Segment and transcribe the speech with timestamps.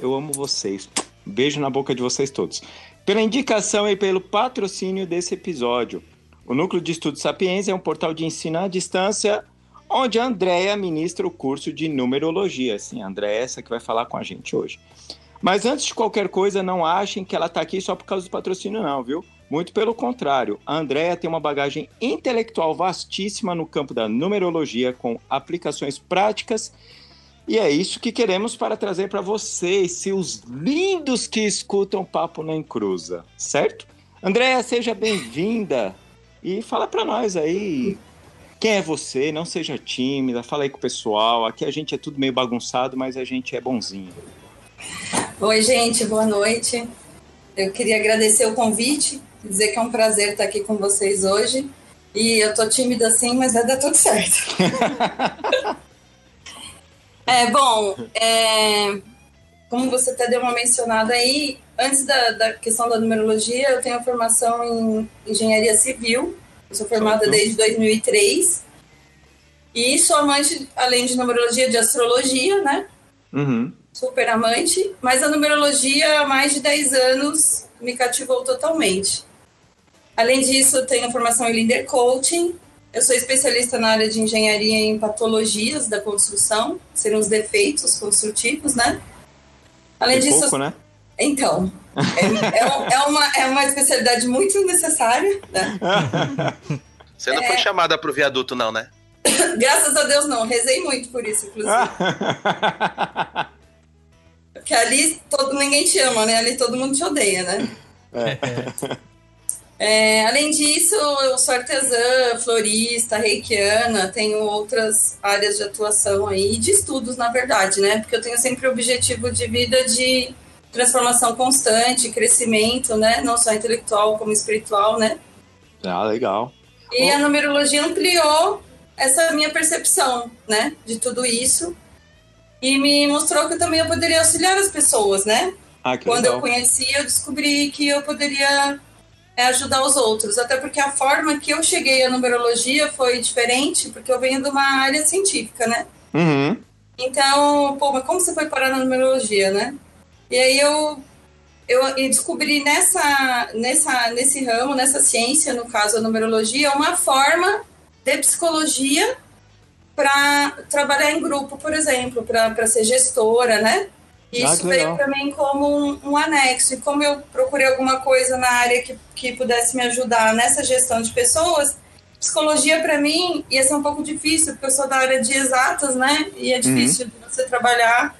[0.00, 0.88] eu amo vocês.
[1.26, 2.62] Beijo na boca de vocês todos.
[3.04, 6.02] Pela indicação e pelo patrocínio desse episódio.
[6.46, 9.44] O Núcleo de Estudos Sapiência é um portal de ensino à distância
[9.88, 12.78] onde a Andrea ministra o curso de numerologia.
[12.78, 14.78] Sim, a Andrea é essa que vai falar com a gente hoje.
[15.40, 18.30] Mas antes de qualquer coisa, não achem que ela está aqui só por causa do
[18.30, 19.24] patrocínio, não, viu?
[19.48, 25.20] Muito pelo contrário, a Andrea tem uma bagagem intelectual vastíssima no campo da numerologia, com
[25.30, 26.72] aplicações práticas.
[27.48, 32.56] E é isso que queremos para trazer para vocês, seus lindos que escutam Papo na
[32.56, 33.86] Encruza, certo?
[34.20, 35.94] Andréa, seja bem-vinda
[36.42, 37.96] e fala para nós aí
[38.58, 41.46] quem é você, não seja tímida, fala aí com o pessoal.
[41.46, 44.12] Aqui a gente é tudo meio bagunçado, mas a gente é bonzinho.
[45.40, 46.88] Oi, gente, boa noite.
[47.56, 51.70] Eu queria agradecer o convite, dizer que é um prazer estar aqui com vocês hoje.
[52.12, 54.56] E eu tô tímida assim, mas vai dar tudo certo.
[57.26, 59.00] é, bom, é,
[59.68, 64.02] como você até deu uma mencionada aí, antes da, da questão da numerologia, eu tenho
[64.02, 66.36] formação em engenharia civil.
[66.70, 68.64] Eu sou formada desde 2003.
[69.74, 72.86] E sou amante, além de numerologia, de astrologia, né?
[73.32, 73.72] Uhum.
[73.92, 74.94] Super amante.
[75.02, 79.24] Mas a numerologia, há mais de 10 anos, me cativou totalmente.
[80.16, 82.54] Além disso, eu tenho formação em Leader Coaching.
[82.96, 87.98] Eu sou especialista na área de engenharia em patologias da construção, que seriam os defeitos
[87.98, 89.02] construtivos, né?
[90.00, 90.40] Além Tem disso.
[90.40, 90.72] pouco, né?
[91.18, 95.78] Então, é, é, é uma, é uma especialidade muito necessária, né?
[97.18, 97.48] Você não É.
[97.48, 98.88] foi chamada pro viaduto, não, né?
[99.60, 101.76] Graças a Deus não, rezei muito por isso, inclusive.
[104.54, 106.38] Porque ali todo, ninguém te ama, né?
[106.38, 107.68] Ali todo mundo te odeia, né?
[108.14, 108.38] É,
[110.26, 117.16] além disso, eu sou artesã, florista, reikiana, tenho outras áreas de atuação aí, de estudos,
[117.16, 117.98] na verdade, né?
[117.98, 120.34] Porque eu tenho sempre o objetivo de vida de
[120.72, 123.20] transformação constante, crescimento, né?
[123.22, 125.18] Não só intelectual como espiritual, né?
[125.84, 126.52] ah, legal.
[126.92, 128.62] E a numerologia ampliou
[128.96, 131.76] essa minha percepção, né, de tudo isso.
[132.62, 135.52] E me mostrou que também eu poderia auxiliar as pessoas, né?
[135.84, 136.36] Ah, que Quando legal.
[136.36, 138.80] eu conheci, eu descobri que eu poderia
[139.36, 140.38] é, ajudar os outros.
[140.38, 144.48] Até porque a forma que eu cheguei à numerologia foi diferente, porque eu venho de
[144.48, 145.86] uma área científica, né?
[146.14, 146.56] Uhum.
[146.98, 149.74] Então, pô, mas como você foi parar na numerologia, né?
[150.30, 150.98] E aí eu,
[151.68, 157.62] eu descobri nessa, nessa, nesse ramo, nessa ciência, no caso a numerologia, uma forma
[158.02, 159.16] de psicologia
[159.94, 163.88] para trabalhar em grupo, por exemplo, para ser gestora, né?
[164.42, 166.74] Ah, Isso que veio para mim como um, um anexo.
[166.74, 171.00] E como eu procurei alguma coisa na área que, que pudesse me ajudar nessa gestão
[171.00, 171.76] de pessoas,
[172.18, 175.94] psicologia para mim ia ser um pouco difícil, porque eu sou da área de exatas,
[175.94, 176.30] né?
[176.36, 178.16] E é difícil de você trabalhar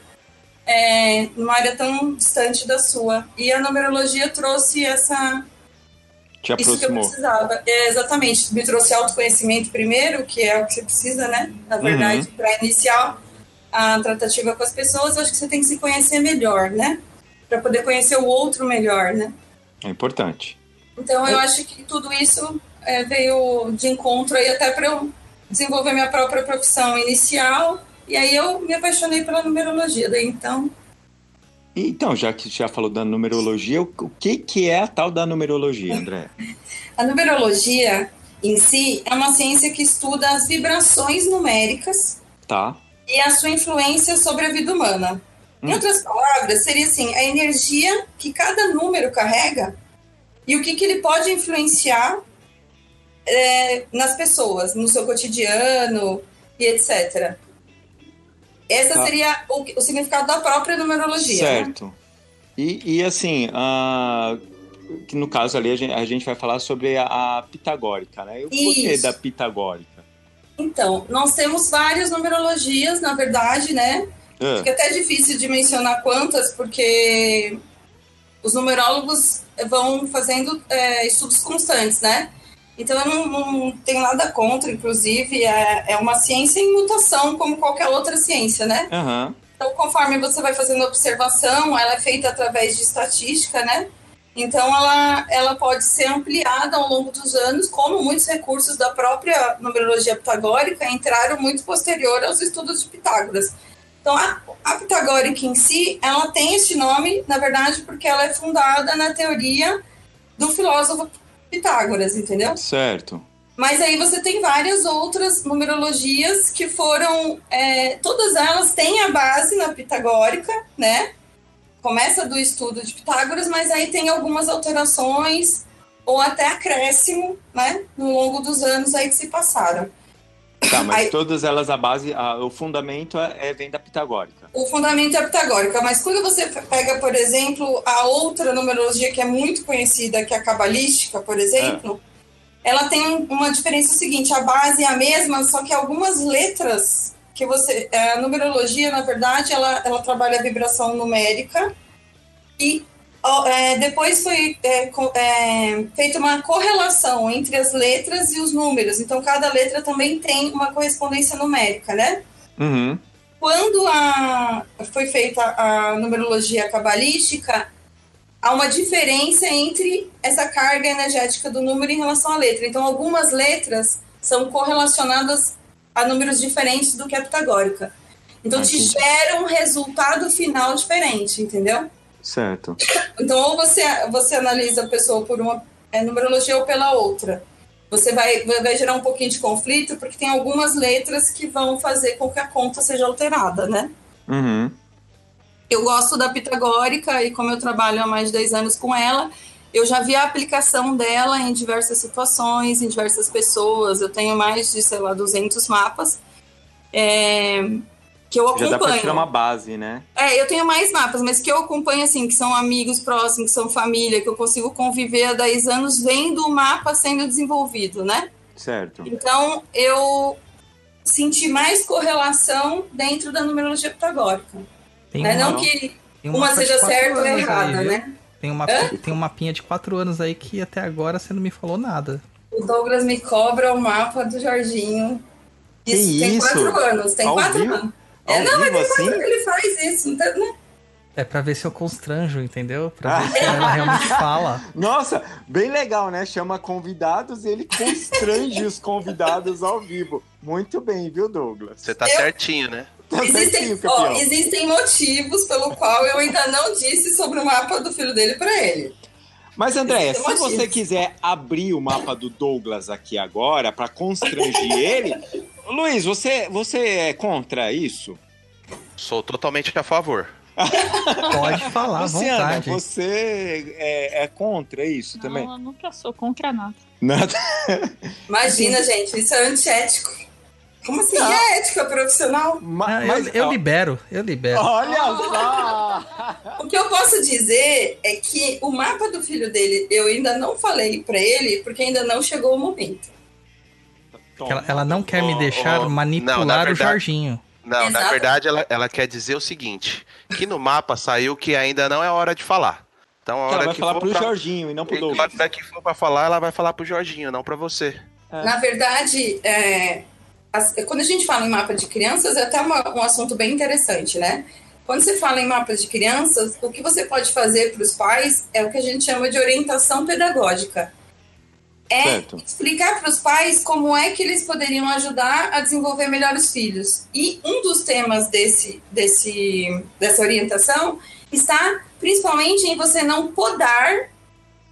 [0.67, 3.27] é, numa área tão distante da sua.
[3.39, 5.45] E a numerologia trouxe essa
[6.43, 7.63] Te isso que eu precisava.
[7.67, 8.53] É, exatamente.
[8.53, 11.53] Me trouxe autoconhecimento primeiro, que é o que você precisa, né?
[11.69, 13.21] Na verdade, para iniciar
[13.77, 16.99] a tratativa com as pessoas, eu acho que você tem que se conhecer melhor, né?
[17.47, 19.33] Para poder conhecer o outro melhor, né?
[19.85, 20.59] É importante.
[20.97, 25.11] Então, eu acho que tudo isso é, veio de encontro aí até para eu
[25.51, 27.85] desenvolver minha própria profissão inicial.
[28.09, 30.09] E aí eu me apaixonei pela numerologia.
[30.09, 30.71] Daí então,
[31.75, 35.27] Então, já que já falou da numerologia, o o que, que é a tal da
[35.27, 36.31] numerologia, André?
[36.97, 38.11] a numerologia
[38.43, 42.77] em si é uma ciência que estuda as vibrações numéricas Tá.
[43.07, 45.21] E a sua influência sobre a vida humana.
[45.63, 49.75] Em outras palavras, seria assim, a energia que cada número carrega
[50.47, 52.19] e o que, que ele pode influenciar
[53.27, 56.23] é, nas pessoas, no seu cotidiano
[56.59, 57.37] e etc.
[58.69, 59.05] Essa Tá.
[59.05, 61.43] seria o, o significado da própria numerologia.
[61.43, 61.65] né?
[61.65, 61.93] Certo.
[62.57, 64.37] E, e assim, a-
[65.13, 67.05] no caso ali a gente, a gente vai falar sobre a,
[67.39, 68.45] a pitagórica, né?
[68.45, 69.96] O porquê da pitagórica?
[70.59, 74.09] Então, nós temos várias numerologias, na verdade, né?
[74.41, 77.59] Ah, Fica até difícil de mencionar quantas, porque
[78.43, 82.31] os numerólogos vão fazendo é, estudos constantes, né?
[82.79, 87.57] Então eu não, não tenho nada contra, inclusive, é, é uma ciência em mutação, como
[87.57, 88.89] qualquer outra ciência, né?
[88.93, 89.35] Aham.
[89.57, 93.89] Então, conforme você vai fazendo observação, ela é feita através de estatística, né?
[94.37, 99.57] Então, ela, ela pode ser ampliada ao longo dos anos, como muitos recursos da própria
[99.61, 103.55] numerologia pitagórica entraram muito posterior aos estudos de Pitágoras.
[104.03, 108.35] Então, a, a pitagórica em si, ela tem esse nome, na verdade, porque ela é
[108.35, 109.83] fundada na teoria
[110.37, 111.11] do filósofo
[111.51, 112.57] Pitágoras, entendeu?
[112.57, 113.21] Certo.
[113.57, 117.41] Mas aí você tem várias outras numerologias que foram.
[117.51, 121.13] é, todas elas têm a base na pitagórica, né?
[121.91, 125.65] Começa do estudo de Pitágoras, mas aí tem algumas alterações
[126.05, 127.85] ou até acréscimo, né?
[127.97, 129.89] No longo dos anos aí que se passaram.
[130.69, 134.51] Tá, mas Aí- todas elas, a base, a- o fundamento é, é- vem da pitagórica.
[134.53, 139.25] O fundamento é pitagórica, mas quando você pega, por exemplo, a outra numerologia que é
[139.25, 142.01] muito conhecida, que é a cabalística, por exemplo,
[142.65, 147.15] ela tem um- uma diferença seguinte: a base é a mesma, só que algumas letras
[147.37, 147.89] que você.
[147.93, 151.73] é, A numerologia, na verdade, ela, ela trabalha a vibração numérica
[152.59, 152.83] e
[153.47, 159.01] é, depois foi é, é, feita uma correlação entre as letras e os números.
[159.01, 162.23] Então, cada letra também tem uma correspondência numérica, né?
[162.59, 162.99] Uhum.
[163.39, 167.69] quando a, foi feita a numerologia cabalística,
[168.41, 172.67] há uma diferença entre essa carga energética do número em relação à letra.
[172.67, 175.55] Então, algumas letras são correlacionadas
[175.97, 177.91] a números diferentes do que a pitagórica.
[178.45, 178.93] Então, Ah, te entendi.
[178.93, 181.91] gera um resultado final diferente, entendeu?
[182.23, 182.77] Certo.
[183.19, 187.43] Então, ou você, você analisa a pessoa por uma é, numerologia ou pela outra.
[187.91, 191.81] Você vai, vai vai gerar um pouquinho de conflito, porque tem algumas letras que vão
[191.81, 193.91] fazer com que a conta seja alterada, né?
[194.29, 194.71] Uhum.
[195.71, 199.31] Eu gosto da pitagórica e como eu trabalho há mais de 10 anos com ela,
[199.77, 204.01] eu já vi a aplicação dela em diversas situações, em diversas pessoas.
[204.01, 206.19] Eu tenho mais de, sei lá, 200 mapas
[206.93, 207.63] é,
[208.31, 209.13] que eu Já dá pra tirar acompanho.
[209.13, 210.03] uma base, né?
[210.15, 213.55] É, eu tenho mais mapas, mas que eu acompanho, assim, que são amigos próximos, que
[213.55, 218.31] são família, que eu consigo conviver há 10 anos vendo o mapa sendo desenvolvido, né?
[218.57, 219.03] Certo.
[219.07, 220.37] Então, eu
[221.05, 224.59] senti mais correlação dentro da numerologia pitagórica.
[225.11, 225.37] Tem Né?
[225.37, 227.91] uma, Não que uma seja certa ou aí, errada, viu?
[227.91, 228.13] né?
[228.47, 228.89] Tem, uma, Hã?
[229.03, 232.23] tem um mapinha de 4 anos aí que até agora você não me falou nada.
[232.53, 235.21] O Douglas me cobra o mapa do Jorginho.
[235.85, 236.47] Que Isso, tem isso?
[236.47, 237.75] quatro anos, tem Ao quatro vivo?
[237.75, 237.93] anos.
[238.25, 239.09] É, Ao não, mas vivo tem quatro assim?
[239.09, 240.53] anos que ele faz isso, né?
[241.17, 242.93] É pra ver se eu constranjo, entendeu?
[242.97, 244.61] Pra ver se ela realmente fala.
[244.75, 246.25] Nossa, bem legal, né?
[246.27, 250.23] Chama convidados e ele constrange os convidados ao vivo.
[250.43, 251.81] Muito bem, viu, Douglas?
[251.81, 252.87] Você tá Eu- certinho, né?
[253.09, 257.93] Tá Existem, ó, existem motivos pelo qual eu ainda não disse sobre o mapa do
[257.93, 258.95] filho dele pra ele.
[259.57, 260.75] Mas, Andréia, se Existem você motivos.
[260.75, 265.15] quiser abrir o mapa do Douglas aqui agora para constranger ele,
[265.67, 268.19] Luiz, você, você é contra isso?
[268.97, 270.29] Sou totalmente a favor.
[271.33, 272.71] Pode falar à Luciana, vontade.
[272.71, 275.45] você é, é contra isso também?
[275.45, 276.75] Não, eu nunca sou contra nada.
[277.01, 277.35] Nada.
[278.29, 280.11] Imagina, gente, isso é antiético.
[280.87, 281.19] Como assim?
[281.19, 282.59] É ética profissional?
[282.63, 284.61] Ma- Ah, eu, mas, eu ó, libero, eu libero.
[284.61, 286.05] Olha só!
[286.65, 290.57] O que eu posso dizer é que o mapa do filho dele eu ainda não
[290.57, 293.09] falei pra ele, porque ainda não chegou o momento.
[294.39, 297.41] Ela, ela não quer me deixar ó, manipular não, na o verdade- Jorginho.
[297.65, 298.11] Não, na Exato.
[298.11, 302.11] verdade ela, ela quer dizer o seguinte: que no mapa saiu que ainda não é
[302.11, 302.85] hora de falar.
[303.23, 304.21] Então a Ela hora vai que falar pro pra...
[304.23, 305.35] Jorginho e não pro A Douglas.
[305.41, 308.01] hora que for pra falar, ela vai falar pro Jorginho, não pra você.
[308.31, 310.03] Na verdade, é,
[310.87, 314.19] quando a gente fala em mapa de crianças, é até uma- um assunto bem interessante,
[314.19, 314.45] né?
[314.87, 318.45] Quando você fala em mapas de crianças, o que você pode fazer para os pais
[318.55, 320.93] é o que a gente chama de orientação pedagógica.
[321.91, 322.37] É Certo.
[322.45, 327.05] explicar para os pais como é que eles poderiam ajudar a desenvolver melhor os filhos.
[327.15, 330.99] E um dos temas desse, desse, dessa orientação
[331.33, 334.09] está principalmente em você não podar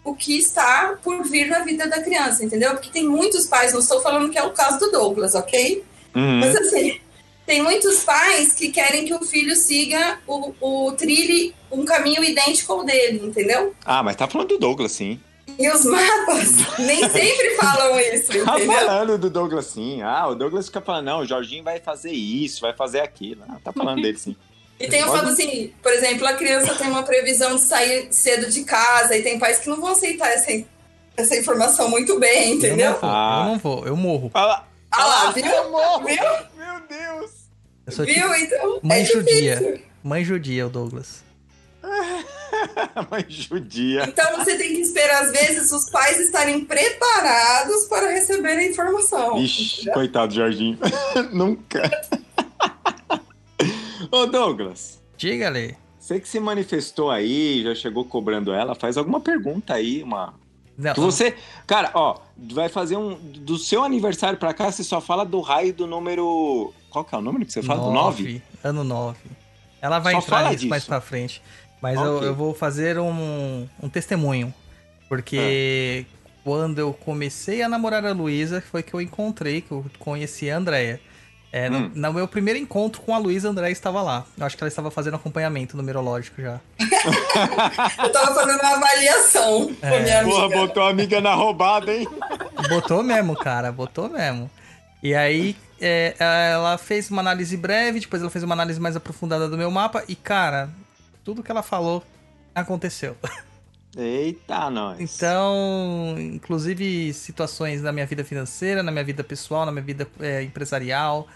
[0.04, 2.72] o que está por vir na vida da criança, entendeu?
[2.72, 5.82] Porque tem muitos pais, não estou falando que é o caso do Douglas, ok?
[6.14, 6.40] Uhum.
[6.40, 7.00] Mas assim,
[7.46, 12.72] tem muitos pais que querem que o filho siga o, o trilhe um caminho idêntico
[12.72, 13.74] ao dele, entendeu?
[13.84, 15.18] Ah, mas tá falando do Douglas, sim.
[15.58, 20.02] E os mapas nem sempre falam isso, Tá falando do Douglas, sim.
[20.02, 23.42] Ah, o Douglas fica falando, não, o Jorginho vai fazer isso, vai fazer aquilo.
[23.48, 24.36] Ah, tá falando dele, sim.
[24.80, 28.50] E tem o fato assim, por exemplo, a criança tem uma previsão de sair cedo
[28.50, 30.50] de casa e tem pais que não vão aceitar essa,
[31.16, 32.90] essa informação muito bem, Eu entendeu?
[32.92, 33.38] não vou, Ah.
[33.44, 34.30] eu não vou, eu morro.
[34.30, 34.66] Fala.
[34.90, 35.44] Ah lá, viu?
[35.46, 36.04] eu morro.
[36.06, 36.16] Viu?
[36.56, 37.30] Meu Deus.
[37.86, 38.34] Eu sou tipo Viu?
[38.34, 39.56] Então, mãe é judia.
[39.56, 39.82] difícil.
[40.02, 41.22] mãe judia, o Douglas.
[43.10, 44.04] Mãe judia.
[44.08, 49.36] Então você tem que esperar, às vezes, os pais estarem preparados para receber a informação.
[49.38, 50.78] Ixi, coitado do Jorginho.
[51.32, 51.82] Nunca.
[54.14, 55.74] Ô, Douglas, Diga, Lê.
[55.98, 60.34] você que se manifestou aí, já chegou cobrando ela, faz alguma pergunta aí, uma.
[60.78, 61.34] Não, Que você.
[61.66, 63.14] Cara, ó, vai fazer um.
[63.16, 66.72] Do seu aniversário pra cá, você só fala do raio do número.
[66.90, 67.80] Qual que é o número que você fala?
[67.82, 68.40] Do 9?
[68.62, 69.18] Ano 9.
[69.82, 70.68] Ela vai Só entrar nisso disso.
[70.68, 71.42] mais pra frente.
[71.82, 72.28] Mas eu, Ok.
[72.28, 74.54] eu vou fazer um, um testemunho.
[75.08, 76.28] Porque Ah.
[76.44, 80.56] quando eu comecei a namorar a Luísa, foi que eu encontrei, que eu conheci a
[80.56, 81.00] Andrea.
[81.56, 81.90] É, no- Hum.
[81.94, 84.24] no, meu primeiro encontro com a Luísa, a Andrea estava lá.
[84.36, 86.58] Eu acho que ela estava fazendo acompanhamento numerológico já.
[88.02, 90.34] Eu tava fazendo uma avaliação com a minha amiga.
[90.34, 92.08] Porra, botou a amiga na roubada, hein?
[92.68, 94.50] Botou mesmo, cara, botou mesmo.
[95.00, 99.48] E aí, é, ela fez uma análise breve, depois ela fez uma análise mais aprofundada
[99.48, 100.68] do meu mapa, e cara,
[101.24, 102.02] tudo que ela falou
[102.52, 103.16] aconteceu.
[103.96, 104.98] Eita, nós.
[105.00, 110.42] Então, inclusive situações na minha vida financeira, na minha vida pessoal, na minha vida é,
[110.42, 111.28] empresarial,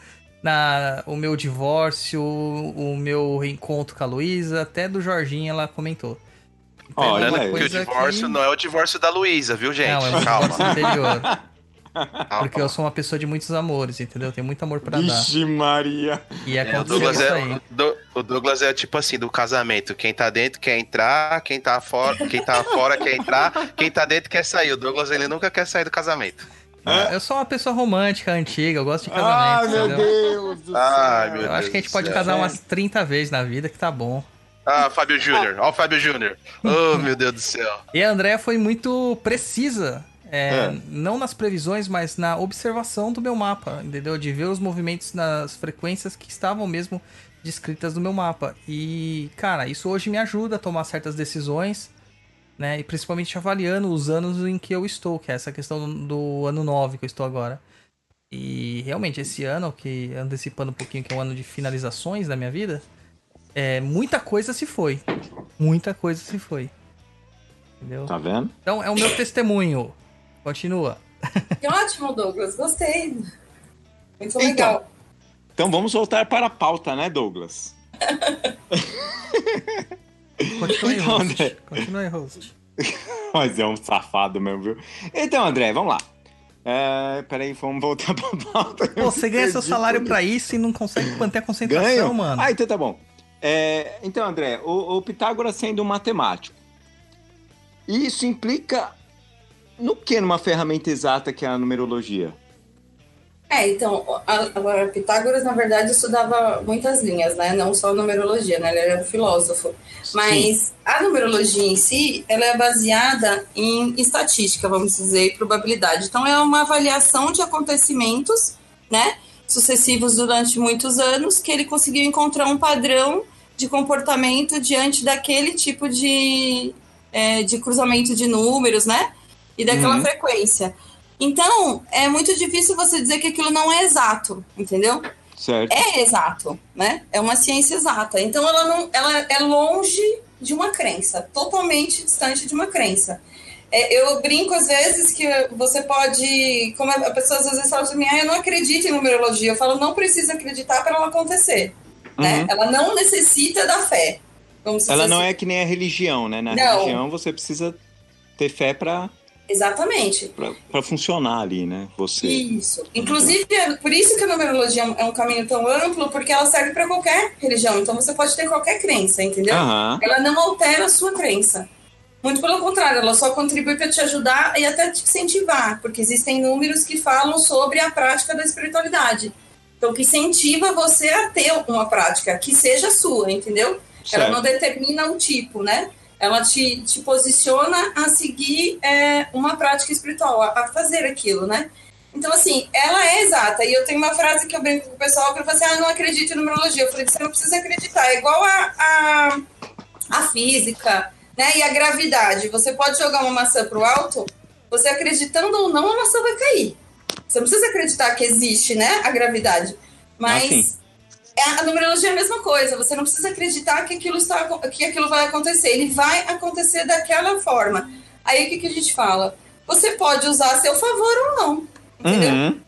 [0.42, 6.18] na o meu divórcio, o meu reencontro com a Luísa, até do Jorginho ela comentou.
[6.90, 7.50] Então, Olha, é aí.
[7.50, 9.90] Porque o divórcio que- não é o divórcio da Luísa, viu, gente?
[9.90, 10.56] Não, é um Calma.
[10.70, 11.20] anterior.
[12.40, 14.30] Porque eu sou uma pessoa de muitos amores, entendeu?
[14.32, 15.02] Tem muito amor pra dar.
[15.02, 16.20] Vixe, Maria.
[16.46, 17.52] E É, o, aconteceu Douglas isso é, aí.
[17.52, 19.94] o Do- o Douglas é tipo assim, do casamento.
[19.94, 24.04] Quem tá dentro quer entrar, quem tá fora, quem tá fora quer entrar, quem tá
[24.04, 24.72] dentro quer sair.
[24.72, 26.46] O Douglas, ele nunca quer sair do casamento.
[27.12, 30.06] Eu sou uma pessoa romântica, antiga, eu gosto de Ai, casamento, meu entendeu?
[30.06, 31.32] Deus do Ai, céu.
[31.36, 32.14] meu Eu acho Deus que a gente pode céu.
[32.14, 34.24] casar umas 30 vezes na vida, que tá bom.
[34.64, 35.56] Ah, Fábio Júnior.
[35.58, 36.36] Ó o Fábio Júnior.
[36.64, 37.80] Oh, meu Deus do céu.
[37.92, 40.04] E a Andrea foi muito precisa.
[40.30, 40.80] É, É.
[40.88, 44.18] Não nas previsões, mas na observação do meu mapa, entendeu?
[44.18, 47.00] De ver os movimentos nas frequências que estavam mesmo
[47.42, 48.54] descritas no meu mapa.
[48.66, 51.90] E, cara, isso hoje me ajuda a tomar certas decisões,
[52.58, 52.78] né?
[52.78, 56.64] E principalmente avaliando os anos em que eu estou, que é essa questão do, ano
[56.64, 57.60] 9 que eu estou agora.
[58.30, 62.36] E realmente, esse ano, que antecipando um pouquinho, que é um ano de finalizações da
[62.36, 62.82] minha vida,
[63.54, 65.00] é, muita coisa se foi.
[65.58, 66.70] Muita coisa se foi.
[67.80, 68.04] Entendeu?
[68.04, 68.50] Tá vendo?
[68.60, 69.94] Então é o meu testemunho.
[70.44, 70.98] Continua.
[71.60, 72.56] Que ótimo, Douglas.
[72.56, 73.10] Gostei.
[73.12, 73.32] Muito
[74.20, 74.40] Então.
[74.42, 74.90] legal.
[75.52, 77.74] Então vamos voltar para a pauta, né, Douglas?
[80.60, 81.32] Continue, Então, host.
[81.32, 81.56] André.
[81.68, 82.54] Continue, host.
[83.34, 84.76] Mas é um safado mesmo, viu?
[85.12, 85.98] Então, André, vamos lá.
[86.64, 88.86] É, peraí, vamos voltar pra pauta.
[88.88, 92.14] Pô, você ganha seu salário pra isso e não consegue manter a concentração, Ganho?
[92.14, 92.40] mano.
[92.40, 92.98] Ah, então tá bom.
[93.42, 96.56] É, então, André, o, o Pitágoras sendo um matemático,
[97.86, 98.92] isso implica
[99.78, 102.34] no que numa ferramenta exata que é a numerologia?
[103.50, 107.54] É, então, agora, Pitágoras, na verdade, estudava muitas linhas, né?
[107.54, 108.70] Não só numerologia, né?
[108.70, 109.74] Ele era um filósofo.
[110.12, 116.06] Mas a numerologia em si, ela é baseada em estatística, vamos dizer, e probabilidade.
[116.06, 118.56] Então, é uma avaliação de acontecimentos,
[118.90, 119.16] né?
[119.46, 123.24] Sucessivos durante muitos anos, que ele conseguiu encontrar um padrão
[123.56, 126.74] de comportamento diante daquele tipo de,
[127.10, 129.10] é, de cruzamento de números, né?
[129.58, 130.02] E daquela Uhum.
[130.02, 130.74] frequência.
[131.20, 135.02] Então, é muito difícil você dizer que aquilo não é exato, entendeu?
[135.36, 135.72] Certo?
[135.72, 137.02] É exato, né?
[137.12, 138.20] É uma ciência exata.
[138.20, 140.00] Então, ela não, ela é longe
[140.40, 143.20] de uma crença, totalmente distante de uma crença.
[143.70, 148.02] É, eu brinco às vezes que você pode, como a pessoa às vezes fala assim,
[148.08, 149.50] ah, eu não acredito em numerologia.
[149.52, 151.74] Eu falo, não precisa acreditar para ela acontecer,
[152.16, 152.40] né?
[152.42, 152.46] Uhum.
[152.48, 154.20] Ela não necessita da fé.
[154.88, 155.28] Ela não assim.
[155.28, 156.40] é que nem a religião, né?
[156.42, 156.78] Na Não.
[156.80, 157.74] religião você precisa
[158.36, 159.08] ter fé pra,
[159.48, 160.32] Exatamente.
[160.70, 161.88] pra funcionar ali, né?
[161.96, 162.26] Você.
[162.26, 162.84] Isso.
[162.94, 166.72] Inclusive, é por isso que a numerologia é um caminho tão amplo, porque ela serve
[166.72, 167.78] para qualquer religião.
[167.80, 169.54] Então você pode ter qualquer crença, entendeu?
[169.54, 169.98] Aham.
[170.02, 171.68] Ela não altera a sua crença.
[172.22, 176.42] Muito pelo contrário, ela só contribui para te ajudar e até te incentivar, porque existem
[176.42, 179.32] números que falam sobre a prática da espiritualidade.
[179.76, 183.80] Então, que incentiva você a ter uma prática que seja sua, entendeu?
[184.12, 184.32] Ela Certo.
[184.32, 185.90] não determina o tipo, né?
[186.18, 191.70] Ela te, te posiciona a seguir é, uma prática espiritual, a, a fazer aquilo, né?
[192.14, 193.64] Então, assim, ela é exata.
[193.64, 195.64] E eu tenho uma frase que eu brinco com o pessoal que eu falo assim:
[195.64, 196.84] ah, não acredito em numerologia.
[196.84, 198.06] Eu falei, você não precisa acreditar.
[198.08, 199.40] É igual a, a,
[200.10, 201.52] a física, né?
[201.56, 202.48] E a gravidade.
[202.48, 204.26] Você pode jogar uma maçã pro alto,
[204.70, 206.76] você acreditando ou não, a maçã vai cair.
[207.26, 209.00] Você não precisa acreditar que existe, né?
[209.04, 209.76] A gravidade.
[210.18, 210.74] Mas.
[210.74, 210.77] Ah,
[211.40, 212.76] a numerologia é a mesma coisa.
[212.76, 215.68] Você não precisa acreditar que aquilo, está, que aquilo vai acontecer.
[215.68, 217.90] Ele vai acontecer daquela forma.
[218.24, 219.36] Aí o que, que a gente fala?
[219.66, 221.68] Você pode usar a seu favor ou não.
[222.00, 222.32] Entendeu?
[222.32, 222.60] Uhum.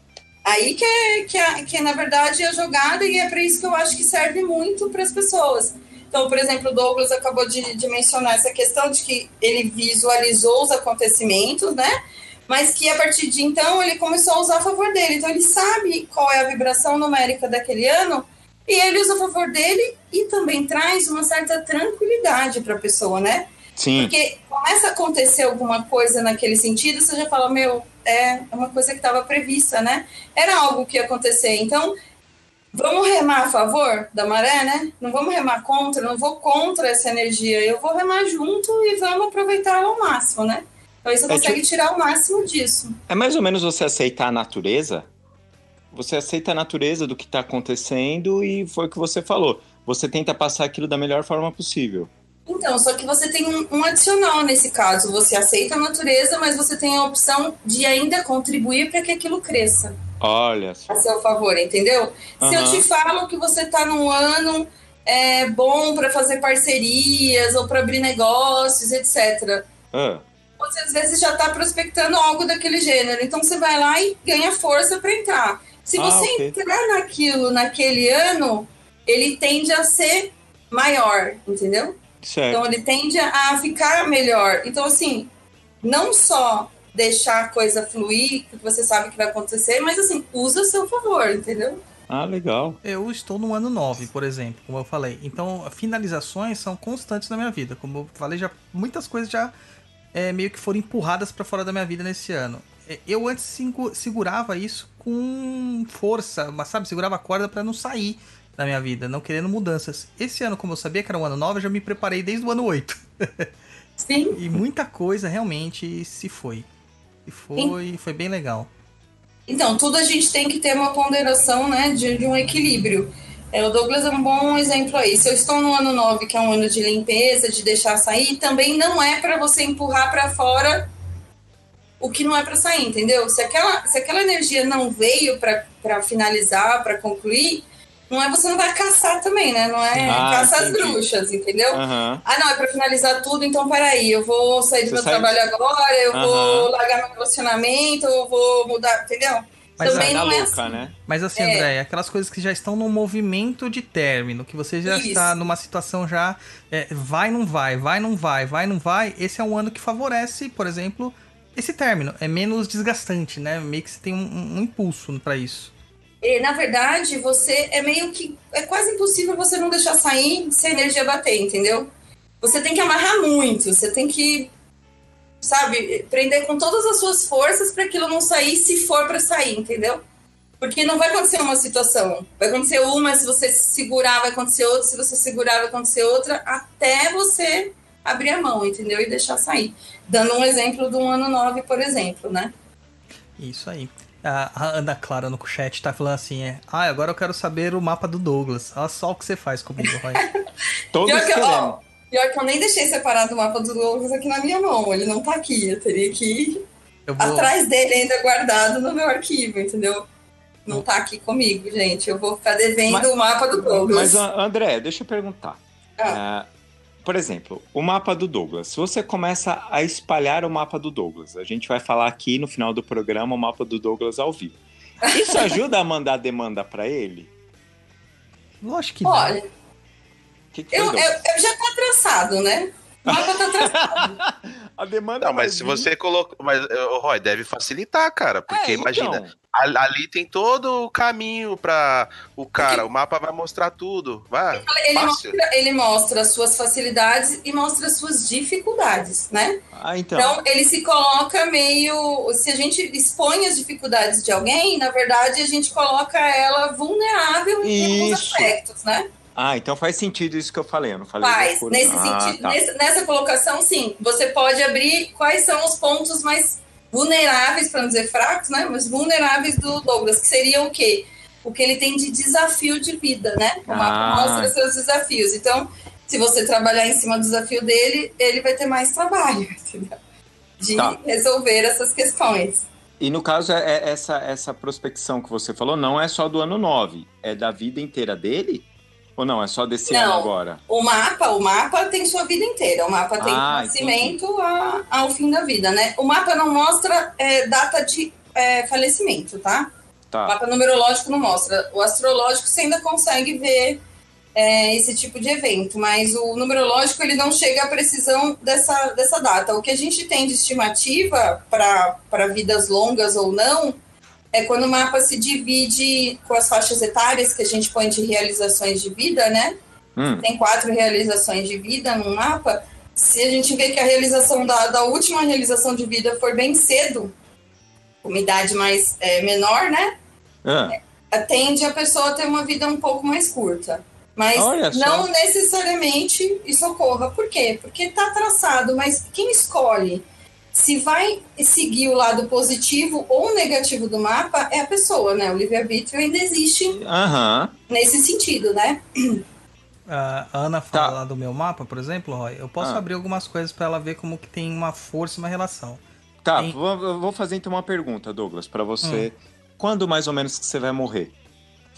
[0.44, 3.61] Aí que é, que, é, que é, na verdade, a jogada, e é para isso
[3.61, 5.74] que eu acho que serve muito para as pessoas.
[6.09, 10.64] Então, por exemplo, o Douglas acabou de, de mencionar essa questão de que ele visualizou
[10.64, 12.02] os acontecimentos, né?
[12.48, 15.14] Mas que a partir de então ele começou a usar a favor dele.
[15.14, 18.26] Então, ele sabe qual é a vibração numérica daquele ano
[18.70, 23.20] e ele usa a favor dele e também traz uma certa tranquilidade para a pessoa,
[23.20, 23.48] né?
[23.74, 24.02] Sim.
[24.02, 28.92] Porque começa a acontecer alguma coisa naquele sentido, você já fala, meu, é uma coisa
[28.92, 30.06] que estava prevista, né?
[30.37, 31.56] Era algo que ia acontecer.
[31.56, 31.96] Então,
[32.72, 34.92] vamos remar a favor da maré, né?
[35.00, 39.26] Não vamos remar contra, não vou contra essa energia, eu vou remar junto e vamos
[39.26, 40.62] aproveitar ao máximo, né?
[41.00, 42.94] Então aí você É consegue tirar o máximo disso.
[43.09, 45.04] É mais ou menos você aceitar a natureza.
[45.92, 49.61] Você aceita a natureza do que está acontecendo e foi o que você falou.
[49.87, 52.09] Você tenta passar aquilo da melhor forma possível.
[52.48, 55.12] Então, só que você tem um, um adicional nesse caso.
[55.12, 59.40] Você aceita a natureza, mas você tem a opção de ainda contribuir para que aquilo
[59.40, 60.92] cresça Olha só.
[60.92, 62.12] a seu favor, entendeu?
[62.40, 64.66] Se eu te falo que você está num ano
[65.07, 69.64] é, bom para fazer parcerias ou para abrir negócios, etc.
[69.92, 70.18] Ah,
[70.59, 74.53] Você às vezes já está prospectando algo daquele gênero, então você vai lá e ganha
[74.53, 75.62] força para entrar.
[75.84, 76.48] Se Ah, você ok.
[76.48, 78.66] entrar naquilo naquele ano,
[79.06, 80.32] ele tende a ser
[80.70, 81.96] maior, entendeu?
[82.22, 82.50] certo.
[82.50, 84.62] Então ele tende a ficar melhor.
[84.66, 85.28] Então, assim,
[85.82, 90.60] não só deixar a coisa fluir, porque você sabe que vai acontecer, mas assim, usa
[90.60, 91.82] a seu favor, entendeu?
[92.08, 92.74] Ah, legal.
[92.84, 95.18] Eu estou no ano 9, por exemplo, como eu falei.
[95.22, 97.76] Então, finalizações são constantes na minha vida.
[97.76, 99.52] Como eu falei, já muitas coisas já
[100.12, 102.60] é, meio que foram empurradas para fora da minha vida nesse ano.
[102.90, 107.72] É, Eu antes segu- segurava isso com força, mas sabe, segurava a corda para não
[107.72, 108.18] sair
[108.57, 110.09] da minha vida, não querendo mudanças.
[110.18, 112.44] Esse ano, como eu sabia que era um ano 9, eu já me preparei desde
[112.44, 112.98] o ano 8.
[113.96, 114.35] Sim.
[114.38, 116.64] E muita coisa realmente se foi.
[117.26, 118.66] E foi, foi bem legal.
[119.46, 123.12] Então, tudo a gente tem que ter uma ponderação, né, de, de um equilíbrio.
[123.53, 125.16] É, o Douglas é um bom exemplo aí.
[125.16, 128.37] Se eu estou no ano 9, que é um ano de limpeza, de deixar sair,
[128.37, 130.90] também não é para você empurrar para fora
[132.00, 133.28] o que não é para sair, entendeu?
[133.28, 137.62] Se aquela, se aquela energia não veio para finalizar, para concluir,
[138.10, 139.68] não é você não vai caçar também, né?
[139.68, 140.82] Não é Ah, caça as entendi.
[140.92, 141.76] bruxas, entendeu?
[141.76, 142.20] Aham.
[142.24, 145.12] Ah, não, é pra finalizar tudo, então peraí, eu vou sair do Você meu sai-
[145.12, 146.26] trabalho agora, eu Aham.
[146.26, 149.44] vou largar meu relacionamento, eu vou mudar, entendeu?
[149.78, 150.72] Mas Também não é louca, assim.
[150.72, 150.92] né?
[151.06, 151.54] Mas assim, É.
[151.54, 155.08] André, aquelas coisas que já estão no movimento de término, que você já Isso.
[155.08, 156.36] está numa situação já
[156.70, 159.80] é, vai, não vai, vai, não vai, vai, não vai, esse é um ano que
[159.80, 161.14] favorece, por exemplo,
[161.56, 162.14] esse término.
[162.20, 163.60] É menos desgastante, né?
[163.60, 165.72] Meio que você tem um, um- impulso para isso.
[166.22, 168.38] E, na verdade, você é meio que.
[168.52, 171.88] É quase impossível você não deixar sair se a energia bater, entendeu?
[172.40, 174.50] Você tem que amarrar muito, você tem que,
[175.40, 179.58] sabe, prender com todas as suas forças para aquilo não sair se for para sair,
[179.58, 180.00] entendeu?
[180.58, 182.26] Porque não vai acontecer uma situação.
[182.38, 186.36] Vai acontecer uma, se você segurar, vai acontecer outra, se você segurar, vai acontecer outra,
[186.44, 187.72] até você
[188.04, 189.00] abrir a mão, entendeu?
[189.00, 189.74] E deixar sair.
[190.08, 192.52] Dando um exemplo do ano 9, por exemplo, né?
[193.38, 193.88] Isso aí.
[194.22, 197.80] A Ana Clara no chat tá falando assim, é, ah, agora eu quero saber o
[197.80, 198.72] mapa do Douglas.
[198.76, 200.12] Olha só o que você faz comigo, Roy.
[200.92, 201.48] Todos Pior que, queremos.
[201.48, 204.92] ó, pior que eu nem deixei separado o mapa do Douglas aqui na minha mão.
[204.92, 205.70] Ele não tá aqui.
[205.70, 206.66] Eu teria que ir
[207.06, 207.32] Eu vou...
[207.32, 210.06] atrás dele ainda guardado no meu arquivo, entendeu?
[210.66, 212.10] Não tá aqui comigo, gente.
[212.10, 214.12] Eu vou ficar devendo Mas- o mapa do Douglas.
[214.12, 215.58] Mas, An- André, deixa eu perguntar.
[215.98, 216.44] Ah.
[216.46, 216.59] É,
[217.04, 218.68] por exemplo, o mapa do Douglas.
[218.68, 222.46] Se você começa a espalhar o mapa do Douglas, a gente vai falar aqui no
[222.46, 224.54] final do programa o mapa do Douglas ao vivo.
[225.14, 227.28] Isso ajuda a mandar demanda pra ele?
[228.62, 229.10] Lógico que não.
[229.10, 232.72] Olha, O que, que foi, eu, eu, eu já tá traçado, né?
[233.04, 234.40] O mapa tá.
[234.76, 236.36] A demanda Não, mas se vir- você coloca.
[236.40, 238.40] Mas, ô, Roy, deve facilitar, cara.
[238.42, 239.80] Porque É, imagina, então.
[239.82, 242.84] ali, tem todo o caminho pra o cara.
[242.86, 244.24] O mapa vai mostrar tudo.
[244.30, 244.62] Vai.
[244.86, 245.30] Ele Fácil.
[245.32, 249.60] mostra, ele mostra as suas facilidades e mostra as suas dificuldades, né?
[249.82, 250.18] Ah, então.
[250.18, 252.30] Então, ele se coloca meio.
[252.34, 257.64] Se a gente expõe as dificuldades de alguém, na verdade, a gente coloca ela vulnerável
[257.64, 259.10] em alguns aspectos, né?
[259.42, 260.92] Ah, então faz sentido isso que eu falei.
[260.92, 261.62] Eu não falei Faz.
[261.62, 262.48] Nesse ah, sentido, tá.
[262.50, 263.96] nesse- nessa colocação, sim.
[264.00, 266.61] Você pode abrir quais são os pontos mais
[266.92, 268.66] vulneráveis, para não dizer fracos, né?
[268.70, 271.07] Mas vulneráveis do Douglas, que seria o quê?
[271.42, 273.62] O que ele tem de desafio de vida, né?
[273.66, 274.16] O mapa Ah.
[274.16, 275.33] mostra seus desafios.
[275.35, 275.70] Então,
[276.07, 279.96] se você trabalhar em cima do desafio dele, ele vai ter mais trabalho, entendeu?
[280.59, 280.98] De Tá.
[281.07, 282.66] resolver essas questões.
[283.00, 286.42] E no caso, é, é essa, essa prospecção que você falou não é só do
[286.42, 288.62] ano 9, é da vida inteira dele?
[289.20, 290.00] Ou não, é só desse Não.
[290.00, 290.59] ano agora?
[290.66, 292.87] O mapa, o mapa tem sua vida inteira.
[292.87, 295.92] O mapa tem Ah, nascimento a- ao fim da vida, né?
[295.98, 299.70] O mapa não mostra é, data de é, falecimento, tá?
[300.06, 300.26] O Tá.
[300.26, 301.68] mapa numerológico não mostra.
[301.74, 303.78] O astrológico você ainda consegue ver
[304.35, 309.18] é, esse tipo de evento, mas o numerológico ele não chega à precisão dessa, dessa
[309.18, 309.54] data.
[309.56, 313.74] O que a gente tem de estimativa para vidas longas ou não
[314.32, 318.04] é quando o mapa se divide com as faixas etárias que a gente põe de
[318.04, 319.56] realizações de vida, né?
[319.96, 322.62] Hum, tem quatro realizações de vida no mapa,
[322.94, 326.54] se a gente vê que a realização da, da última realização de vida for bem
[326.54, 327.12] cedo,
[328.04, 329.96] uma idade mais é, menor, né?
[331.10, 333.84] ah, Tende a pessoa a ter uma vida um pouco mais curta.
[334.14, 334.36] Mas
[334.76, 337.10] não necessariamente isso ocorra.
[337.10, 337.58] Por quê?
[337.62, 340.04] Porque está traçado, mas quem escolhe
[340.52, 345.32] se vai seguir o lado positivo ou negativo do mapa, é a pessoa, né?
[345.32, 347.48] O livre-arbítrio ainda existe Aham.
[347.68, 348.82] nesse sentido, né?
[349.88, 350.86] A Ana Tá.
[350.86, 352.36] fala do meu mapa, por exemplo, Roy.
[352.38, 352.78] Eu posso Ah.
[352.78, 355.78] abrir algumas coisas pra ela ver como que tem uma força e uma relação.
[356.22, 356.52] Tá, Sim.
[356.52, 359.12] vou, eu vou fazer então uma pergunta, Douglas, pra você.
[359.16, 359.20] Hum.
[359.58, 361.12] Quando mais ou menos que você vai morrer?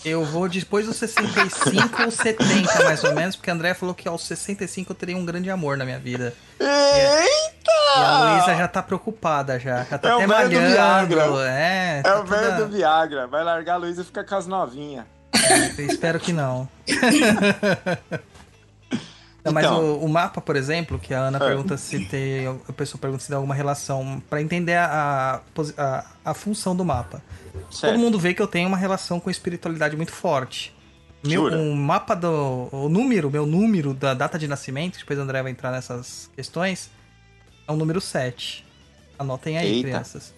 [0.04, 4.08] Eu vou depois dos 65 ou 70, mais ou menos, porque a André falou que
[4.08, 6.34] aos 65 eu teria um grande amor na minha vida.
[6.58, 7.72] Eita!
[7.96, 9.84] E a Luísa já tá preocupada já.
[9.84, 10.66] Já tá É o até velho do.
[10.66, 11.22] Viagra.
[11.48, 13.26] É, É tá o velho toda- do Viagra.
[13.28, 15.04] Vai largar a Luísa e fica com as novinhas.
[15.78, 16.68] Eu espero que não.
[19.44, 19.82] Não, mas Então.
[19.96, 21.40] o, o mapa, por exemplo, que a Ana É.
[21.40, 22.46] pergunta se tem.
[22.46, 24.22] A pessoa pergunta se tem alguma relação.
[24.30, 25.40] Pra entender a,
[25.76, 27.20] a, a, função do mapa.
[27.70, 27.92] Certo.
[27.92, 30.74] Todo mundo vê que eu tenho uma relação com espiritualidade muito forte.
[31.24, 31.58] Meu, Jura?
[31.58, 32.68] o mapa do.
[32.72, 36.90] O número, meu número da data de nascimento, depois o André vai entrar nessas questões,
[37.66, 38.64] é o número 7.
[39.18, 39.88] Anotem aí, Eita.
[39.88, 40.34] crianças.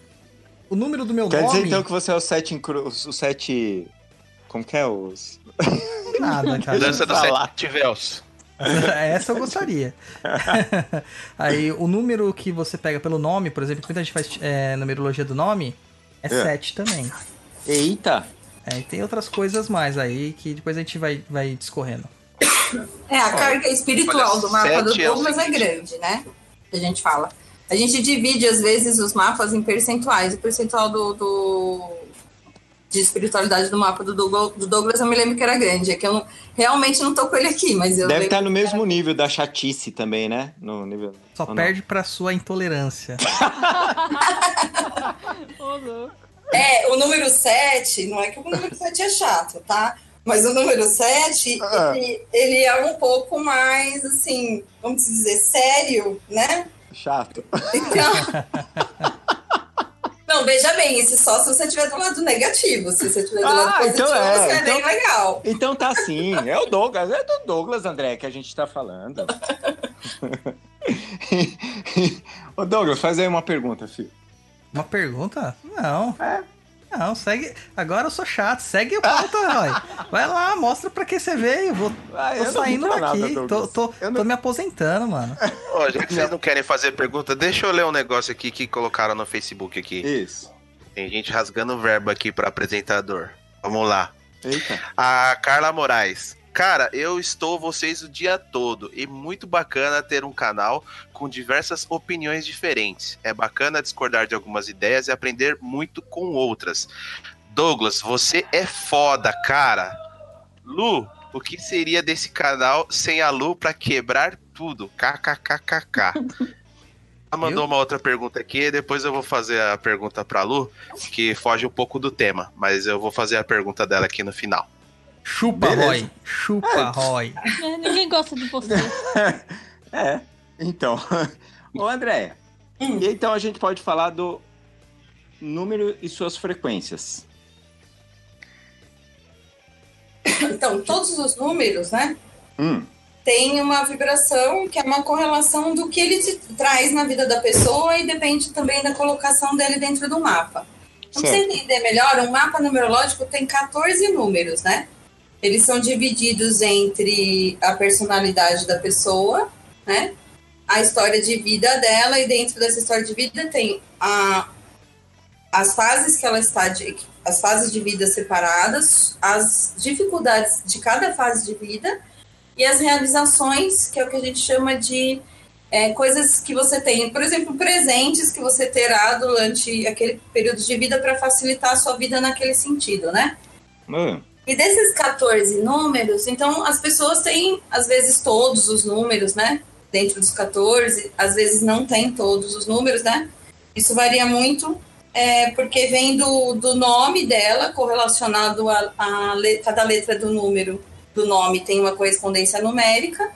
[0.69, 1.53] O número do meu Quer nome.
[1.53, 2.87] dizer então que você é o sete encru...
[2.87, 3.87] os sete.
[4.47, 4.85] Como que é?
[4.85, 5.39] Os.
[6.19, 6.79] Nada, cara.
[6.79, 7.47] Dança dos Falar.
[7.49, 8.23] sete véus.
[8.95, 9.93] Essa eu gostaria.
[11.37, 14.75] Aí, o número que você pega pelo nome, por exemplo, que muita gente faz é,
[14.75, 15.75] numerologia do nome,
[16.23, 16.43] é É.
[16.43, 17.11] 7 também.
[17.67, 18.25] Eita!
[18.65, 22.05] É, e tem outras coisas mais aí que depois a gente vai, vai discorrendo.
[23.09, 25.59] É, a carga espiritual olha, do mapa do é Douglas é seguinte.
[25.59, 26.25] grande, né?
[26.71, 27.29] Que a gente fala.
[27.69, 30.33] A gente divide, às vezes, os mapas em percentuais.
[30.33, 31.89] O percentual do, do-
[32.89, 35.91] de espiritualidade do mapa do Douglas, do Douglas eu me lembro que era grande.
[35.91, 38.47] É que eu não- realmente não tô com ele aqui, mas eu Deve estar no
[38.47, 40.53] que mesmo nível da chatice também, né?
[40.61, 41.13] No nível.
[41.33, 41.55] Só ou não?
[41.55, 43.17] perde pra sua intolerância.
[46.53, 49.95] É, o número 7, não é que o número 7 é chato, tá?
[50.23, 51.93] Mas o número 7, Ah.
[51.95, 56.67] ele, ele é um pouco mais, assim, vamos dizer, sério, né?
[56.93, 57.43] Chato.
[57.73, 58.11] Então...
[60.35, 62.91] Não, veja bem, isso só se você estiver do lado negativo.
[62.91, 65.41] Se você estiver do lado Ah, positivo, então é, você é então- bem legal.
[65.45, 66.33] Então tá sim.
[66.47, 67.09] É o Douglas.
[67.09, 69.25] É do Douglas, André, que a gente tá falando.
[72.55, 74.11] Ô, Douglas, faz aí uma pergunta, filho.
[74.73, 75.55] Uma pergunta?
[75.63, 76.15] Não.
[76.19, 76.43] É.
[76.97, 77.53] Não, segue.
[77.75, 78.59] Agora eu sou chato.
[78.61, 79.69] Segue o pauta, Roy.
[80.11, 81.73] Vai lá, mostra pra que você veio.
[81.73, 81.91] Vou...
[82.13, 83.19] Ah, Tô eu não saindo pra daqui.
[83.19, 85.37] nada, tô, tô, Eu tô não- me aposentando, mano.
[85.73, 88.67] Ó, já que vocês não querem fazer pergunta, deixa eu ler um negócio aqui que
[88.67, 90.01] colocaram no Facebook aqui.
[90.01, 90.53] Isso.
[90.93, 93.29] Tem gente rasgando o verbo aqui para apresentador.
[93.61, 94.11] Vamos lá.
[94.43, 94.79] Eita.
[94.95, 96.37] A Carla Moraes.
[96.55, 101.85] Cara, eu estou vocês o dia todo e muito bacana ter um canal com diversas
[101.89, 103.19] opiniões diferentes.
[103.21, 106.87] É bacana discordar de algumas ideias e aprender muito com outras.
[107.49, 109.93] Douglas, você é foda, cara.
[110.63, 114.89] Lu, o que seria desse canal sem a Lu pra quebrar tudo?
[114.97, 116.13] KKKKK.
[117.29, 120.71] Ela mandou uma outra pergunta aqui, depois eu vou fazer a pergunta pra Lu,
[121.11, 124.31] que foge um pouco do tema, mas eu vou fazer a pergunta dela aqui no
[124.31, 124.69] final.
[125.27, 125.85] Chupa, Beleza.
[125.87, 126.09] Roy.
[126.23, 127.33] Chupa, Roy.
[127.63, 128.75] É, ninguém gosta de você.
[129.91, 130.19] É,
[130.59, 130.99] então.
[131.73, 132.35] Ô, André.
[132.81, 132.99] Hum.
[133.01, 134.41] E então a gente pode falar do
[135.39, 137.25] número e suas frequências.
[140.41, 142.17] Então, todos os números, né?
[142.59, 142.83] Hum,
[143.23, 147.39] Tem uma vibração que é uma correlação do que ele te traz na vida da
[147.39, 150.67] pessoa e depende também da colocação dele dentro do mapa.
[151.09, 154.89] Então, pra você entender melhor, um mapa numerológico tem 14 números, né?
[155.41, 159.49] Eles são divididos entre a personalidade da pessoa,
[159.85, 160.13] né?
[160.67, 164.49] A história de vida dela, e dentro dessa história de vida tem a,
[165.51, 171.13] as fases que ela está de, as fases de vida separadas, as dificuldades de cada
[171.13, 171.99] fase de vida
[172.57, 175.21] e as realizações, que é o que a gente chama de
[175.71, 180.77] é, coisas que você tem, por exemplo, presentes que você terá durante aquele período de
[180.77, 183.37] vida para facilitar a sua vida naquele sentido, né?
[183.89, 189.61] hum, E desses 14 números, então as pessoas têm, às vezes, todos os números, né?
[189.91, 193.29] Dentro dos 14, às vezes não tem todos os números, né?
[193.75, 194.79] Isso varia muito,
[195.13, 200.83] é, porque vem do, do nome dela, correlacionado a, a le- cada letra do número
[201.13, 203.31] do nome tem uma correspondência numérica.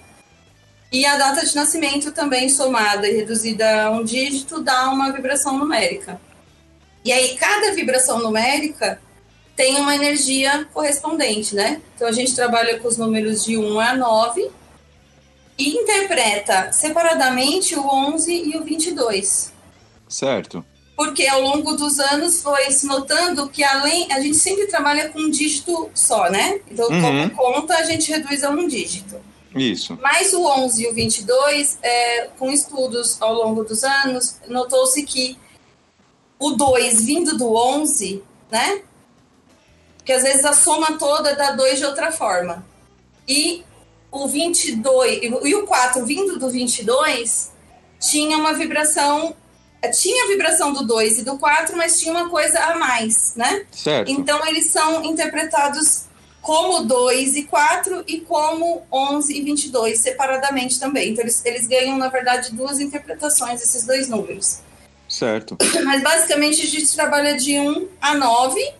[0.92, 5.58] E a data de nascimento também somada e reduzida a um dígito dá uma vibração
[5.58, 6.20] numérica.
[7.06, 9.00] E aí, cada vibração numérica
[9.60, 11.82] tem uma energia correspondente, né?
[11.94, 14.50] Então a gente trabalha com os números de 1 a 9
[15.58, 19.52] e interpreta separadamente o 11 e o 22.
[20.08, 20.64] certo.
[20.96, 25.20] Porque ao longo dos anos foi se notando que além a gente sempre trabalha com
[25.20, 26.62] um dígito só, né?
[26.72, 27.30] Então Uhum.
[27.30, 29.18] como conta a gente reduz a um dígito.
[29.54, 29.98] Isso.
[30.02, 35.38] Mas o 11 e o 22, é, com estudos ao longo dos anos, notou-se que
[36.40, 38.84] o 2 vindo do 11, né?
[40.10, 42.66] Que às vezes a soma toda dá 2 de outra forma.
[43.28, 43.64] E
[44.12, 47.52] o 22 e o 4 vindo do 22
[48.00, 49.36] tinha uma vibração
[49.94, 53.68] tinha a vibração do 2 e do 4, mas tinha uma coisa a mais, né?
[53.72, 54.10] Certo.
[54.10, 56.06] Então eles são interpretados
[56.42, 61.12] como 2 e 4 e como 11 e 22 separadamente também.
[61.12, 64.62] Então eles, eles ganham, na verdade, duas interpretações esses dois números.
[65.08, 65.56] Certo.
[65.86, 68.79] Mas basicamente a gente trabalha de 1 a 9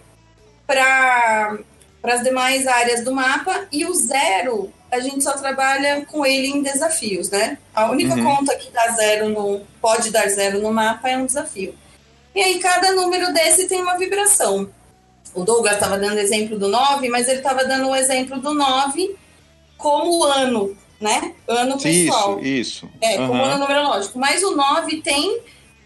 [0.70, 6.48] para as demais áreas do mapa e o zero a gente só trabalha com ele
[6.48, 7.58] em desafios, né?
[7.76, 8.24] A única Uhum.
[8.38, 11.76] conta que dá zero no pode dar zero no mapa é um desafio.
[12.34, 14.70] E aí cada número desse tem uma vibração.
[15.34, 19.16] O Douglas estava dando exemplo do 9, mas ele estava dando o exemplo do 9
[19.78, 21.34] como ano, né?
[21.48, 22.40] Ano pessoal.
[22.40, 22.90] Isso, isso.
[23.00, 23.44] É, como Aham.
[23.52, 24.18] ano numerológico.
[24.18, 25.40] Mas o 9 tem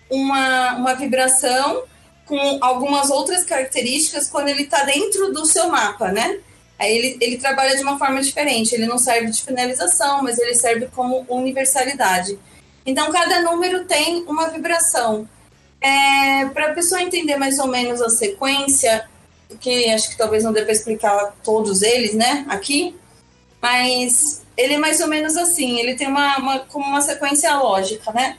[0.09, 1.83] uma, uma vibração
[2.25, 6.39] com algumas outras características quando ele está dentro do seu mapa, né?
[6.79, 8.73] Aí ele, ele trabalha de uma forma diferente.
[8.73, 12.37] Ele não serve de finalização, mas ele serve como universalidade.
[12.85, 15.27] Então, cada número tem uma vibração.
[15.79, 19.07] É, Para a pessoa entender mais ou menos a sequência,
[19.59, 22.95] que acho que talvez não para explicar todos eles, né, aqui,
[23.61, 28.11] mas ele é mais ou menos assim, ele tem uma, uma como uma sequência lógica,
[28.11, 28.37] né?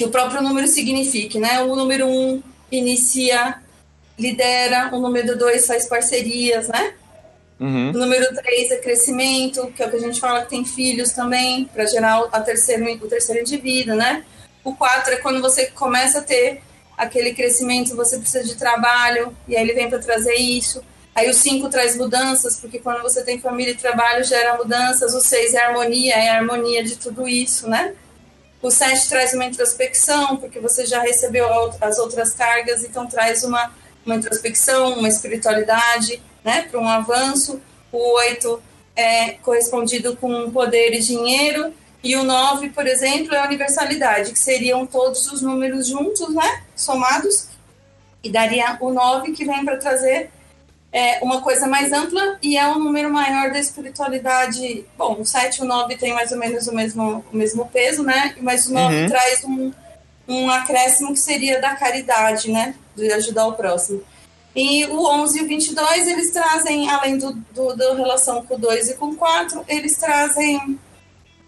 [0.00, 1.60] Que o próprio número signifique, né?
[1.60, 3.56] O número 1 um inicia,
[4.18, 6.94] lidera, o número 2 faz parcerias, né?
[7.60, 7.90] Uhum.
[7.90, 11.12] O número 3 é crescimento, que é o que a gente fala que tem filhos
[11.12, 14.24] também, para gerar a terceiro, o terceiro indivíduo, né?
[14.64, 16.62] O 4 é quando você começa a ter
[16.96, 20.82] aquele crescimento, você precisa de trabalho, e aí ele vem para trazer isso.
[21.14, 25.14] Aí o 5 traz mudanças, porque quando você tem família e trabalho, gera mudanças.
[25.14, 27.92] O 6 é harmonia, é a harmonia de tudo isso, né?
[28.62, 31.46] O 7 traz uma introspecção, porque você já recebeu
[31.80, 33.72] as outras cargas, então traz uma,
[34.04, 36.62] uma introspecção, uma espiritualidade, né?
[36.70, 37.60] Para um avanço.
[37.90, 38.62] O 8
[38.94, 41.72] é correspondido com poder e dinheiro.
[42.02, 46.62] E o 9, por exemplo, é a universalidade, que seriam todos os números juntos, né?
[46.76, 47.48] Somados.
[48.22, 50.30] E daria o 9 que vem para trazer
[50.92, 54.84] é, uma coisa mais ampla e é um número maior da espiritualidade.
[54.98, 58.02] Bom, o 7 e o 9 tem mais ou menos o mesmo, o mesmo peso,
[58.02, 58.34] né?
[58.40, 59.08] Mas o 9 Uhum.
[59.08, 59.72] traz um,
[60.26, 62.74] um acréscimo que seria da caridade, né?
[62.96, 64.02] De ajudar o próximo.
[64.54, 68.58] E o 11 e o 22, eles trazem, além do, do, da relação com o
[68.58, 70.76] 2 e com o 4, eles trazem,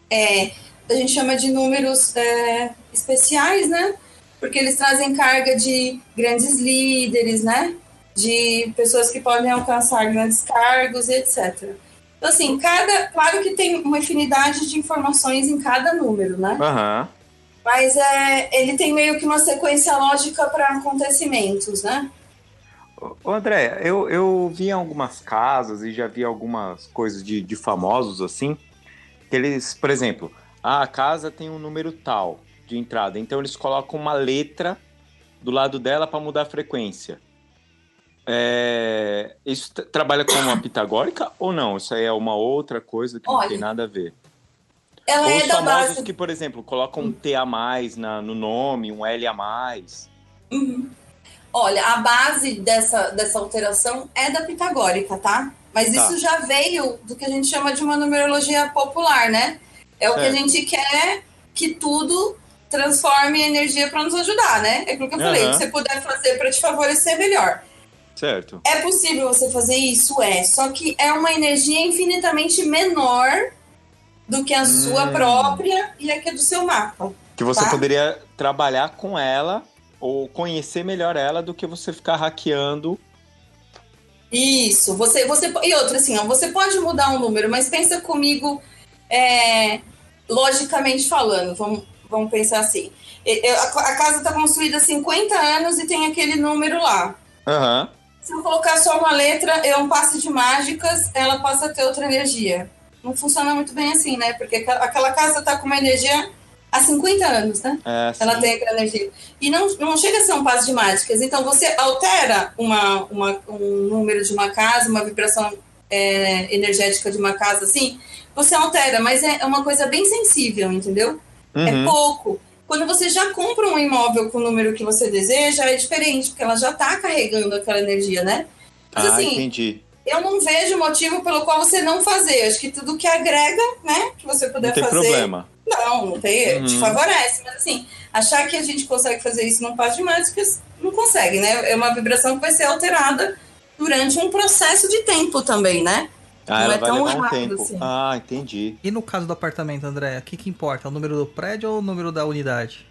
[0.08, 0.52] é,
[0.88, 3.94] a gente chama de números é, especiais, né?
[4.38, 7.74] Porque eles trazem carga de grandes líderes, né?
[8.14, 11.74] De pessoas que podem alcançar grandes cargos e etc.
[12.18, 13.08] Então, assim, cada.
[13.08, 16.56] Claro que tem uma infinidade de informações em cada número, né?
[16.60, 17.08] Aham.
[17.64, 22.10] Mas é, ele tem meio que uma sequência lógica para acontecimentos, né?
[23.24, 28.20] Ô, André, eu, eu vi algumas casas e já vi algumas coisas de, de famosos
[28.20, 28.56] assim,
[29.28, 30.30] que eles, por exemplo,
[30.62, 34.78] ah, a casa tem um número tal de entrada, então eles colocam uma letra
[35.40, 37.20] do lado dela para mudar a frequência.
[38.26, 41.76] É, isso trabalha como uma pitagórica ou não?
[41.76, 44.14] Isso aí é uma outra coisa que não Olha, tem nada a ver.
[45.06, 46.02] Ela Ou é os da base.
[46.02, 50.08] que, por exemplo, colocam um T a mais na, no nome, um L a mais.
[50.52, 50.88] Uhum.
[51.52, 55.52] Olha, a base dessa, dessa alteração é da pitagórica, tá?
[55.74, 56.02] Mas Tá.
[56.06, 59.58] isso já veio do que a gente chama de uma numerologia popular, né?
[59.98, 62.36] É o que a gente quer que tudo
[62.70, 64.84] transforme em energia para nos ajudar, né?
[64.86, 65.52] É aquilo que eu falei, o Aham.
[65.58, 67.62] que você puder fazer para te favorecer, melhor.
[68.14, 68.60] Certo.
[68.66, 70.20] É possível você fazer isso?
[70.22, 70.42] É.
[70.44, 73.30] Só que é uma energia infinitamente menor
[74.28, 75.12] do que a sua Hum.
[75.12, 77.12] própria e a que é do seu mapa.
[77.36, 77.70] Que você Tá.
[77.70, 79.62] poderia trabalhar com ela
[80.00, 82.98] ou conhecer melhor ela do que você ficar hackeando.
[84.30, 88.62] Isso, você, você e outra assim, ó, você pode mudar um número, mas pensa comigo,
[89.10, 89.80] é,
[90.28, 92.90] logicamente falando, vamos, vamos pensar assim.
[93.26, 97.14] Eu- A, a casa está construída há 50 anos e tem aquele número lá.
[97.46, 97.90] Aham.
[98.22, 101.82] Se eu colocar só uma letra, é um passe de mágicas, ela passa a ter
[101.84, 102.70] outra energia.
[103.02, 104.32] Não funciona muito bem assim, né?
[104.34, 106.30] Porque aquela- casa está com uma energia
[106.70, 107.78] há 50 anos, né?
[107.84, 109.10] É, Ela tem aquela energia.
[109.40, 111.20] E não, não chega a ser um passo de mágicas.
[111.20, 115.52] Então, você altera uma, uma- um número de uma casa, uma vibração
[115.94, 118.00] é, energética de uma casa, assim,
[118.34, 121.20] você altera, mas é uma coisa bem sensível, entendeu?
[121.54, 121.84] É Uhum.
[121.84, 122.40] pouco.
[122.72, 126.42] Quando você já compra um imóvel com o número que você deseja, é diferente, porque
[126.42, 128.46] ela já está carregando aquela energia, né?
[128.94, 129.82] Mas Ah, assim, entendi.
[130.06, 132.46] eu não vejo motivo pelo qual você não fazer.
[132.46, 134.96] Acho que tudo que agrega, né, que você puder Não tem fazer.
[134.96, 135.46] problema.
[135.68, 136.80] Não, não tem, te Uhum.
[136.80, 137.42] favorece.
[137.44, 140.40] Mas assim, achar que a gente consegue fazer isso num passo de mágica,
[140.80, 141.70] não consegue, né?
[141.70, 143.38] É uma vibração que vai ser alterada
[143.78, 146.08] durante um processo de tempo também, né?
[146.46, 147.62] Ah, Não ela é tão um rápido tempo.
[147.62, 147.78] assim.
[147.80, 148.76] Ah, entendi.
[148.82, 150.88] E no caso do apartamento, André, o que, que importa?
[150.88, 152.86] O número do prédio ou o número da unidade?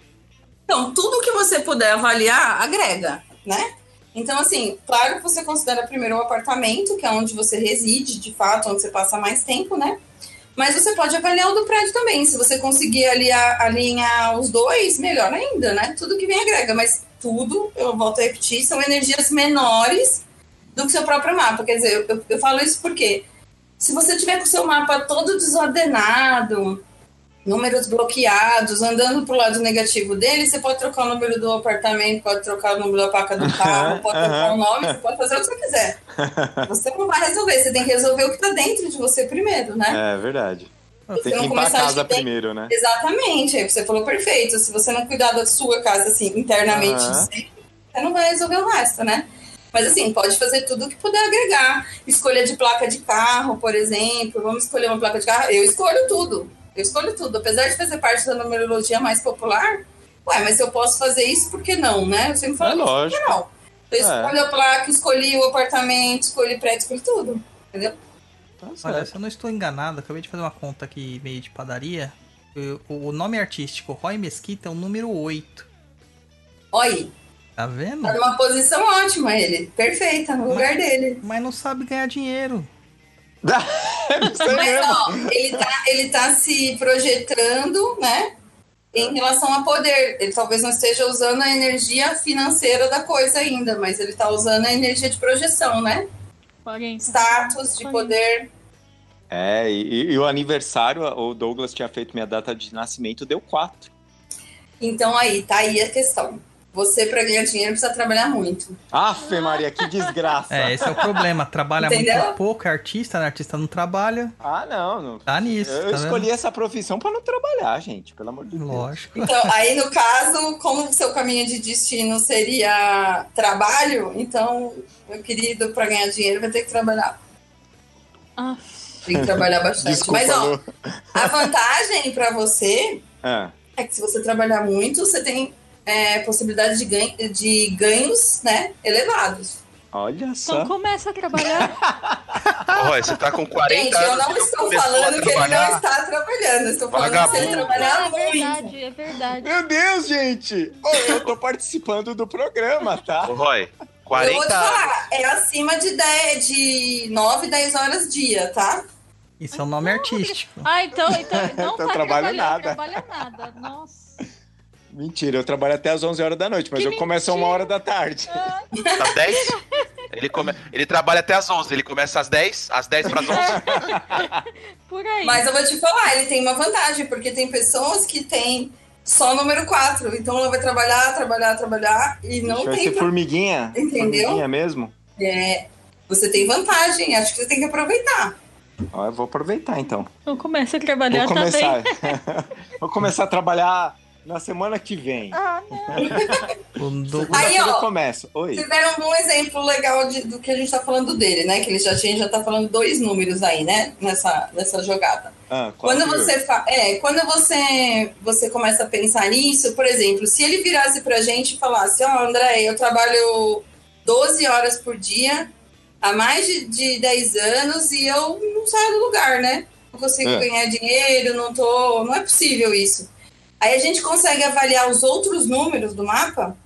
[0.63, 3.73] Então, tudo que você puder avaliar, agrega, né?
[4.15, 8.33] Então, assim, claro que você considera primeiro o apartamento, que é onde você reside, de
[8.33, 9.97] fato, onde você passa mais tempo, né?
[10.55, 12.25] Mas você pode avaliar o do prédio também.
[12.25, 15.95] Se você conseguir aliar, alinhar os dois, melhor ainda, né?
[15.97, 20.23] Tudo que vem agrega, mas tudo, eu volto a repetir, são energias menores
[20.75, 21.63] do que seu próprio mapa.
[21.63, 23.23] Quer dizer, eu, eu falo isso porque
[23.81, 26.83] se você tiver com o seu mapa todo desordenado,
[27.43, 32.43] números bloqueados, andando pro lado negativo dele, você pode trocar o número do apartamento, pode
[32.43, 35.39] trocar o número da placa do carro, pode trocar o nome, você pode fazer o
[35.39, 35.97] que você quiser.
[36.69, 39.75] Você não vai resolver, você tem que resolver o que tá dentro de você primeiro,
[39.75, 40.13] né?
[40.15, 40.69] É verdade.
[41.09, 42.67] Se Tem que limpar a casa de primeiro, né?
[42.69, 44.59] Exatamente, você falou perfeito.
[44.59, 47.51] Se você não cuidar da sua casa, assim, internamente, sempre,
[47.91, 49.25] você não vai resolver o resto, né?
[49.73, 51.87] Mas assim, pode fazer tudo que puder agregar.
[52.05, 54.41] Escolha de placa de carro, por exemplo.
[54.41, 55.49] Vamos escolher uma placa de carro.
[55.49, 56.51] Eu escolho tudo.
[56.75, 57.37] Eu escolho tudo.
[57.37, 59.79] Apesar de fazer parte da numerologia mais popular,
[60.27, 62.31] ué, mas se eu posso fazer isso, por que não, né?
[62.31, 63.29] Eu sempre falo, É por que lógico.
[63.29, 63.47] não?
[63.91, 64.01] Eu É.
[64.01, 67.43] escolho a placa, escolhi o apartamento, escolhi prédio, escolhi tudo.
[67.69, 67.93] Entendeu?
[68.59, 71.49] Tá Olha, se eu não estou enganado, acabei de fazer uma conta aqui meio de
[71.49, 72.11] padaria.
[72.89, 75.65] O nome artístico Roy Mesquita é o número 8.
[76.71, 77.11] Olha aí,
[77.55, 78.03] Tá vendo?
[78.03, 79.71] tá numa posição ótima ele.
[79.75, 81.19] Perfeita, no lugar dele.
[81.21, 82.65] Mas não sabe ganhar dinheiro.
[83.43, 83.55] Não
[84.35, 88.35] sei Mas, ó, ele tá, ele tá se projetando, né?
[88.93, 90.17] Em relação a poder.
[90.19, 94.65] Ele talvez não esteja usando a energia financeira da coisa ainda, mas ele tá usando
[94.65, 96.07] a energia de projeção, né?
[96.63, 97.03] 40.
[97.03, 97.91] Status, de 40.
[97.91, 98.51] poder.
[99.29, 103.91] É, e, e o aniversário, o Douglas tinha feito minha data de nascimento, deu quatro.
[104.79, 106.39] Então aí, tá aí a questão.
[106.73, 108.77] Você, para ganhar dinheiro, precisa trabalhar muito.
[108.89, 110.55] Afe Maria, que desgraça.
[110.55, 111.45] É, esse é o problema.
[111.45, 112.15] Trabalha Entendeu?
[112.23, 113.25] muito pouco, é artista, né?
[113.25, 114.31] Artista não trabalha.
[114.39, 115.01] Ah, não.
[115.01, 115.19] não.
[115.19, 115.69] Tá nisso.
[115.69, 116.33] Eu tá escolhi vendo?
[116.33, 118.69] essa profissão pra não trabalhar, gente, pelo amor de Deus.
[118.69, 119.19] Lógico.
[119.19, 124.73] Então, aí no caso, como o seu caminho de destino seria trabalho, então,
[125.09, 127.21] meu querido, para ganhar dinheiro vai ter que trabalhar.
[128.37, 128.55] Ah,
[129.05, 129.91] Tem que trabalhar bastante.
[129.93, 130.57] Desculpa, Mas, ó,
[131.13, 133.49] a vantagem para você É.
[133.75, 135.53] é que se você trabalhar muito, você tem
[135.85, 139.59] é, possibilidade de, ganho, de ganhos né, elevados.
[139.93, 140.65] Olha então só.
[140.65, 141.75] começa a trabalhar.
[142.87, 144.09] Roy, você tá com 40 Gente, anos.
[144.09, 146.61] eu não estou falando que ele não está trabalhando.
[146.67, 147.57] eu Estou falando que ele Vagabundo.
[147.57, 148.31] trabalhar é muito.
[148.31, 149.41] verdade, é verdade.
[149.41, 150.71] Meu Deus, gente!
[151.09, 153.29] Eu tô participando do programa, tá?
[153.29, 154.47] Ô, Roy, Eu vou te 40 anos.
[154.69, 158.85] falar, é acima de, 10, de 9, 10 horas dia, tá?
[159.41, 160.53] Isso é o nome artístico.
[160.63, 162.61] Ah, então, então não Então tá trabalha nada.
[162.75, 163.53] trabalha nada.
[163.59, 164.00] Nossa.
[164.93, 167.47] Mentira, eu trabalho até às 11 horas da noite, mas Que eu começo a uma
[167.47, 168.29] hora da tarde.
[169.01, 169.47] Às 10?
[170.11, 170.53] Ele, come...
[170.73, 171.73] ele trabalha até às 11.
[171.73, 173.39] Ele começa às 10, às 10 para as 11.
[174.89, 175.25] Por aí.
[175.25, 178.71] Mas eu vou te falar, ele tem uma vantagem, porque tem pessoas que têm
[179.03, 180.13] só número 4.
[180.17, 182.83] Então ela vai trabalhar, trabalhar, trabalhar e não Vai tem.
[182.91, 183.71] ser formiguinha?
[183.75, 184.23] Entendeu?
[184.23, 184.93] Formiguinha mesmo?
[185.19, 185.67] É,
[186.09, 188.35] você tem vantagem, acho que você tem que aproveitar.
[188.91, 190.05] Ó, eu vou aproveitar então.
[190.21, 191.51] Então começa a trabalhar Vou também.
[191.51, 191.83] começar.
[192.79, 195.31] vou começar a trabalhar na semana que vem.
[195.33, 197.27] Ah, não.
[197.33, 198.29] Aí, ó, eu começo.
[198.33, 198.55] Oi.
[198.55, 201.59] Deram um bom exemplo legal de- do que a gente tá falando dele, né?
[201.59, 203.93] Que ele já, a gente já tá falando dois números aí, né?
[203.99, 205.33] Nessa, nessa jogada.
[205.49, 206.63] Ah, Quando você fa...
[206.67, 211.55] é, quando você você começa a pensar nisso, por exemplo, se ele virasse pra gente
[211.55, 213.61] e falasse, ó, André, eu trabalho
[214.05, 215.51] 12 horas por dia
[216.01, 219.65] há mais de, de 10 anos e eu não saio do lugar, né?
[219.91, 220.39] Não consigo É.
[220.39, 222.05] ganhar dinheiro, não tô.
[222.05, 223.09] Não é possível isso.
[223.61, 226.57] Aí a gente consegue avaliar os outros números do mapa,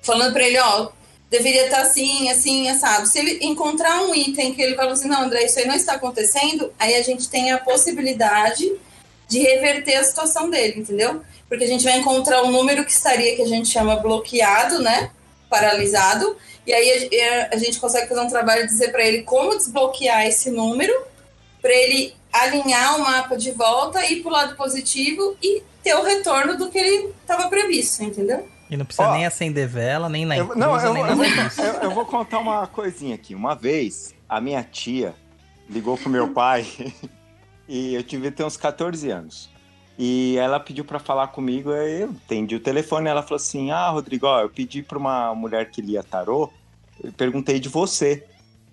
[0.00, 0.88] falando pra ele, ó,
[1.28, 3.06] deveria estar assim, assim, assado.
[3.06, 5.92] Se ele encontrar um item que ele fala assim, não, André, isso aí não está
[5.92, 8.72] acontecendo, aí a gente tem a possibilidade
[9.28, 11.20] de reverter a situação dele, entendeu?
[11.46, 15.10] Porque a gente vai encontrar um número que estaria, que a gente chama bloqueado, né?
[15.50, 16.38] Paralisado.
[16.66, 20.26] E aí a, a gente consegue fazer um trabalho de dizer para ele como desbloquear
[20.26, 20.94] esse número,
[21.60, 26.02] para ele alinhar o mapa de volta, ir para o lado positivo e ter o
[26.02, 28.48] retorno do que ele estava previsto, entendeu?
[28.70, 31.16] E não precisa Ó, nem acender vela, nem na Eu, inclusa, não, eu, nem eu,
[31.16, 31.24] vou-
[31.64, 33.34] eu- eu vou contar uma coisinha aqui.
[33.34, 35.14] Uma vez, a minha tia
[35.68, 36.66] ligou pro meu pai
[37.68, 39.50] e eu tive ter uns 14 anos.
[39.98, 43.08] E ela pediu para falar comigo, aí eu atendi o telefone.
[43.10, 46.50] Ela falou assim: Ah, Rodrigo, ó, eu pedi para uma mulher que lia tarô,
[47.04, 48.26] eu perguntei de você.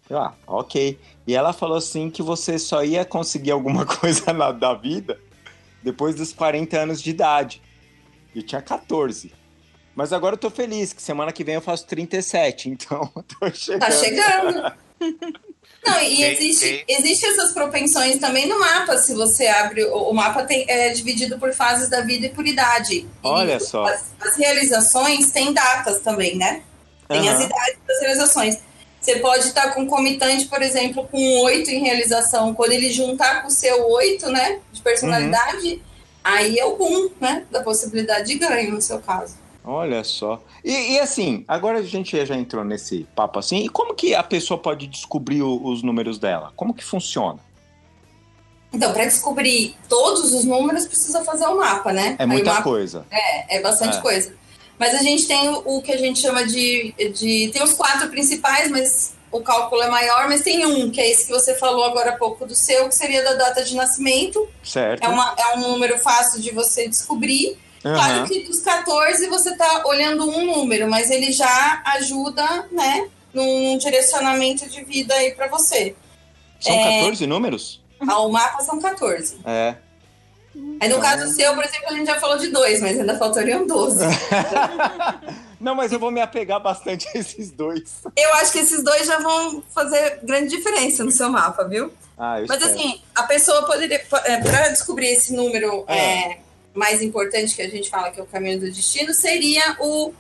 [0.10, 0.98] Ah, ok.
[1.30, 5.20] E ela falou assim que você só ia conseguir alguma coisa na, da vida
[5.84, 7.62] depois dos 40 anos de idade.
[8.36, 9.32] Eu tinha 14.
[9.96, 13.06] Mas agora eu tô feliz, que semana que vem eu faço 37, então
[13.40, 13.80] tô chegando.
[13.80, 14.74] Tá chegando.
[15.86, 18.98] Não, e existe, existe essas propensões também no mapa.
[18.98, 22.48] Se você abre, o, o mapa tem, é dividido por fases da vida e por
[22.48, 23.02] idade.
[23.02, 23.86] E Olha só.
[23.86, 26.64] As, as realizações têm datas também, né?
[27.08, 27.46] Tem as Aham.
[27.46, 28.69] idades das realizações.
[29.00, 32.54] Você pode estar concomitante, por exemplo, com oito em realização.
[32.54, 34.60] Quando ele juntar com o seu oito, né?
[34.74, 35.80] De personalidade, Uhum.
[36.24, 37.46] aí é o boom, né?
[37.50, 39.36] Da possibilidade de ganho, no seu caso.
[39.64, 40.42] Olha só.
[40.66, 43.60] E, e assim, agora a gente já entrou nesse papo assim.
[43.64, 46.52] E como que a pessoa pode descobrir o- os números dela?
[46.56, 47.40] Como que funciona?
[48.72, 52.16] Então, para descobrir todos os números, precisa fazer um mapa, né?
[52.20, 53.06] É o muita mapa coisa.
[53.10, 54.02] É, é bastante É.
[54.02, 54.34] coisa.
[54.80, 57.50] Mas a gente tem o, o que a gente chama de, de.
[57.52, 61.26] Tem os quatro principais, mas o cálculo é maior, mas tem um, que é esse
[61.28, 64.48] que você falou agora há pouco do seu, que seria da data de nascimento.
[64.64, 65.04] Certo?
[65.04, 67.58] É, uma, é um número fácil de você descobrir.
[67.82, 68.28] Claro Aham.
[68.28, 74.68] que dos 14 você está olhando um número, mas ele já ajuda, né, num direcionamento
[74.70, 75.96] de vida aí para você.
[76.60, 77.00] São É.
[77.00, 77.82] 14 números?
[78.02, 79.38] Ah, O mapa são 14.
[79.46, 79.76] É.
[80.56, 83.18] Aí no Então- caso seu, por exemplo, a gente já falou de dois, mas ainda
[83.18, 84.00] faltariam 12.
[85.60, 88.02] Não, mas eu vou me apegar bastante a esses dois.
[88.16, 91.92] Eu acho que esses dois já vão fazer grande diferença no seu mapa, viu?
[92.18, 92.66] Ah, Mas espero.
[92.80, 95.98] assim, a pessoa poderia, para descobrir esse número É.
[96.34, 96.40] é,
[96.74, 100.14] mais importante que a gente fala que é o caminho do destino, seria o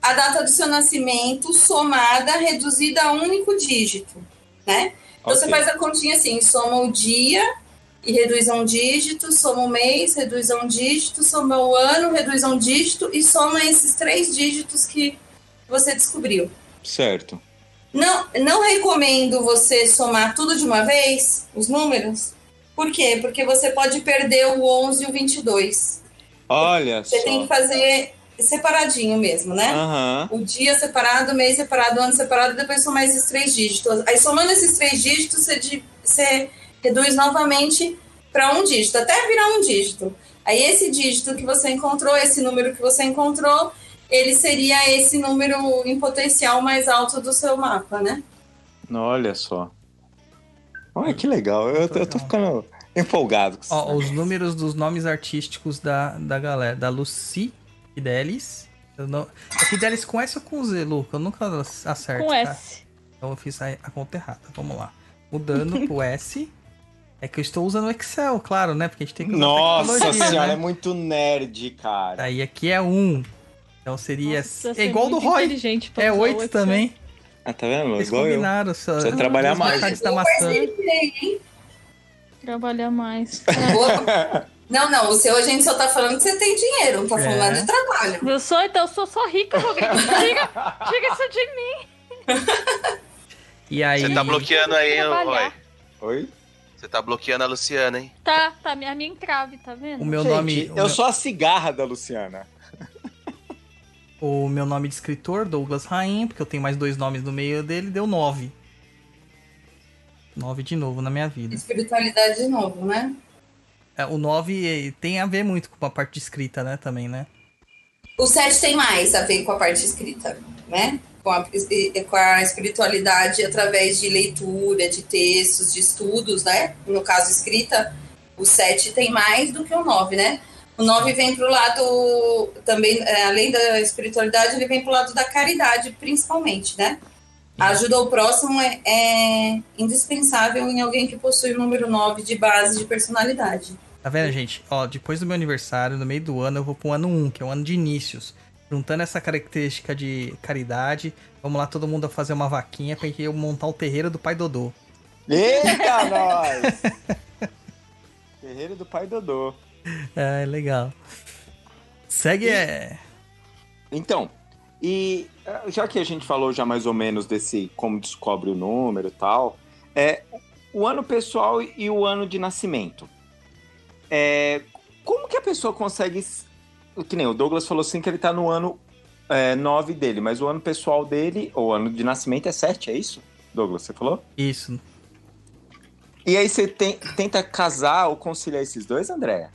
[0.00, 4.24] a data do seu nascimento somada, reduzida a um único dígito,
[4.64, 4.92] né?
[5.20, 5.50] Então você Ok.
[5.50, 7.42] faz a continha assim, soma o dia
[8.08, 12.10] e reduz a um dígito, soma o mês, reduz a um dígito, soma o ano,
[12.10, 15.18] reduz a um dígito e soma esses três dígitos que
[15.68, 16.50] você descobriu.
[16.82, 17.38] Certo.
[17.92, 22.32] Não, não recomendo você somar tudo de uma vez, os números.
[22.74, 23.18] Por quê?
[23.20, 26.02] Porque você pode perder o 11 e o 22.
[26.48, 27.24] Olha Você só.
[27.24, 29.70] tem que fazer separadinho mesmo, né?
[29.70, 30.28] Aham.
[30.32, 34.02] O dia separado, o mês separado, o ano separado, depois somar esses três dígitos.
[34.06, 36.50] Aí somando esses três dígitos, você, você
[36.82, 37.98] reduz novamente
[38.32, 40.14] para um dígito, até virar um dígito.
[40.44, 43.72] Aí esse dígito que você encontrou, esse número que você encontrou,
[44.10, 48.22] ele seria esse número em potencial mais alto do seu mapa, né?
[48.90, 49.70] Olha só.
[50.94, 51.68] Olha que legal.
[51.68, 52.64] Eu, eu tô ficando
[52.96, 53.74] empolgado com isso.
[53.74, 56.74] Ó, os números dos nomes artísticos da, da galera.
[56.74, 57.52] Da Lucy
[57.94, 58.68] Fidelis.
[58.96, 59.26] Eu não...
[59.60, 61.16] É Fidelis com S ou com Z, Luca?
[61.16, 62.24] Eu nunca acerto.
[62.24, 62.36] Com tá?
[62.38, 62.86] S.
[63.16, 64.40] Então eu fiz a, a conta errada.
[64.54, 64.92] Vamos lá.
[65.30, 66.50] Mudando pro S.
[67.20, 68.86] É que eu estou usando o Excel, claro, né?
[68.88, 70.52] Porque a gente tem que usar Nossa tecnologia, senhora, né?
[70.52, 72.22] é muito nerd, cara.
[72.22, 73.22] Aí aqui é 1.
[73.82, 74.38] Então seria.
[74.38, 75.44] Nossa, você é igual do Roy.
[75.96, 76.48] É usar o 8 Excel.
[76.48, 76.94] também.
[77.44, 77.94] Ah, tá vendo?
[77.96, 78.30] Eles Igual eu.
[78.32, 78.74] combinaram.
[78.74, 80.00] Só, Precisa trabalhar mais.
[80.00, 80.50] da maçã.
[82.40, 83.42] Trabalhar mais.
[84.70, 87.16] Não, não, o seu a gente só tá falando que você tem dinheiro, não tá
[87.16, 87.60] falando É.
[87.62, 88.20] de trabalho.
[88.28, 89.94] Eu sou, então, eu sou só rica, Rodrigo.
[89.96, 90.50] Diga,
[90.90, 92.38] diga isso de mim.
[93.70, 94.02] E aí.
[94.02, 95.00] Você tá bloqueando aí.
[95.00, 95.52] Roy?
[96.02, 96.28] Oi?
[96.78, 98.12] Você tá bloqueando a Luciana, hein?
[98.22, 100.00] Tá, tá, minha, minha entrave, tá vendo?
[100.00, 100.62] O meu Gente, nome.
[100.62, 102.46] o eu meu- sou a cigarra da Luciana.
[104.20, 107.62] O meu nome de escritor, Douglas Rain, porque eu tenho mais dois nomes no meio
[107.62, 108.50] dele, deu 9.
[110.34, 111.54] 9 de novo na minha vida.
[111.54, 113.14] Espiritualidade de novo, né?
[113.96, 116.76] É, o 9 tem a ver muito com a parte de escrita, né?
[116.76, 117.28] Também, né?
[118.18, 120.98] O 7 tem mais a ver com a parte escrita, né?
[121.22, 126.74] Com a, com a espiritualidade através de leitura, de textos, de estudos, né?
[126.86, 127.94] No caso, escrita,
[128.36, 130.40] o 7 tem mais do que o 9, né?
[130.76, 134.92] O 9 vem para o lado, também, é, além da espiritualidade, ele vem para o
[134.92, 136.98] lado da caridade, principalmente, né?
[137.58, 142.36] A ajuda ao próximo é, é indispensável em alguém que possui o número 9 de
[142.36, 143.76] base de personalidade.
[144.00, 144.62] Tá vendo, gente?
[144.70, 147.42] Ó, depois do meu aniversário, no meio do ano, eu vou pro ano 1, que
[147.42, 148.32] é o ano de inícios.
[148.70, 153.66] Juntando essa característica de caridade, vamos lá todo mundo fazer uma vaquinha pra eu montar
[153.66, 154.72] o terreiro do pai Dodô.
[155.28, 157.50] Eita, nós!
[158.42, 159.54] Guerreiro do pai Dodô.
[160.14, 160.92] É, legal.
[162.08, 162.98] Segue, é...
[163.90, 164.30] Então,
[164.82, 168.54] e eh, já que a gente falou já mais ou menos desse como descobre o
[168.54, 169.58] número e tal,
[169.94, 170.22] é
[170.72, 173.08] o ano pessoal e o ano de nascimento.
[174.10, 174.62] É,
[175.04, 176.24] como que a pessoa consegue.
[177.04, 178.78] Que nem o Douglas falou assim que ele tá no ano
[179.58, 183.20] 9 dele, mas o ano pessoal dele, ou ano de nascimento é 7, é isso?
[183.52, 184.22] Douglas, você falou?
[184.36, 184.78] Isso.
[186.26, 189.50] E aí você tem- tenta casar ou conciliar esses dois, Andréia?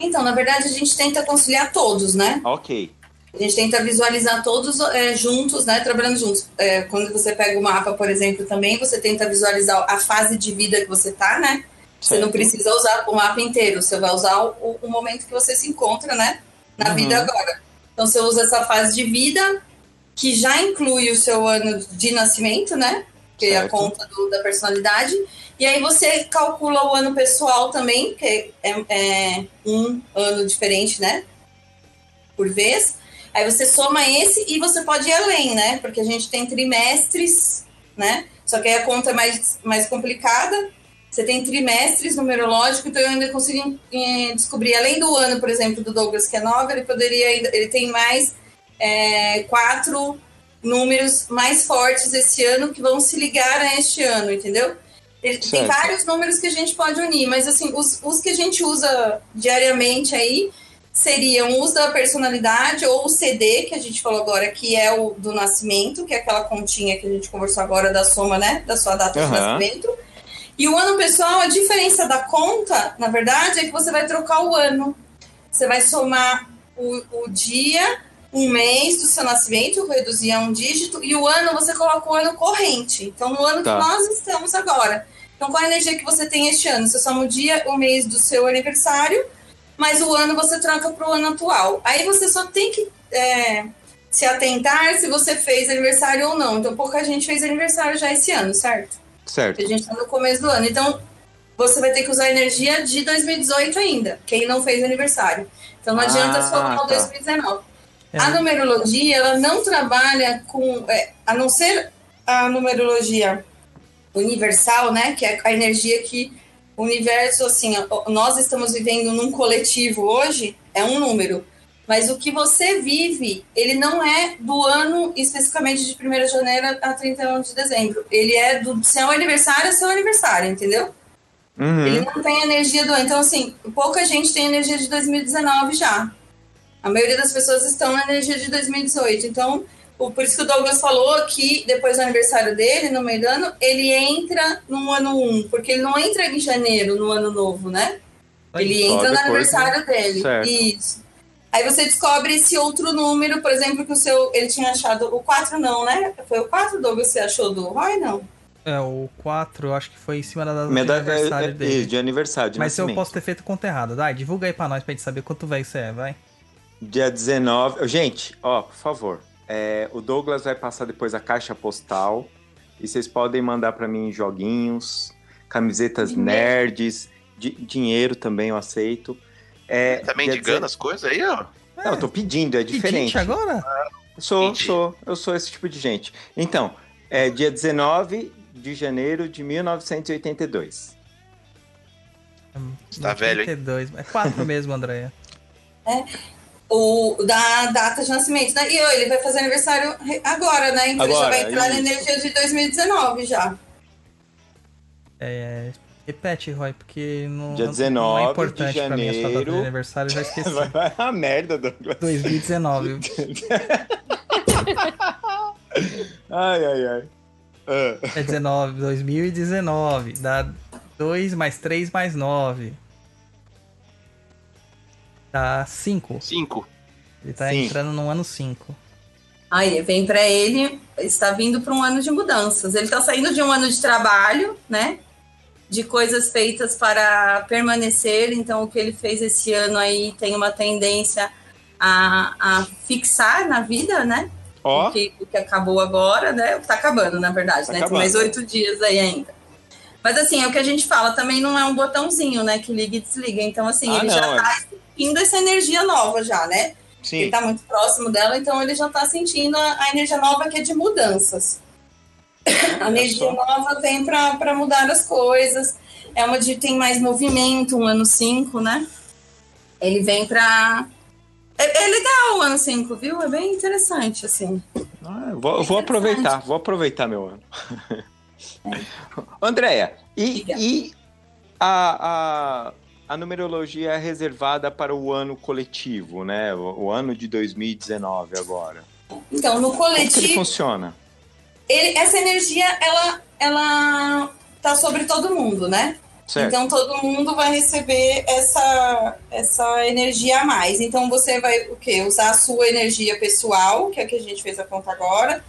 [0.00, 2.40] Então, na verdade, a gente tenta conciliar todos, né?
[2.44, 2.92] Ok.
[3.34, 5.80] A gente tenta visualizar todos é, juntos, né?
[5.80, 6.48] Trabalhando juntos.
[6.56, 10.52] É, quando você pega o mapa, por exemplo, também você tenta visualizar a fase de
[10.54, 11.64] vida que você tá, né?
[12.00, 12.32] Você não Certo.
[12.32, 16.14] precisa usar o mapa inteiro, você vai usar o, o momento que você se encontra,
[16.14, 16.40] né?
[16.78, 16.94] Na Uhum.
[16.94, 17.60] vida agora.
[17.92, 19.60] Então você usa essa fase de vida,
[20.14, 23.04] que já inclui o seu ano de nascimento, né?
[23.36, 23.70] Que é a Certo.
[23.72, 25.14] conta do- da personalidade.
[25.58, 31.24] E aí você calcula o ano pessoal também, que é, é um ano diferente, né?
[32.36, 32.94] Por vez.
[33.34, 35.78] Aí você soma esse e você pode ir além, né?
[35.78, 37.64] Porque a gente tem trimestres,
[37.96, 38.26] né?
[38.46, 40.70] Só que aí a conta é mais, mais complicada.
[41.10, 45.82] Você tem trimestres numerológicos, então eu ainda consigo eh, descobrir, além do ano, por exemplo,
[45.82, 48.34] do Douglas, que é ele poderia ele tem mais
[48.78, 50.20] eh, quatro
[50.62, 54.76] números mais fortes esse ano que vão se ligar a este ano, entendeu?
[55.22, 58.34] Ele, tem vários números que a gente pode unir, mas assim, os, os que a
[58.34, 60.50] gente usa diariamente aí
[60.92, 65.14] seriam os da personalidade ou o CD, que a gente falou agora, que é o
[65.16, 68.62] do nascimento, que é aquela continha que a gente conversou agora da soma, né?
[68.66, 69.58] Da sua data de Aham.
[69.58, 69.88] nascimento.
[70.58, 74.42] E o ano pessoal, a diferença da conta, na verdade, é que você vai trocar
[74.44, 74.94] o ano.
[75.50, 78.00] Você vai somar o, o dia,
[78.32, 82.14] um mês do seu nascimento, reduzir a um dígito, e o ano você coloca o
[82.14, 83.04] ano corrente.
[83.04, 83.74] Então, no ano Tá.
[83.76, 85.06] que nós estamos agora.
[85.36, 86.88] Então, qual a energia que você tem este ano?
[86.88, 89.24] Você soma o dia, o mês do seu aniversário,
[89.76, 91.80] mas o ano você troca para o ano atual.
[91.84, 93.64] Aí você só tem que é,
[94.10, 96.58] se atentar se você fez aniversário ou não.
[96.58, 98.98] Então, pouca gente fez aniversário já esse ano, certo?
[99.28, 99.62] Certo.
[99.62, 100.66] A gente está no começo do ano.
[100.66, 101.00] Então,
[101.56, 105.48] você vai ter que usar a energia de 2018 ainda, quem não fez aniversário.
[105.80, 106.94] Então, não adianta Ah, somar o tá.
[106.94, 107.64] 2019.
[108.12, 108.18] É.
[108.18, 110.84] A numerologia, ela não trabalha com.
[110.88, 111.90] é, a não ser
[112.26, 113.44] a numerologia
[114.14, 115.12] universal, né?
[115.12, 116.32] Que é a energia que
[116.76, 117.74] o universo, assim,
[118.06, 121.44] nós estamos vivendo num coletivo hoje, é um número.
[121.88, 126.76] Mas o que você vive, ele não é do ano especificamente de 1 de janeiro
[126.82, 128.04] a 31 de dezembro.
[128.10, 130.94] Ele é do seu aniversário a seu aniversário, entendeu?
[131.58, 132.04] Ele Uhum.
[132.14, 133.04] não tem energia do ano.
[133.04, 136.10] Então, assim, pouca gente tem energia de 2019 já.
[136.82, 139.26] A maioria das pessoas estão na energia de 2018.
[139.26, 139.64] Então,
[139.98, 143.26] o- por isso que o Douglas falou que depois do aniversário dele, no meio do
[143.28, 147.70] ano, ele entra no ano 1, porque ele não entra em janeiro, no ano novo,
[147.70, 147.98] né?
[148.54, 149.20] Ele Só entra no né?
[149.22, 150.20] aniversário dele.
[150.20, 150.48] Certo.
[150.48, 151.07] Isso.
[151.50, 154.30] Aí você descobre esse outro número, por exemplo, que o seu.
[154.34, 155.06] Ele tinha achado.
[155.14, 156.12] O 4 não, né?
[156.28, 157.96] Foi o 4, Douglas, você achou do Roy?
[157.96, 158.20] Não.
[158.64, 160.98] É, o 4, eu acho que foi em cima da data Minha de da- é,
[161.00, 161.86] aniversário é, dele.
[161.86, 162.96] de aniversário, de Mas eu nascimento.
[162.96, 163.96] posso ter feito conta errada.
[163.96, 166.14] Dai, divulga aí pra nós pra gente saber quanto velho você é, vai.
[166.82, 167.88] Dia 19.
[167.88, 169.20] Gente, ó, por favor.
[169.48, 172.28] é, o Douglas vai passar depois a caixa postal.
[172.78, 175.12] E vocês podem mandar pra mim joguinhos,
[175.48, 176.30] camisetas Dinheiro.
[176.30, 179.16] nerds, di- dinheiro também eu aceito.
[179.68, 181.44] É, Tá mendigando as coisas aí, ó?
[181.76, 183.12] Não, eu tô pedindo, é diferente.
[183.12, 183.62] Pedinte agora?
[184.18, 184.64] Sou, Pedinte.
[184.66, 186.12] sou, eu sou esse tipo de gente.
[186.36, 186.74] Então,
[187.08, 190.96] é dia 19 de janeiro de 1982.
[192.90, 193.48] Você tá velho, hein?
[193.50, 193.94] 82.
[193.94, 195.12] É 4 mesmo, Andréia.
[196.68, 198.68] o da data de nascimento, né?
[198.68, 199.94] E ele vai fazer aniversário
[200.24, 200.88] agora, né?
[200.90, 201.86] Então Agora, ele já vai entrar na isso.
[201.92, 203.54] energia de 2019 já.
[205.20, 205.70] É,
[206.08, 209.28] repete, Roy, porque não, Dia não 19 é importante de pra mim a sua data
[209.28, 209.60] de janeiro.
[209.60, 210.48] aniversário, eu já esqueci.
[210.50, 211.96] Vai, vai a merda, Douglas.
[212.00, 212.98] 2019.
[216.30, 217.02] Ai, ai, ai.
[217.66, 220.14] Ah, É 19, 2019.
[220.14, 220.48] Dá
[220.96, 222.72] 2 mais 3 mais 9.
[225.30, 226.18] Dá 5.
[226.20, 226.66] Cinco.
[227.22, 227.66] Ele tá Sim.
[227.66, 228.74] entrando no ano 5.
[229.50, 232.74] Aí vem pra ele, está vindo para um ano de mudanças.
[232.74, 234.98] Ele está saindo de um ano de trabalho, né?
[235.70, 238.32] De coisas feitas para permanecer.
[238.32, 241.30] Então, o que ele fez esse ano aí tem uma tendência
[241.78, 244.30] a, a fixar na vida, né?
[244.64, 246.56] Ó, O que, o que acabou agora, né?
[246.56, 247.78] O que tá acabando, na verdade, Tá né?
[247.80, 248.00] acabando.
[248.00, 249.36] Tem mais oito dias aí ainda.
[250.02, 252.58] Mas assim, é o que a gente fala, também não é um botãozinho, né?
[252.58, 253.42] Que liga e desliga.
[253.42, 254.60] Então, assim, Ah, ele não, já é- tá
[254.96, 256.72] sentindo essa energia nova já, né?
[257.12, 257.30] Ele sim.
[257.30, 260.62] tá muito próximo dela, então ele já tá sentindo a, a energia nova que é
[260.62, 261.60] de mudanças.
[262.80, 265.76] A energia nova vem pra pra mudar as coisas.
[266.14, 268.86] É uma de tem mais movimento, um ano 5, né?
[269.80, 270.86] Ele vem pra.
[271.56, 273.22] É, é legal o ano 5, viu?
[273.22, 274.62] É bem interessante, assim.
[275.04, 277.42] Ah, vou, eu vou aproveitar, vou aproveitar meu ano.
[279.42, 280.92] Andréia, e, e
[281.58, 282.72] a, a,
[283.08, 286.54] a numerologia é reservada para o ano coletivo, né?
[286.54, 288.84] O, o ano de 2019 agora.
[289.32, 290.94] Então, no Como que ele coletivo, funciona?
[291.68, 295.98] Ele- essa energia, ela, ela tá sobre todo mundo, né?
[296.26, 296.48] Certo.
[296.48, 300.78] Então todo mundo vai receber essa, essa energia a mais.
[300.78, 302.02] Então você vai o quê?
[302.02, 305.42] Usar a sua energia pessoal, que é a que a gente fez a conta agora,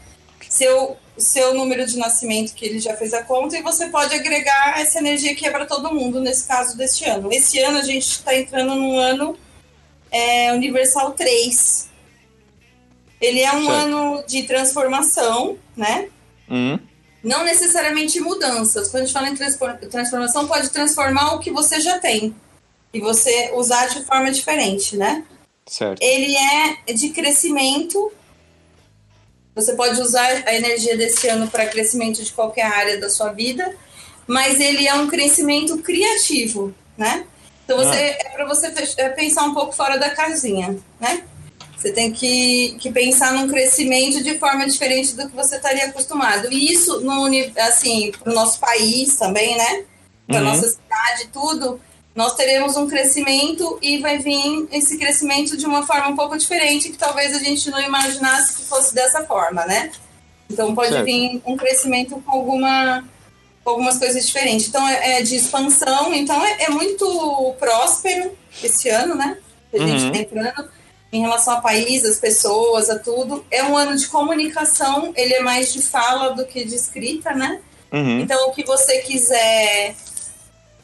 [0.47, 4.79] seu, seu número de nascimento, que ele já fez a conta, e você pode agregar
[4.79, 7.31] essa energia que é para todo mundo, nesse caso deste ano.
[7.31, 9.37] Esse ano a gente está entrando num ano
[10.09, 11.88] é, Universal 3.
[13.21, 13.71] Ele é um Certo.
[13.71, 16.07] ano de transformação, né?
[16.49, 16.79] Hum,
[17.23, 18.87] Não necessariamente mudanças.
[18.89, 22.33] Quando a gente fala em transfor- transformação, pode transformar o que você já tem.
[22.93, 25.23] E você usar de forma diferente, né?
[25.67, 26.01] certo.
[26.01, 28.11] Ele é de crescimento.
[29.53, 33.75] Você pode usar a energia desse ano para crescimento de qualquer área da sua vida,
[34.25, 37.25] mas ele é um crescimento criativo, né?
[37.65, 41.23] Então você é para você é pensar um pouco fora da casinha, né?
[41.79, 46.51] Você tem que, que pensar num crescimento de forma diferente do que você estaria acostumado.
[46.51, 47.25] E isso, no,
[47.57, 49.85] assim, para o nosso país também, né?
[50.27, 50.43] Para Uhum.
[50.43, 51.79] nossa cidade, tudo,
[52.13, 56.89] nós teremos um crescimento e vai vir esse crescimento de uma forma um pouco diferente
[56.89, 59.89] que talvez a gente não imaginasse que fosse dessa forma, né?
[60.51, 61.05] Então pode Certo.
[61.05, 63.05] vir um crescimento com alguma
[63.63, 64.67] com algumas coisas diferentes.
[64.67, 69.37] Então é, é de expansão, então é, é muito próspero esse ano, né?
[69.71, 70.11] Que a gente Uhum.
[70.11, 70.69] está entrando
[71.11, 73.43] em relação ao país, as pessoas, a tudo.
[73.49, 77.59] É um ano de comunicação, ele é mais de fala do que de escrita, né?
[77.91, 78.19] Uhum.
[78.19, 79.95] Então, o que você quiser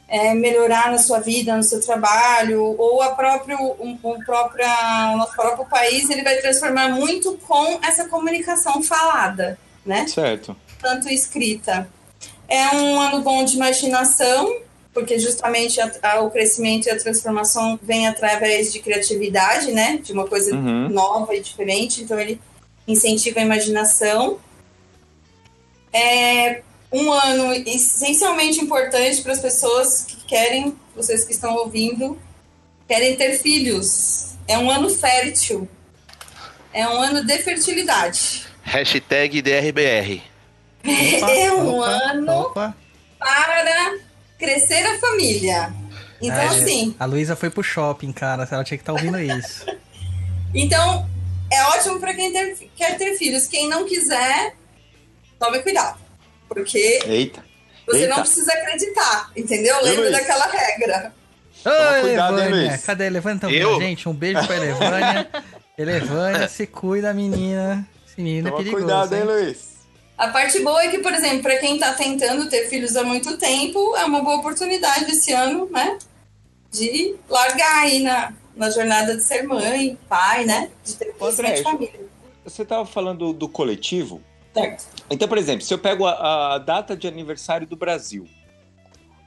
[0.07, 5.17] é, melhorar na sua vida, no seu trabalho, ou a próprio, um, o, própria, o
[5.17, 10.07] nosso próprio país, ele vai transformar muito com essa comunicação falada, né?
[10.07, 10.55] Certo.
[10.81, 11.87] Tanto escrita.
[12.47, 14.47] É um ano bom de imaginação,
[14.95, 19.99] porque justamente a- a- o crescimento e a transformação vem através de criatividade, né?
[20.01, 20.89] De uma coisa Uhum.
[20.89, 22.41] nova e diferente, então ele
[22.87, 24.39] incentiva a imaginação.
[25.93, 32.17] É um ano essencialmente importante para as pessoas que querem, vocês que estão ouvindo,
[32.87, 34.33] querem ter filhos.
[34.47, 35.67] É um ano fértil.
[36.73, 38.45] É um ano de fertilidade.
[38.63, 40.21] Hashtag DRBR.
[40.83, 42.75] Opa, é um opa, ano opa.
[43.19, 43.95] para
[44.45, 45.73] crescer a família.
[46.21, 48.47] Então, É, assim, A Luísa foi pro shopping, cara.
[48.49, 49.65] Ela tinha que estar ouvindo isso.
[50.53, 51.07] então
[51.51, 53.47] é ótimo para quem ter- quer ter filhos.
[53.47, 54.55] Quem não quiser,
[55.39, 55.99] tome cuidado.
[56.47, 57.43] Porque Eita.
[57.87, 58.15] Você Eita.
[58.15, 59.75] não precisa acreditar, entendeu?
[59.83, 61.13] Lembra daquela regra.
[61.65, 62.77] Oi, cuidado, Elevânia.
[62.77, 63.09] Cadê?
[63.09, 63.75] Levanta Eu?
[63.77, 64.07] pra gente.
[64.09, 65.29] Um beijo pra Elevânia.
[65.77, 67.87] Elevânia, se cuida, menina.
[68.07, 68.85] Esse menino é Toma perigoso.
[68.85, 69.27] cuidado, hein, hein?
[69.27, 69.74] Luiz?
[70.17, 73.37] A parte boa é que, por exemplo, para quem está tentando ter filhos há muito
[73.37, 75.97] tempo, é uma boa oportunidade esse ano, né?
[76.71, 80.69] De largar aí na, na jornada de ser mãe, pai, né?
[80.83, 82.09] De ter crescimento de André, família.
[82.45, 84.21] Você estava falando do coletivo.
[84.53, 84.85] Certo.
[85.09, 88.25] Então, por exemplo, se eu pego a, a data de aniversário do Brasil,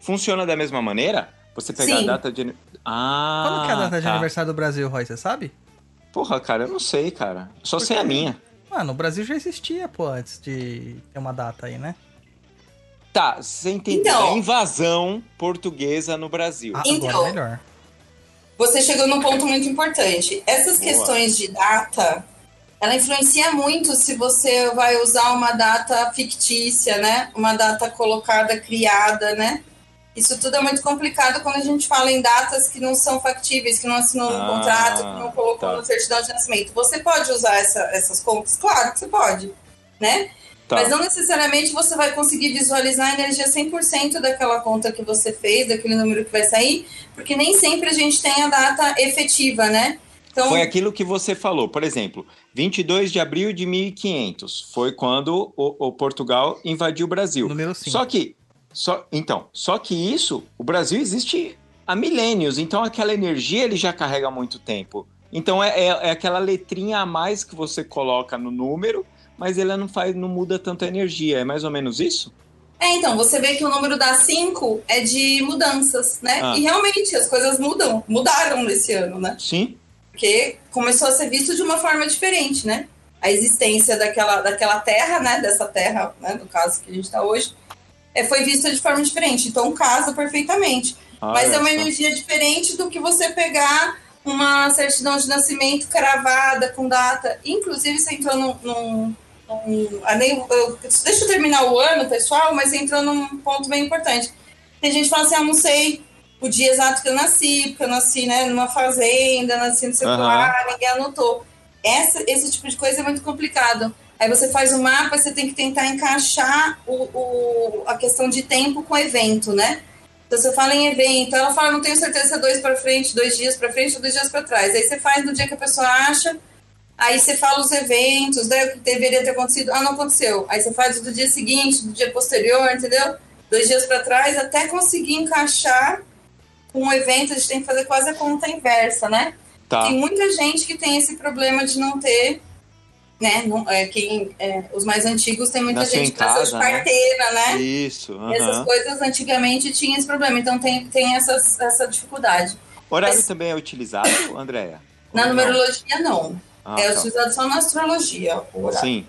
[0.00, 1.28] funciona da mesma maneira?
[1.54, 2.04] Você pegar Sim.
[2.04, 2.54] a data de.
[2.84, 3.44] Ah.
[3.46, 4.12] Quando que é a data de tá.
[4.12, 5.04] aniversário do Brasil, Roy?
[5.04, 5.52] Você sabe?
[6.12, 7.50] Porra, cara, eu não sei, cara.
[7.62, 8.40] Só Por sei a minha.
[8.70, 11.94] Mano, o Brasil já existia, pô, antes de ter uma data aí, né?
[13.12, 14.00] Tá, você entendeu?
[14.00, 14.34] Então.
[14.34, 16.72] a invasão portuguesa no Brasil.
[16.76, 17.08] Ah, Então.
[17.08, 17.60] agora é melhor.
[18.58, 20.42] Você chegou num ponto muito importante.
[20.46, 20.92] Essas Boa.
[20.92, 22.24] questões de data,
[22.80, 27.30] ela influencia muito se você vai usar uma data fictícia, né?
[27.34, 29.62] Uma data colocada, criada, né?
[30.18, 33.78] Isso tudo é muito complicado quando a gente fala em datas que não são factíveis,
[33.78, 35.76] que não assinou no Ah, contrato, que não colocou tá.
[35.76, 36.72] no certidão de nascimento.
[36.74, 38.56] Você pode usar essa- essas contas?
[38.56, 39.52] Claro que você pode,
[40.00, 40.30] né?
[40.66, 40.76] Tá.
[40.76, 45.66] Mas não necessariamente você vai conseguir visualizar a energia 100% daquela conta que você fez,
[45.68, 49.98] daquele número que vai sair, porque nem sempre a gente tem a data efetiva, né?
[50.30, 51.68] Então, Foi aquilo que você falou.
[51.68, 57.48] Por exemplo, 22 de abril de 1500 foi quando o, o Portugal invadiu o Brasil.
[57.48, 57.90] Número 5.
[57.90, 58.36] Só que,
[58.72, 63.92] só, então, só que isso, o Brasil existe há milênios, então aquela energia ele já
[63.92, 65.06] carrega há muito tempo.
[65.32, 69.04] Então é, é, é aquela letrinha a mais que você coloca no número,
[69.36, 71.38] mas ela não faz, não muda tanta energia.
[71.38, 72.32] É mais ou menos isso?
[72.80, 76.40] é, então, você vê que o número da 5 é de mudanças, né?
[76.42, 76.54] Ah.
[76.56, 79.36] E realmente as coisas mudam, mudaram nesse ano, né?
[79.38, 79.76] Sim.
[80.12, 82.86] Porque começou a ser visto de uma forma diferente, né?
[83.20, 85.40] A existência daquela, daquela terra, né?
[85.40, 86.34] Dessa terra, né?
[86.34, 87.52] No caso que a gente está hoje,
[88.14, 89.48] é, foi vista de forma diferente.
[89.48, 90.96] Então casa perfeitamente.
[91.20, 96.68] Mas Olha é uma energia diferente do que você pegar uma certidão de nascimento cravada
[96.72, 97.38] com data.
[97.44, 98.54] Inclusive, você entrou num.
[98.62, 99.14] num,
[99.66, 103.84] num- ah, eu- deixa eu terminar o ano, pessoal, mas você entrou num ponto bem
[103.86, 104.32] importante.
[104.80, 106.04] Tem gente que fala assim: ah, não sei
[106.40, 110.66] o dia exato que eu nasci, porque eu nasci né, numa fazenda, nasci no secular,
[110.70, 111.44] ninguém anotou.
[111.82, 113.92] Essa, esse tipo de coisa é muito complicado.
[114.18, 118.42] Aí você faz o mapa, você tem que tentar encaixar o, o- a questão de
[118.42, 119.80] tempo com o evento, né?
[120.26, 123.14] Então você fala em evento, ela fala, não tenho certeza se é dois para frente,
[123.14, 124.74] dois dias para frente ou dois dias para trás.
[124.74, 126.36] Aí você faz no dia que a pessoa acha,
[126.98, 130.44] aí você fala os eventos, né, o que deveria ter acontecido, ah, não aconteceu.
[130.48, 133.14] Aí você faz do dia seguinte, do dia posterior, entendeu?
[133.50, 136.02] Dois dias para trás, até conseguir encaixar
[136.72, 139.32] com o evento, a gente tem que fazer quase a conta inversa, né?
[139.68, 139.84] Tá.
[139.84, 142.42] Tem muita gente que tem esse problema de não ter,
[143.20, 143.42] né?
[143.46, 146.58] Não, é, quem, é, os mais antigos tem muita Nasceu gente que nasceu de casa,
[146.64, 146.70] né?
[146.72, 147.56] carteira, né?
[147.60, 148.12] Isso.
[148.14, 148.32] aham.
[148.34, 152.56] Essas coisas antigamente tinha esse problema, então tem, tem essas, essa dificuldade.
[152.90, 154.08] Horário Mas- também é utilizado,
[154.38, 154.80] Andréia?
[155.12, 155.28] Na não?
[155.30, 156.40] numerologia, não.
[156.64, 156.94] Ah, é tá.
[156.98, 158.70] utilizado só na astrologia, o.
[158.72, 159.06] Sim.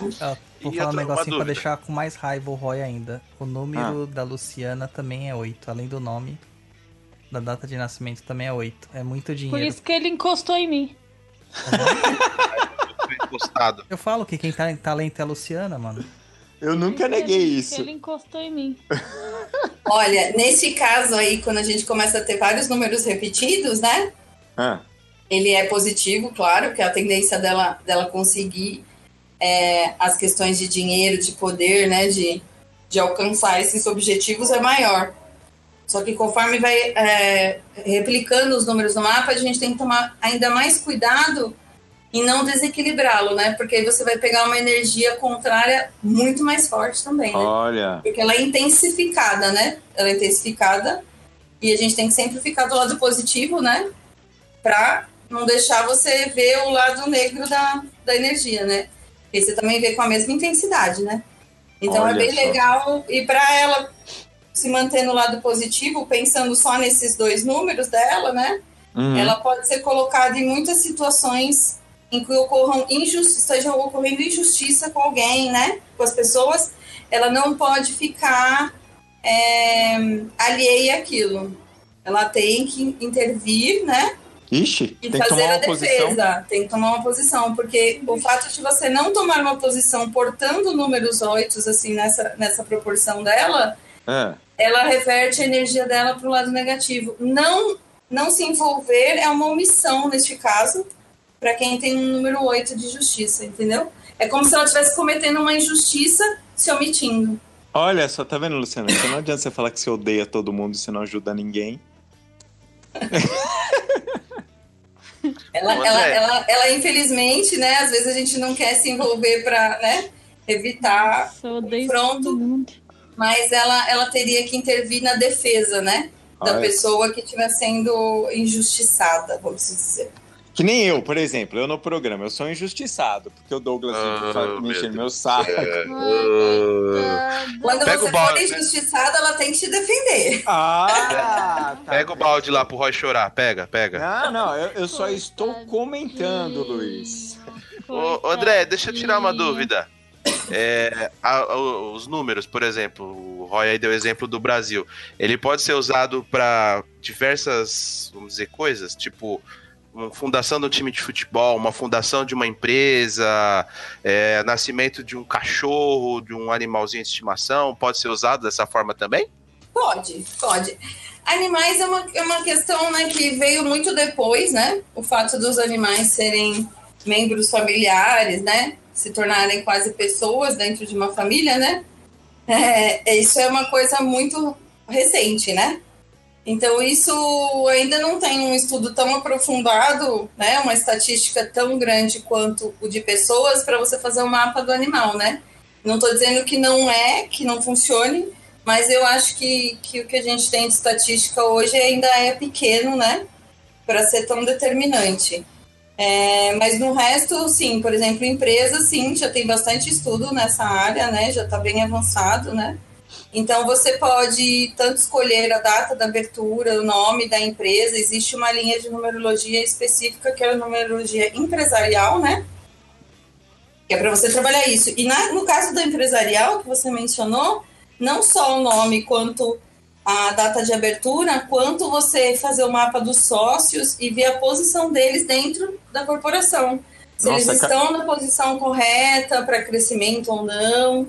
[0.00, 3.20] Ó, vou E falar um negocinho pra deixar com mais raiva o Roy ainda.
[3.38, 5.70] O número da Luciana também é 8.
[5.70, 6.38] Além do nome,
[7.30, 8.88] da data de nascimento também é 8.
[8.94, 9.66] É muito Por dinheiro.
[9.66, 10.96] isso que ele encostou em mim.
[13.88, 16.04] Eu falo que quem tá em talento é a Luciana, mano.
[16.60, 17.80] Eu nunca Ele- neguei isso.
[17.80, 18.76] Ele encostou em mim.
[19.88, 24.12] Olha, nesse caso aí, quando a gente começa a ter vários números repetidos, né?
[24.56, 24.80] Ah,
[25.28, 28.84] Ele é positivo, claro, que a tendência dela, dela conseguir
[29.40, 32.08] é, as questões de dinheiro, de poder, né?
[32.08, 32.42] De,
[32.88, 35.14] de alcançar esses objetivos é maior.
[35.86, 40.16] Só que conforme vai é, replicando os números no mapa, a gente tem que tomar
[40.20, 41.56] ainda mais cuidado
[42.12, 43.52] em não desequilibrá-lo, né?
[43.52, 47.38] Porque aí você vai pegar uma energia contrária muito mais forte também, né?
[47.38, 48.00] olha.
[48.02, 49.78] Porque ela é intensificada, né?
[49.94, 51.04] Ela é intensificada
[51.62, 53.88] e a gente tem que sempre ficar do lado positivo, né?
[54.62, 58.88] Pra não deixar você ver o lado negro da, da energia, né?
[59.24, 61.22] Porque você também vê com a mesma intensidade, né?
[61.80, 62.36] Então Olha é bem só.
[62.36, 63.04] legal.
[63.08, 63.90] E para ela
[64.52, 68.60] se manter no lado positivo, pensando só nesses dois números dela, né?
[68.94, 69.16] Uhum.
[69.16, 71.79] Ela pode ser colocada em muitas situações
[72.12, 75.78] em que ocorram injustiça, esteja ocorrendo injustiça com alguém, né?
[75.96, 76.72] Com as pessoas,
[77.10, 78.74] ela não pode ficar
[79.22, 79.96] é,
[80.38, 81.56] alheia àquilo.
[82.04, 84.16] Ela tem que intervir, né?
[84.50, 86.08] Ixi, E tem que fazer tomar a uma posição.
[86.08, 86.46] defesa.
[86.48, 90.72] Tem que tomar uma posição, porque o fato de você não tomar uma posição portando
[90.76, 93.76] números oitos, assim, nessa, nessa proporção dela,
[94.08, 94.34] É.
[94.58, 97.14] ela reverte a energia dela para o lado negativo.
[97.20, 97.76] Não,
[98.10, 100.84] não se envolver é uma omissão neste caso,
[101.40, 103.90] para quem tem um número 8 de justiça, entendeu?
[104.18, 106.22] É como se ela estivesse cometendo uma injustiça
[106.54, 107.40] se omitindo.
[107.72, 108.92] Olha só, tá vendo, Luciana?
[108.92, 111.80] Então não adianta você falar que você odeia todo mundo e você não ajuda ninguém.
[115.52, 119.78] Ela, ela, ela, ela, infelizmente, né, às vezes a gente não quer se envolver para
[119.82, 120.08] né,
[120.48, 121.34] evitar
[121.86, 122.64] Pronto.
[123.16, 126.10] mas ela, ela teria que intervir na defesa, né?
[126.42, 130.10] Da pessoa que estiver sendo injustiçada, vamos dizer.
[130.52, 134.60] Que nem eu, por exemplo, eu no programa, eu sou injustiçado, porque o Douglas Ah,
[134.60, 135.48] mexendo no meu saco.
[135.50, 135.84] É.
[137.60, 138.58] Quando Pega você o balde, for né?
[138.58, 140.42] injustiçada, ela tem que te defender.
[140.46, 141.92] Ah, tá.
[141.92, 143.30] Pega o balde lá pro Roy chorar.
[143.30, 143.98] Pega, pega.
[143.98, 147.38] Não, não, eu, eu só estou comentando, Luiz.
[147.88, 149.86] Ô, André, deixa eu tirar uma dúvida.
[150.50, 151.56] É, a- a-
[151.92, 154.86] os números, por exemplo, o Roy aí deu o exemplo do Brasil.
[155.18, 159.40] Ele pode ser usado para diversas, vamos dizer, coisas, tipo
[160.12, 163.66] fundação de um time de futebol, uma fundação de uma empresa,
[164.04, 168.94] é, nascimento de um cachorro, de um animalzinho de estimação, pode ser usado dessa forma
[168.94, 169.28] também?
[169.72, 170.78] Pode, pode.
[171.24, 174.82] Animais é uma, é uma questão né, que veio muito depois, né?
[174.94, 176.68] O fato dos animais serem
[177.04, 178.76] membros familiares, né?
[178.92, 181.84] Se tornarem quase pessoas dentro de uma família, né?
[182.46, 184.56] É, isso é uma coisa muito
[184.88, 185.80] recente, né?
[186.44, 190.60] Então, isso ainda não tem um estudo tão aprofundado, né?
[190.60, 195.16] Uma estatística tão grande quanto o de pessoas para você fazer um mapa do animal,
[195.16, 195.42] né?
[195.84, 198.28] Não estou dizendo que não é, que não funcione,
[198.64, 202.32] mas eu acho que, que o que a gente tem de estatística hoje ainda é
[202.32, 203.26] pequeno, né?
[203.86, 205.44] Para ser tão determinante.
[205.96, 211.10] É, mas no resto, sim, por exemplo, empresa, sim, já tem bastante estudo nessa área,
[211.10, 211.30] né?
[211.30, 212.78] Já está bem avançado, né?
[213.32, 218.50] Então você pode tanto escolher a data da abertura, o nome da empresa, existe uma
[218.50, 222.44] linha de numerologia específica que é a numerologia empresarial, né?
[223.86, 224.92] Que é para você trabalhar isso.
[224.96, 227.62] E na- no caso da empresarial que você mencionou,
[228.00, 229.58] não só o nome quanto
[230.04, 234.90] a data de abertura, quanto você fazer o mapa dos sócios e ver a posição
[234.90, 236.80] deles dentro da corporação.
[237.16, 241.06] Se Nossa, eles ca- estão na posição correta para crescimento ou não.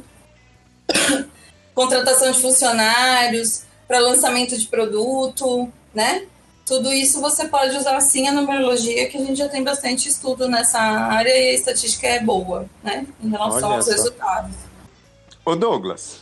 [1.73, 6.25] Contratação de funcionários, para lançamento de produto, né?
[6.65, 10.47] Tudo isso você pode usar sim a numerologia, que a gente já tem bastante estudo
[10.47, 13.05] nessa área e a estatística é boa, né?
[13.21, 13.91] Em relação Olha aos só.
[13.91, 14.55] resultados.
[15.43, 16.21] Ô, Douglas,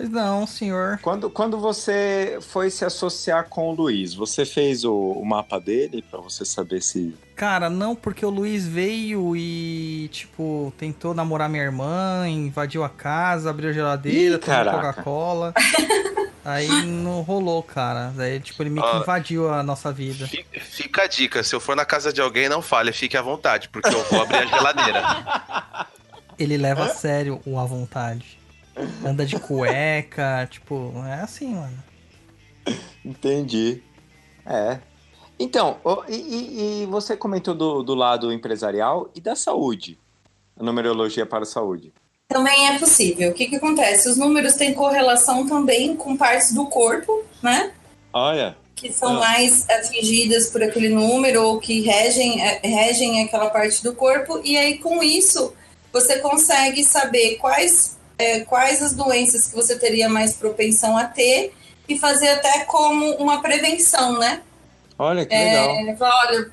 [0.00, 0.98] Pois não, senhor.
[1.02, 6.02] Quando, quando você foi se associar com o Luiz, você fez o, o mapa dele
[6.10, 7.14] pra você saber se.
[7.36, 13.50] Cara, não, porque o Luiz veio e, tipo, tentou namorar minha irmã, invadiu a casa,
[13.50, 14.64] abriu a geladeira, Ih, tomou.
[14.72, 15.54] Coca-Cola.
[16.42, 18.14] Aí não rolou, cara.
[18.16, 19.02] Aí, tipo, ele meio que Ó.
[19.02, 20.26] invadiu a nossa vida.
[20.26, 23.20] Fi- Fica a dica, se eu for na casa de alguém, não fale, fique à
[23.22, 25.02] vontade, porque eu vou abrir a geladeira.
[26.38, 28.39] Ele leva a sério o à vontade.
[29.04, 31.82] Anda de cueca, tipo, é assim, mano.
[33.04, 33.82] Entendi.
[34.46, 34.78] É.
[35.38, 35.78] Então,
[36.08, 39.98] e, e- você comentou do, do lado empresarial e da saúde.
[40.58, 41.92] A numerologia para a saúde.
[42.28, 43.30] Também é possível.
[43.30, 44.08] O que, que acontece?
[44.08, 47.72] Os números têm correlação também com partes do corpo, né?
[48.12, 48.56] Olha.
[48.76, 49.20] Que são Ah.
[49.20, 54.40] mais atingidas por aquele número ou que regem, eh, regem aquela parte do corpo.
[54.44, 55.54] E aí, com isso,
[55.92, 61.54] você consegue saber quais, eh, quais as doenças que você teria mais propensão a ter
[61.88, 64.40] e fazer até como uma prevenção, né?
[64.98, 65.70] Olha que legal.
[65.70, 66.50] É, olha,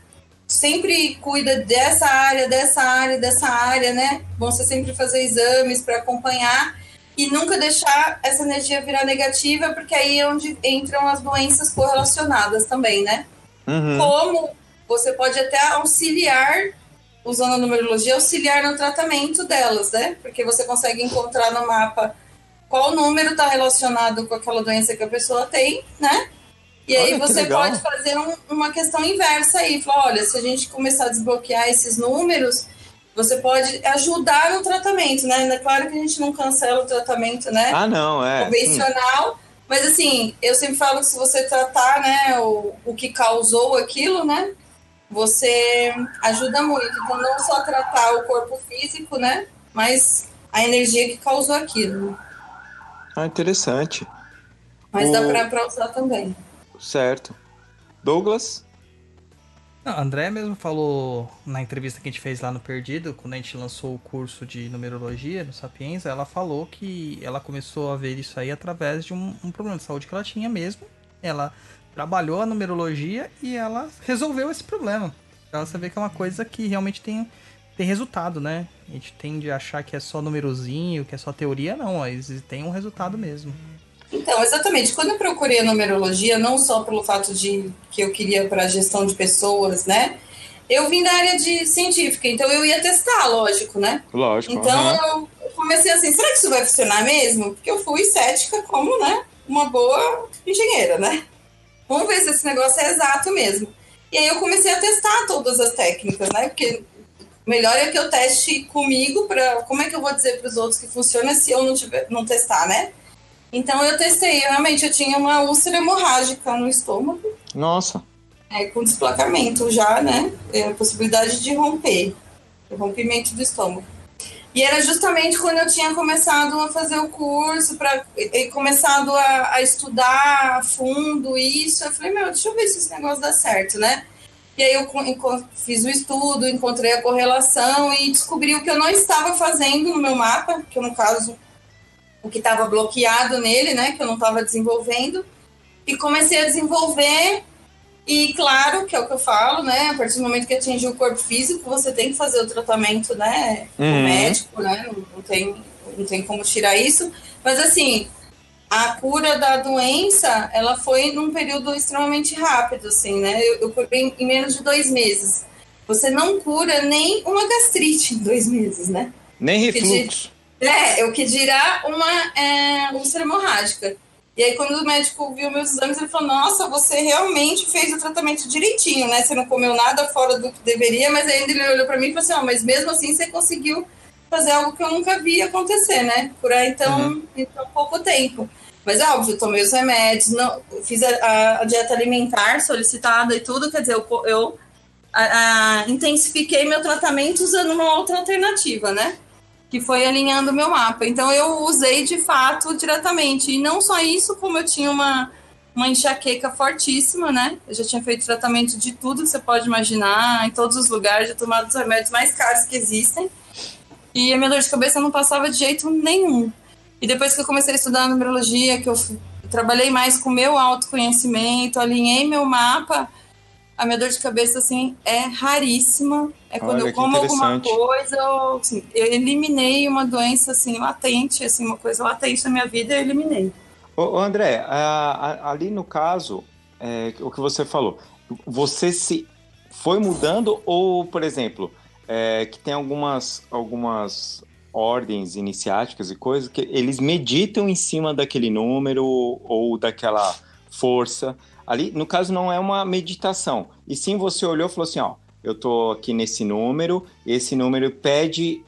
[0.48, 4.22] sempre cuida dessa área, dessa área, dessa área, né?
[4.38, 6.76] Bom você sempre fazer exames para acompanhar
[7.18, 12.66] e nunca deixar essa energia virar negativa, porque aí é onde entram as doenças correlacionadas
[12.66, 13.26] também, né?
[13.68, 13.98] Uhum.
[13.98, 14.50] Como
[14.88, 16.70] você pode até auxiliar,
[17.30, 20.16] usando a numerologia, auxiliar no tratamento delas, né?
[20.22, 22.16] Porque você consegue encontrar no mapa
[22.70, 26.30] qual número está relacionado com aquela doença que a pessoa tem, né?
[26.88, 30.38] E aí Olha, que você pode fazer um- uma questão inversa aí, falar, olha, se
[30.38, 32.66] a gente começar a desbloquear esses números,
[33.16, 35.48] você pode ajudar no tratamento, né?
[35.54, 37.72] É Claro que a gente não cancela o tratamento, né?
[37.74, 38.44] Ah, não, é.
[38.44, 38.46] Hum.
[38.46, 39.40] convencional.
[39.68, 44.24] Mas assim, eu sempre falo que se você tratar, né, o, o que causou aquilo,
[44.24, 44.52] né,
[45.10, 45.94] você
[46.24, 46.92] ajuda muito.
[47.04, 52.18] Então não só tratar o corpo físico, né, mas a energia que causou aquilo.
[53.16, 54.06] Ah, interessante.
[54.92, 56.36] Mas dá O- pra, pra usar também.
[56.80, 57.36] Certo.
[58.04, 58.66] Douglas?
[59.84, 63.34] Não, a André mesmo falou na entrevista que a gente fez lá no Perdido, quando
[63.34, 67.96] a gente lançou o curso de numerologia no Sapienza, ela falou que ela começou a
[67.96, 70.86] ver isso aí através de um, um problema de saúde que ela tinha mesmo.
[71.22, 71.54] Ela
[71.98, 75.16] trabalhou a numerologia e ela resolveu esse problema.
[75.50, 77.28] Então você vê que é uma coisa que realmente tem,
[77.76, 78.68] tem resultado, né?
[78.88, 82.32] A gente tende a achar que é só numerozinho, que é só teoria, não, mas
[82.48, 83.52] tem um resultado mesmo.
[84.14, 84.94] Então, exatamente.
[84.94, 89.04] Quando eu procurei a numerologia, não só pelo fato de que eu queria para gestão
[89.04, 90.18] de pessoas, né?
[90.70, 94.04] Eu vim da área de científica, então eu ia testar, lógico, né?
[94.14, 94.54] Lógico.
[94.54, 95.28] Então aham.
[95.42, 97.56] eu comecei assim, será que isso vai funcionar mesmo?
[97.56, 101.26] Porque eu fui cética como, né, uma boa engenheira, né?
[101.88, 103.68] Vamos ver se esse negócio é exato mesmo.
[104.12, 106.48] E aí eu comecei a testar todas as técnicas, né?
[106.50, 106.84] Porque
[107.46, 110.58] melhor é que eu teste comigo para como é que eu vou dizer para os
[110.58, 112.92] outros que funciona se eu não tiver não testar, né?
[113.52, 117.22] Então eu testei, realmente eu tinha uma úlcera hemorrágica no estômago,
[117.56, 118.04] Nossa.
[118.50, 120.32] é, com desplacamento já, né?
[120.52, 122.14] É, a possibilidade de romper,
[122.70, 123.86] o rompimento do estômago.
[124.58, 129.54] E era justamente quando eu tinha começado a fazer o curso, pra, e, começado a,
[129.54, 131.84] a estudar a fundo isso.
[131.84, 134.08] Eu falei, meu, deixa eu ver se esse negócio dá certo, né?
[134.58, 134.90] E aí eu
[135.54, 140.02] fiz o estudo, encontrei a correlação e descobri o que eu não estava fazendo no
[140.02, 141.38] meu mapa, que no caso,
[142.24, 143.92] o que estava bloqueado nele, né?
[143.92, 145.24] Que eu não estava desenvolvendo.
[145.86, 147.44] E comecei a desenvolver
[148.08, 149.90] e claro, que é o que eu falo, né?
[149.90, 153.14] A partir do momento que atingir o corpo físico, você tem que fazer o tratamento,
[153.16, 153.68] né?
[153.78, 154.04] Uhum.
[154.04, 154.86] médico, né?
[154.88, 155.56] Não, não tem,
[155.98, 157.12] não tem como tirar isso.
[157.44, 158.08] Mas assim,
[158.70, 163.42] a cura da doença, ela foi num período extremamente rápido, assim, né?
[163.42, 165.46] Eu, eu curei em, menos de dois meses.
[165.86, 169.12] Você não cura nem uma gastrite em dois meses, né?
[169.40, 170.32] Nem refluxo.
[170.60, 173.96] É, o que dirá uma é, úlcera hemorrágica.
[174.38, 177.98] E aí, quando o médico viu meus exames, ele falou: Nossa, você realmente fez o
[178.00, 179.24] tratamento direitinho, né?
[179.24, 182.14] Você não comeu nada fora do que deveria, mas ainda ele olhou para mim e
[182.14, 183.88] falou assim: Ó, mas mesmo assim você conseguiu
[184.30, 186.32] fazer algo que eu nunca vi acontecer, né?
[186.40, 188.48] Curar então em tão pouco tempo.
[188.86, 193.40] Mas é óbvio, eu tomei os remédios, não, fiz a, a- dieta alimentar solicitada e
[193.42, 194.58] tudo, quer dizer, eu, eu
[195.12, 199.18] a- a- intensifiquei meu tratamento usando uma outra alternativa, né?
[199.70, 201.06] Que foi alinhando o meu mapa.
[201.06, 203.52] Então eu usei de fato diretamente.
[203.52, 205.32] E não só isso, como eu tinha uma,
[205.76, 207.58] uma enxaqueca fortíssima, né?
[207.68, 211.28] Eu já tinha feito tratamento de tudo que você pode imaginar, em todos os lugares,
[211.28, 213.30] já tomado os remédios mais caros que existem.
[214.14, 216.52] E a minha dor de cabeça não passava de jeito nenhum.
[217.00, 218.96] E depois que eu comecei a estudar numerologia, que eu
[219.52, 223.08] trabalhei mais com meu autoconhecimento, alinhei meu mapa,
[223.78, 226.32] a minha dor de cabeça, assim, é raríssima.
[226.50, 231.44] É quando Olha, eu como alguma coisa, eu, assim, eu eliminei uma doença, assim, latente,
[231.44, 233.52] assim, uma coisa latente na minha vida, eu eliminei.
[233.96, 235.12] Ô, ô, André, a-
[235.46, 236.44] a- ali no caso,
[236.80, 238.00] é, o que você falou,
[238.46, 239.28] você se
[239.70, 241.72] foi mudando ou, por exemplo,
[242.08, 248.50] é, que tem algumas, algumas ordens iniciáticas e coisas que eles meditam em cima daquele
[248.50, 250.36] número ou daquela
[250.70, 251.36] força.
[251.68, 253.68] Ali, no caso, não é uma meditação.
[253.86, 257.92] E sim você olhou e falou assim, ó, eu tô aqui nesse número, esse número
[257.92, 258.64] pede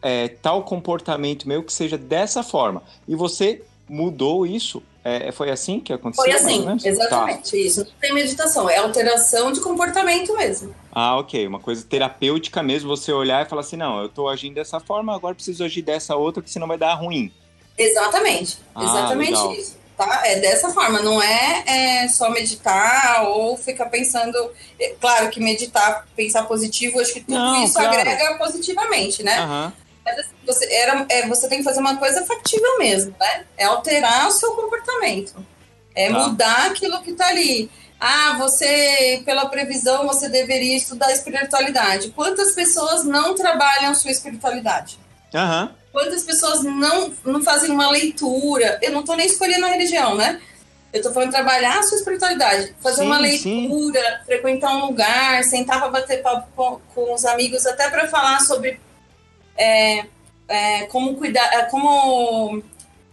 [0.00, 2.82] é, tal comportamento meu que seja dessa forma.
[3.06, 4.82] E você mudou isso?
[5.06, 6.24] É, foi assim que aconteceu?
[6.24, 6.82] Foi assim, menos?
[6.82, 7.80] exatamente, isso.
[7.84, 10.70] Não tem meditação, é alteração de comportamento mesmo.
[10.70, 10.76] Tá.
[10.92, 11.46] Ah, ok.
[11.46, 15.14] Uma coisa terapêutica mesmo, você olhar e falar assim, não, eu tô agindo dessa forma,
[15.14, 17.30] agora preciso agir dessa outra, que senão vai dar ruim.
[17.76, 19.52] Exatamente, Ah, exatamente legal.
[19.52, 19.83] isso.
[19.96, 20.22] Tá?
[20.26, 21.62] É dessa forma, não é,
[22.02, 24.36] é só meditar ou ficar pensando.
[24.80, 27.90] é, Claro que meditar, pensar positivo, acho que tudo Não, isso claro.
[27.96, 29.38] agrega positivamente, né?
[29.38, 29.72] Aham.
[30.04, 33.44] Mas assim, você, era, é, você tem que fazer uma coisa factível mesmo, né?
[33.56, 35.34] É alterar o seu comportamento.
[35.94, 36.18] É Tá.
[36.18, 37.70] mudar aquilo que tá ali.
[38.00, 42.10] Ah, você, pela previsão, você deveria estudar espiritualidade.
[42.10, 44.98] Quantas pessoas não trabalham sua espiritualidade?
[45.34, 45.74] Aham.
[45.92, 48.78] Quantas pessoas não, não fazem uma leitura?
[48.82, 50.40] Eu não estou nem escolhendo a religião, né?
[50.92, 53.22] Eu estou falando trabalhar a sua espiritualidade, fazer Sim, uma sim.
[53.68, 58.40] leitura, frequentar um lugar, sentar para bater papo com, com os amigos, até para falar
[58.40, 58.80] sobre
[59.56, 60.04] é,
[60.48, 62.62] é, como cuidar, é, como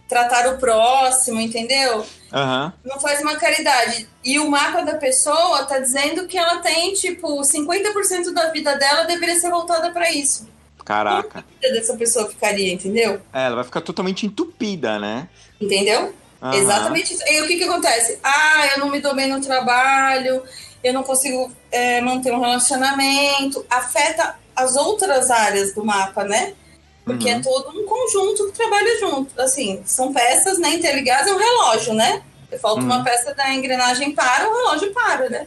[0.08, 2.04] tratar o próximo, entendeu?
[2.32, 2.72] Aham.
[2.84, 4.08] Não faz uma caridade.
[4.24, 9.04] E o mapa da pessoa tá dizendo que ela tem, tipo, 50% da vida dela
[9.04, 10.51] deveria ser voltada para isso.
[10.84, 11.40] Caraca.
[11.40, 13.20] A vida dessa pessoa ficaria, entendeu?
[13.32, 15.28] É, ela vai ficar totalmente entupida, né?
[15.60, 16.14] Entendeu?
[16.42, 16.54] Aham.
[16.56, 17.22] Exatamente isso.
[17.26, 18.18] E o que, que acontece?
[18.22, 20.42] Ah, eu não me dou bem no trabalho,
[20.82, 23.64] eu não consigo é, manter um relacionamento.
[23.70, 26.54] Afeta as outras áreas do mapa, né?
[27.04, 27.38] Porque Uhum.
[27.38, 29.40] é todo um conjunto que trabalha junto.
[29.40, 32.22] Assim, são peças né, interligadas, é um relógio, né?
[32.60, 32.86] Falta Uhum.
[32.86, 35.46] uma peça da engrenagem para, o relógio para, né?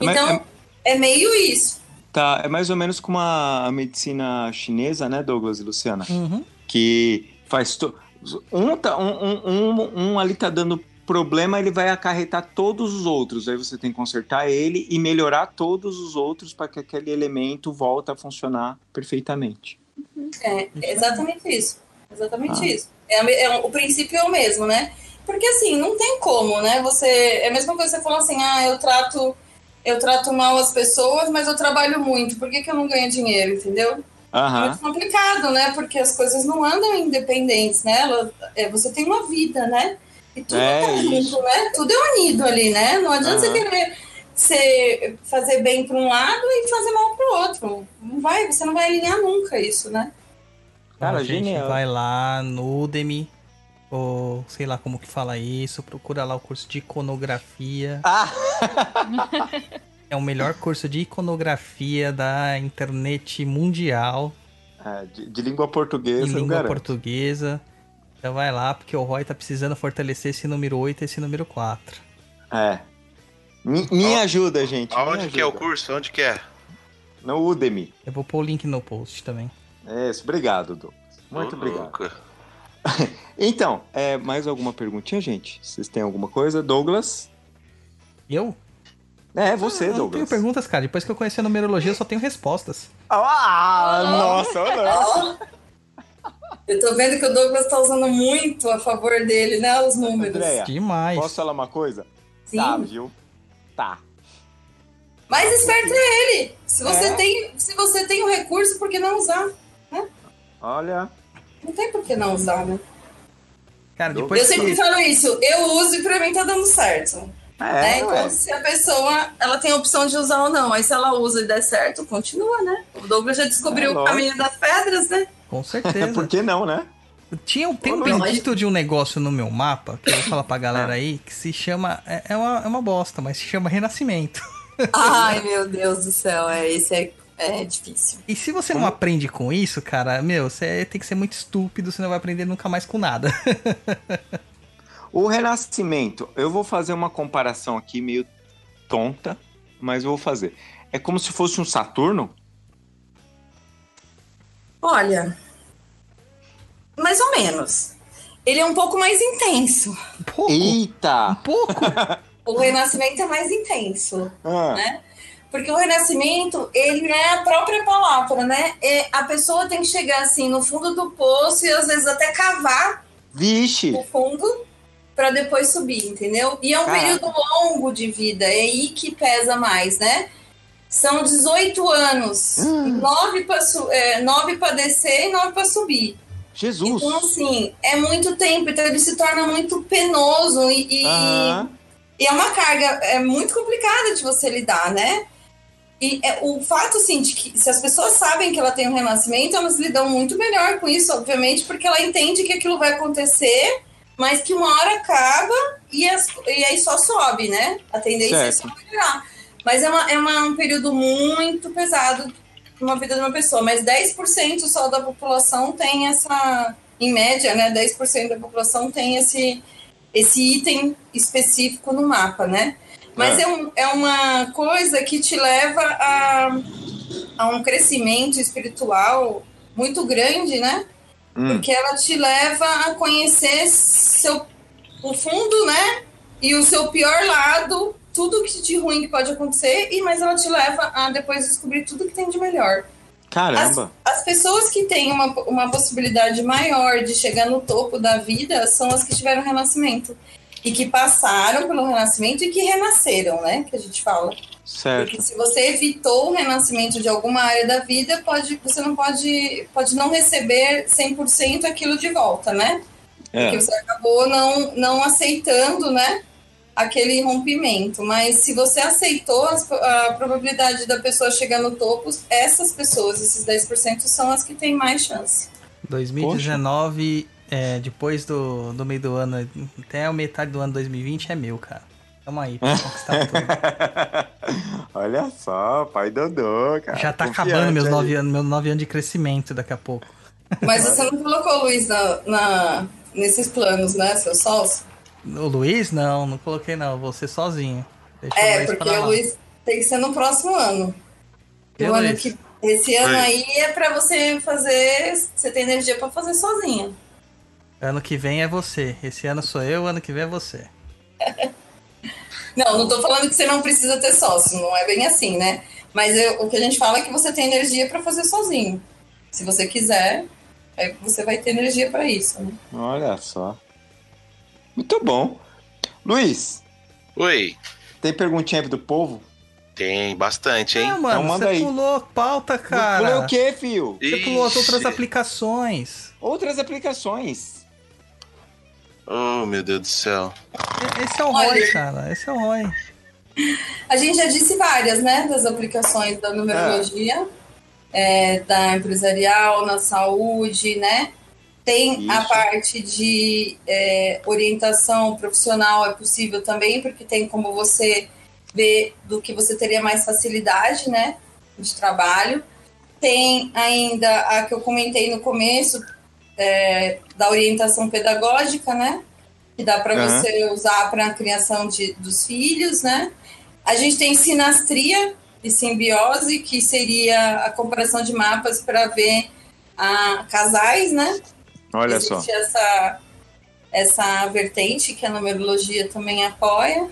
[0.00, 0.42] Mas Então,
[0.84, 1.79] é meio isso.
[2.12, 6.04] Tá, é mais ou menos como a medicina chinesa, né, Douglas e Luciana?
[6.10, 6.44] Uhum.
[6.66, 7.76] Que faz.
[7.76, 7.94] To...
[8.52, 13.06] Um, tá, um, um, um, um ali tá dando problema, ele vai acarretar todos os
[13.06, 13.48] outros.
[13.48, 17.72] Aí você tem que consertar ele e melhorar todos os outros para que aquele elemento
[17.72, 19.78] volte a funcionar perfeitamente.
[20.40, 21.78] É, é exatamente isso.
[22.12, 22.66] Exatamente Ah.
[22.66, 22.88] isso.
[23.08, 24.92] É, é o princípio é o mesmo, né?
[25.26, 26.80] Porque assim, não tem como, né?
[26.82, 27.06] Você.
[27.06, 29.36] É a mesma coisa que você falou assim, ah, eu trato,
[29.84, 32.36] eu trato mal as pessoas, mas eu trabalho muito.
[32.36, 34.04] Por que, que eu não ganho dinheiro, entendeu?
[34.32, 34.60] É Aham.
[34.60, 35.72] muito complicado, né?
[35.74, 38.00] Porque as coisas não andam independentes, né?
[38.02, 39.96] Ela, é, você tem uma vida, né?
[40.36, 41.70] E tudo É tá junto, né?
[41.74, 42.98] Tudo é unido ali, né?
[42.98, 43.54] Não adianta você Aham.
[43.54, 43.96] querer
[44.34, 47.88] ser, fazer bem para um lado e fazer mal para o outro.
[48.00, 50.12] Não vai, você não vai alinhar nunca isso, né?
[50.98, 51.66] Cara, a gente genial.
[51.68, 53.28] vai lá no Udemy,
[53.90, 58.00] ou sei lá como que fala isso, procura lá o curso de iconografia.
[58.04, 58.28] Ah!
[60.12, 64.32] É o melhor curso de iconografia da internet mundial,
[64.84, 67.60] É, de, de língua portuguesa, eu língua portuguesa.
[68.18, 71.46] Então vai lá, porque o Roy tá precisando fortalecer esse número 8 e esse número
[71.46, 72.00] 4.
[72.50, 72.80] É.
[73.64, 74.90] Me, me ajuda, gente.
[74.90, 75.64] me Aonde que é o ajuda.
[75.64, 75.94] curso?
[75.94, 76.40] Onde que é?
[77.22, 77.94] No Udemy.
[78.04, 79.48] Eu vou pôr o link no post também.
[79.86, 81.00] É isso, obrigado, Douglas.
[81.30, 81.82] Muito Ô, obrigado.
[81.82, 82.10] louco.
[83.42, 85.58] Então, é, mais alguma perguntinha, gente?
[85.62, 86.62] Vocês têm alguma coisa?
[86.62, 87.30] Douglas?
[88.28, 88.54] Eu?
[89.34, 90.28] É, você, eu não tenho Douglas.
[90.28, 90.82] perguntas, cara.
[90.82, 92.90] Depois que eu conheci a numerologia, eu só tenho respostas.
[93.08, 95.38] Ah, nossa, não.
[96.68, 99.80] Eu tô vendo que o Douglas tá usando muito a favor dele, né?
[99.80, 100.36] Os números.
[100.36, 101.18] Andréia, Demais.
[101.18, 102.06] posso falar uma coisa?
[102.44, 102.58] Sim.
[102.58, 103.10] Tá, viu?
[103.74, 103.98] Tá.
[105.30, 106.54] Mais esperto é ele.
[106.66, 107.14] Se você, É.
[107.14, 109.48] tem, se você tem o recurso, por que não usar?
[110.60, 111.08] Olha.
[111.62, 112.78] Não tem por que não usar, né?
[113.96, 114.76] Cara, Eu depois sempre que...
[114.76, 115.38] falo isso.
[115.42, 117.30] Eu uso e pra mim tá dando certo.
[117.58, 117.98] É, né?
[117.98, 118.28] Então, ué.
[118.30, 121.42] se a pessoa ela tem a opção de usar ou não, aí se ela usa
[121.42, 122.84] e der certo, continua, né?
[122.94, 125.26] O Douglas já descobriu É, o caminho das pedras, né?
[125.48, 126.08] Com certeza.
[126.14, 126.86] Por que não, né?
[127.44, 130.58] Tinha, tem um bendito de um negócio no meu mapa, que eu vou falar pra
[130.58, 132.02] galera aí, que se chama.
[132.06, 134.40] É, é uma, é uma bosta, mas se chama Renascimento.
[134.92, 138.18] Ai, meu Deus do céu, é, esse é, é difícil.
[138.28, 141.90] E se você não aprende com isso, cara, meu, você tem que ser muito estúpido,
[141.90, 143.32] você não vai aprender nunca mais com nada.
[145.12, 148.24] O Renascimento, eu vou fazer uma comparação aqui meio
[148.88, 149.36] tonta,
[149.80, 150.54] mas eu vou fazer.
[150.92, 152.32] É como se fosse um Saturno?
[154.80, 155.36] Olha,
[156.96, 157.94] mais ou menos.
[158.46, 159.90] Ele é um pouco mais intenso.
[160.20, 160.52] Um pouco.
[160.52, 161.36] Um Eita!
[161.42, 161.74] pouco.
[162.42, 164.32] O renascimento é mais intenso.
[164.42, 165.02] Ah, Né?
[165.50, 168.74] Porque o renascimento, ele é a própria palavra, né?
[168.80, 172.30] É, a pessoa tem que chegar assim no fundo do poço e às vezes até
[172.30, 173.04] cavar
[173.34, 173.92] Vixe!
[173.92, 174.46] o fundo
[175.16, 176.58] para depois subir, entendeu?
[176.62, 177.02] E é um Caraca.
[177.02, 180.30] período longo de vida, é aí que pesa mais, né?
[180.88, 183.60] São 18 anos, nove para
[183.90, 186.16] é, nove para descer e nove para subir.
[186.54, 187.02] Jesus!
[187.02, 191.70] Então, assim, é muito tempo, então ele se torna muito penoso e, e, Aham.
[192.18, 195.26] e é uma carga é muito complicada de você lidar, né?
[196.00, 198.94] E é, o fato, assim, de que se as pessoas sabem que ela tem um
[198.94, 203.82] renascimento, elas lidam muito melhor com isso, obviamente, porque ela entende que aquilo vai acontecer,
[204.16, 205.54] mas que uma hora acaba
[205.92, 207.78] e, as- e aí só sobe, né?
[207.92, 208.68] A tendência é Certo.
[208.68, 209.26] só melhorar.
[209.64, 212.32] Mas é, uma, é uma- um período muito pesado
[212.80, 217.70] numa vida de uma pessoa, mas 10% só da população tem essa, em média, né?
[217.70, 219.62] 10% da população tem esse,
[220.14, 222.76] esse item específico no mapa, né?
[223.20, 223.42] Mas É.
[223.42, 226.58] é, um- é uma coisa que te leva a,
[227.38, 229.42] a um crescimento espiritual
[229.76, 230.84] muito grande, né?
[231.36, 231.48] Hum.
[231.52, 234.44] Porque ela te leva a conhecer seu,
[235.02, 236.02] o fundo, né?
[236.42, 240.34] E o seu pior lado, tudo que de ruim que pode acontecer, e mas ela
[240.34, 242.84] te leva a depois descobrir tudo que tem de melhor.
[243.30, 243.92] Caramba!
[244.04, 248.88] As pessoas que têm uma, uma possibilidade maior de chegar no topo da vida são
[248.88, 250.16] as que tiveram renascimento.
[250.64, 253.64] E que passaram pelo renascimento e que renasceram, né?
[253.68, 254.30] Que a gente fala.
[254.64, 255.08] Certo.
[255.10, 259.66] Porque se você evitou o renascimento de alguma área da vida, pode, você não pode,
[259.72, 262.82] pode não receber 100% aquilo de volta, né?
[263.32, 263.44] É.
[263.50, 266.22] Porque você acabou não, não aceitando, né?
[266.76, 268.02] Aquele rompimento.
[268.02, 273.44] Mas se você aceitou, as- a probabilidade da pessoa chegar no topo, essas pessoas, esses
[273.44, 275.48] 10%, são as que têm mais chance.
[275.88, 279.48] 2019, é, depois do, do meio do ano,
[279.80, 281.82] até a metade do ano 2020 é meu, cara.
[282.24, 284.90] Tamo aí pra conquistar tudo.
[284.94, 286.98] Olha só, pai Dodô, cara.
[286.98, 287.90] Já tá Confiante acabando meus aí.
[287.90, 290.06] nove anos, meus nove anos de crescimento daqui a pouco.
[290.62, 294.84] Mas você não colocou, Luiz, na, na- nesses planos, né, seu sócio?
[295.24, 297.84] O Luiz, não, não coloquei não, vou ser sozinho.
[298.20, 300.94] Deixa o É, Luiz porque o Luiz tem que ser no próximo ano.
[301.78, 303.20] E O ano que, esse ano Oi.
[303.20, 305.14] aí é pra você fazer.
[305.34, 306.90] Você ter energia pra fazer sozinha.
[307.80, 308.96] Ano que vem é você.
[309.02, 310.66] Esse ano sou eu, ano que vem é você.
[312.56, 315.62] Não, não tô falando que você não precisa ter sócio, não é bem assim, né?
[315.94, 318.82] Mas eu- o que a gente fala é que você tem energia pra fazer sozinho.
[319.30, 320.24] Se você quiser,
[320.76, 322.52] aí você vai ter energia pra isso, né?
[322.72, 323.56] Olha só.
[324.76, 325.38] Muito bom.
[326.04, 326.62] Luiz,
[327.16, 327.56] Oi.
[328.00, 329.22] tem perguntinha do povo?
[329.74, 330.90] Tem bastante, hein?
[330.90, 331.60] Ah, mano, manda você aí.
[331.62, 332.98] pulou pauta, cara.
[332.98, 333.98] Pulei o quê, fio?
[334.00, 334.86] Você pulou as outras Ixi.
[334.86, 336.12] aplicações.
[336.20, 337.59] Outras aplicações.
[339.12, 340.32] Oh, meu Deus do céu.
[341.02, 341.48] Esse é o Olha.
[341.48, 342.12] Roy, cara.
[342.12, 342.62] Esse é o Roy.
[343.88, 347.26] A gente já disse várias, né, das aplicações da numerologia,
[347.92, 351.12] é, da empresarial, na saúde, né?
[351.64, 352.28] Tem a Isso.
[352.28, 358.08] parte de é, orientação profissional, é possível também, porque tem como você
[358.54, 361.16] ver do que você teria mais facilidade, né,
[361.58, 362.44] de trabalho.
[363.00, 365.84] Tem ainda a que eu comentei no começo,
[366.40, 369.02] é, da orientação pedagógica, né?
[369.56, 370.22] Que dá para Aham.
[370.22, 373.12] você usar para a criação de, dos filhos, né?
[373.64, 375.14] A gente tem sinastria
[375.44, 379.30] e simbiose, que seria a comparação de mapas para ver
[379.76, 381.20] ah, casais, né?
[381.74, 382.32] Olha Existe só.
[382.32, 383.00] essa,
[383.70, 386.88] essa vertente que a numerologia também apoia.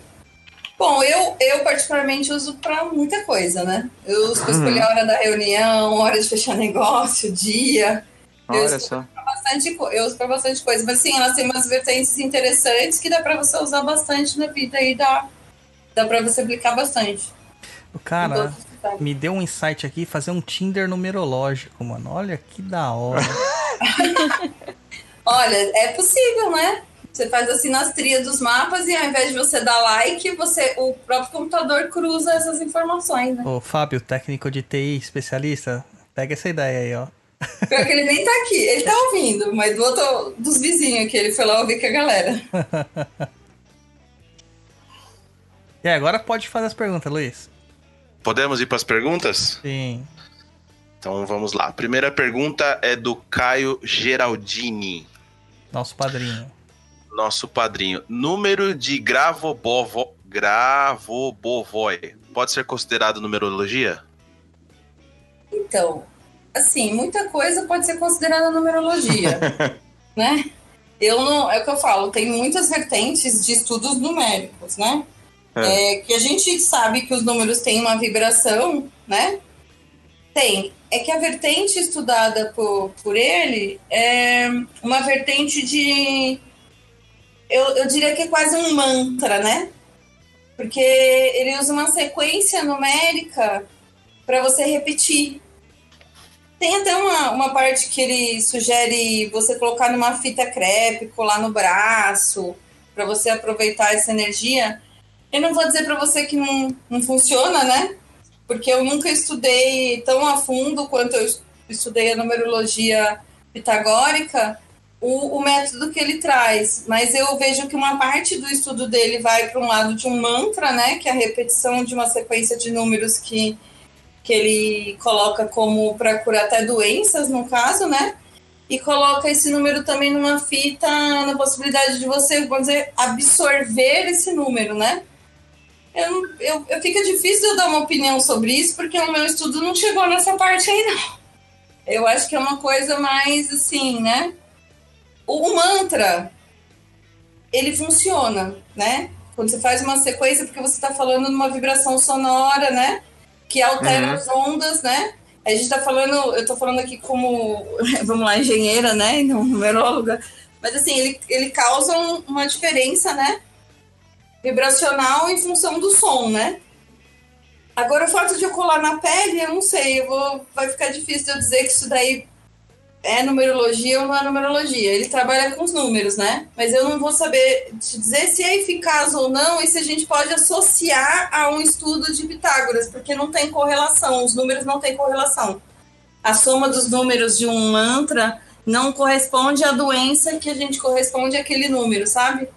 [0.78, 3.90] Bom, eu, eu particularmente uso para muita coisa, né?
[4.06, 4.58] Eu uso para Uhum.
[4.58, 8.04] escolher a hora da reunião, hora de fechar negócio, dia.
[8.48, 9.04] Olha só.
[9.48, 10.84] Pra bastante, eu uso para bastante coisa.
[10.84, 14.80] Mas sim, elas têm umas vertentes interessantes que dá para você usar bastante na vida
[14.80, 15.26] e dá,
[15.94, 17.32] dá para você aplicar bastante.
[18.04, 18.52] Cara
[19.00, 22.10] me deu um insight aqui, fazer um Tinder numerológico, mano.
[22.12, 23.20] Olha que da hora.
[25.24, 26.82] Olha, é possível, né?
[27.12, 30.94] Você faz a sinastria dos mapas e ao invés de você dar like, você, o
[30.94, 33.42] próprio computador cruza essas informações, né?
[33.44, 35.84] Ô, Fábio, técnico de TI, especialista,
[36.14, 37.08] pega essa ideia aí, ó.
[37.68, 41.16] Pior que ele nem tá aqui, ele tá ouvindo, mas do outro, dos vizinhos aqui,
[41.16, 42.42] ele foi lá ouvir com a galera.
[45.82, 47.48] E agora pode fazer as perguntas, Luiz.
[48.22, 49.60] Podemos ir para as perguntas?
[49.62, 50.04] Sim.
[50.98, 51.66] Então vamos lá.
[51.66, 55.06] A primeira pergunta é do Caio Geraldini,
[55.72, 56.50] Nosso padrinho.
[57.12, 58.02] nosso padrinho.
[58.08, 60.14] Número de Gravobovo...
[60.26, 64.02] Gravobovoi pode ser considerado numerologia?
[65.50, 66.04] Então,
[66.58, 69.38] assim, muita coisa pode ser considerada numerologia,
[70.16, 70.44] né?
[71.00, 75.04] Eu não, é o que eu falo, tem muitas vertentes de estudos numéricos, né?
[75.54, 79.40] É, que a gente sabe que os números têm uma vibração, né?
[80.32, 80.72] Tem.
[80.90, 84.48] É que a vertente estudada por, por ele é
[84.82, 86.38] uma vertente de.
[87.50, 89.68] Eu, eu diria que é quase um mantra, né?
[90.56, 93.64] Porque ele usa uma sequência numérica
[94.24, 95.40] para você repetir.
[96.58, 101.52] Tem até uma, uma parte que ele sugere você colocar numa fita crepe, colar no
[101.52, 102.56] braço,
[102.94, 104.82] para você aproveitar essa energia.
[105.32, 107.94] Eu não vou dizer para você que não, não funciona, né?
[108.46, 111.32] Porque eu nunca estudei tão a fundo quanto eu
[111.68, 113.20] estudei a numerologia
[113.52, 114.58] pitagórica,
[115.00, 116.84] o, o, método que ele traz.
[116.88, 120.20] Mas eu vejo que uma parte do estudo dele vai para um lado de um
[120.20, 120.96] mantra, né?
[120.96, 123.56] Que é a repetição de uma sequência de números que,
[124.28, 128.14] que ele coloca como para curar até doenças, no caso, né?
[128.68, 130.86] E coloca esse número também numa fita,
[131.24, 135.02] na possibilidade de você, vamos dizer, absorver esse número, né?
[135.94, 139.62] eu, eu, eu fica difícil eu dar uma opinião sobre isso, porque o meu estudo
[139.62, 141.18] não chegou nessa parte aí, não.
[141.86, 144.34] Eu acho que é uma coisa mais assim, né?
[145.26, 146.30] O, mantra,
[147.50, 149.08] ele funciona, né?
[149.34, 153.02] Quando você faz uma sequência, porque você está falando numa vibração sonora, né?
[153.48, 154.12] Que altera uhum.
[154.14, 155.14] as ondas, né?
[155.44, 157.64] A gente está falando, eu estou falando aqui como,
[158.04, 159.22] vamos lá, engenheira, né?
[159.22, 160.20] Não numeróloga.
[160.60, 163.40] Mas assim, ele, ele causa um, uma diferença, né?
[164.42, 166.60] vibracional em função do som, né?
[167.74, 170.88] Agora, o fato de eu colar na pele, eu não sei, eu vou, vai ficar
[170.88, 172.26] difícil eu dizer que isso daí
[173.02, 174.92] é numerologia ou não é numerologia.
[174.92, 176.48] Ele trabalha com os números, né?
[176.56, 179.82] Mas eu não vou saber te dizer se é eficaz ou não e se a
[179.82, 184.80] gente pode associar a um estudo de Pitágoras, porque não tem correlação, os números não
[184.80, 185.62] têm correlação.
[186.22, 191.36] A soma dos números de um mantra não corresponde à doença que a gente corresponde
[191.36, 192.48] àquele número, sabe?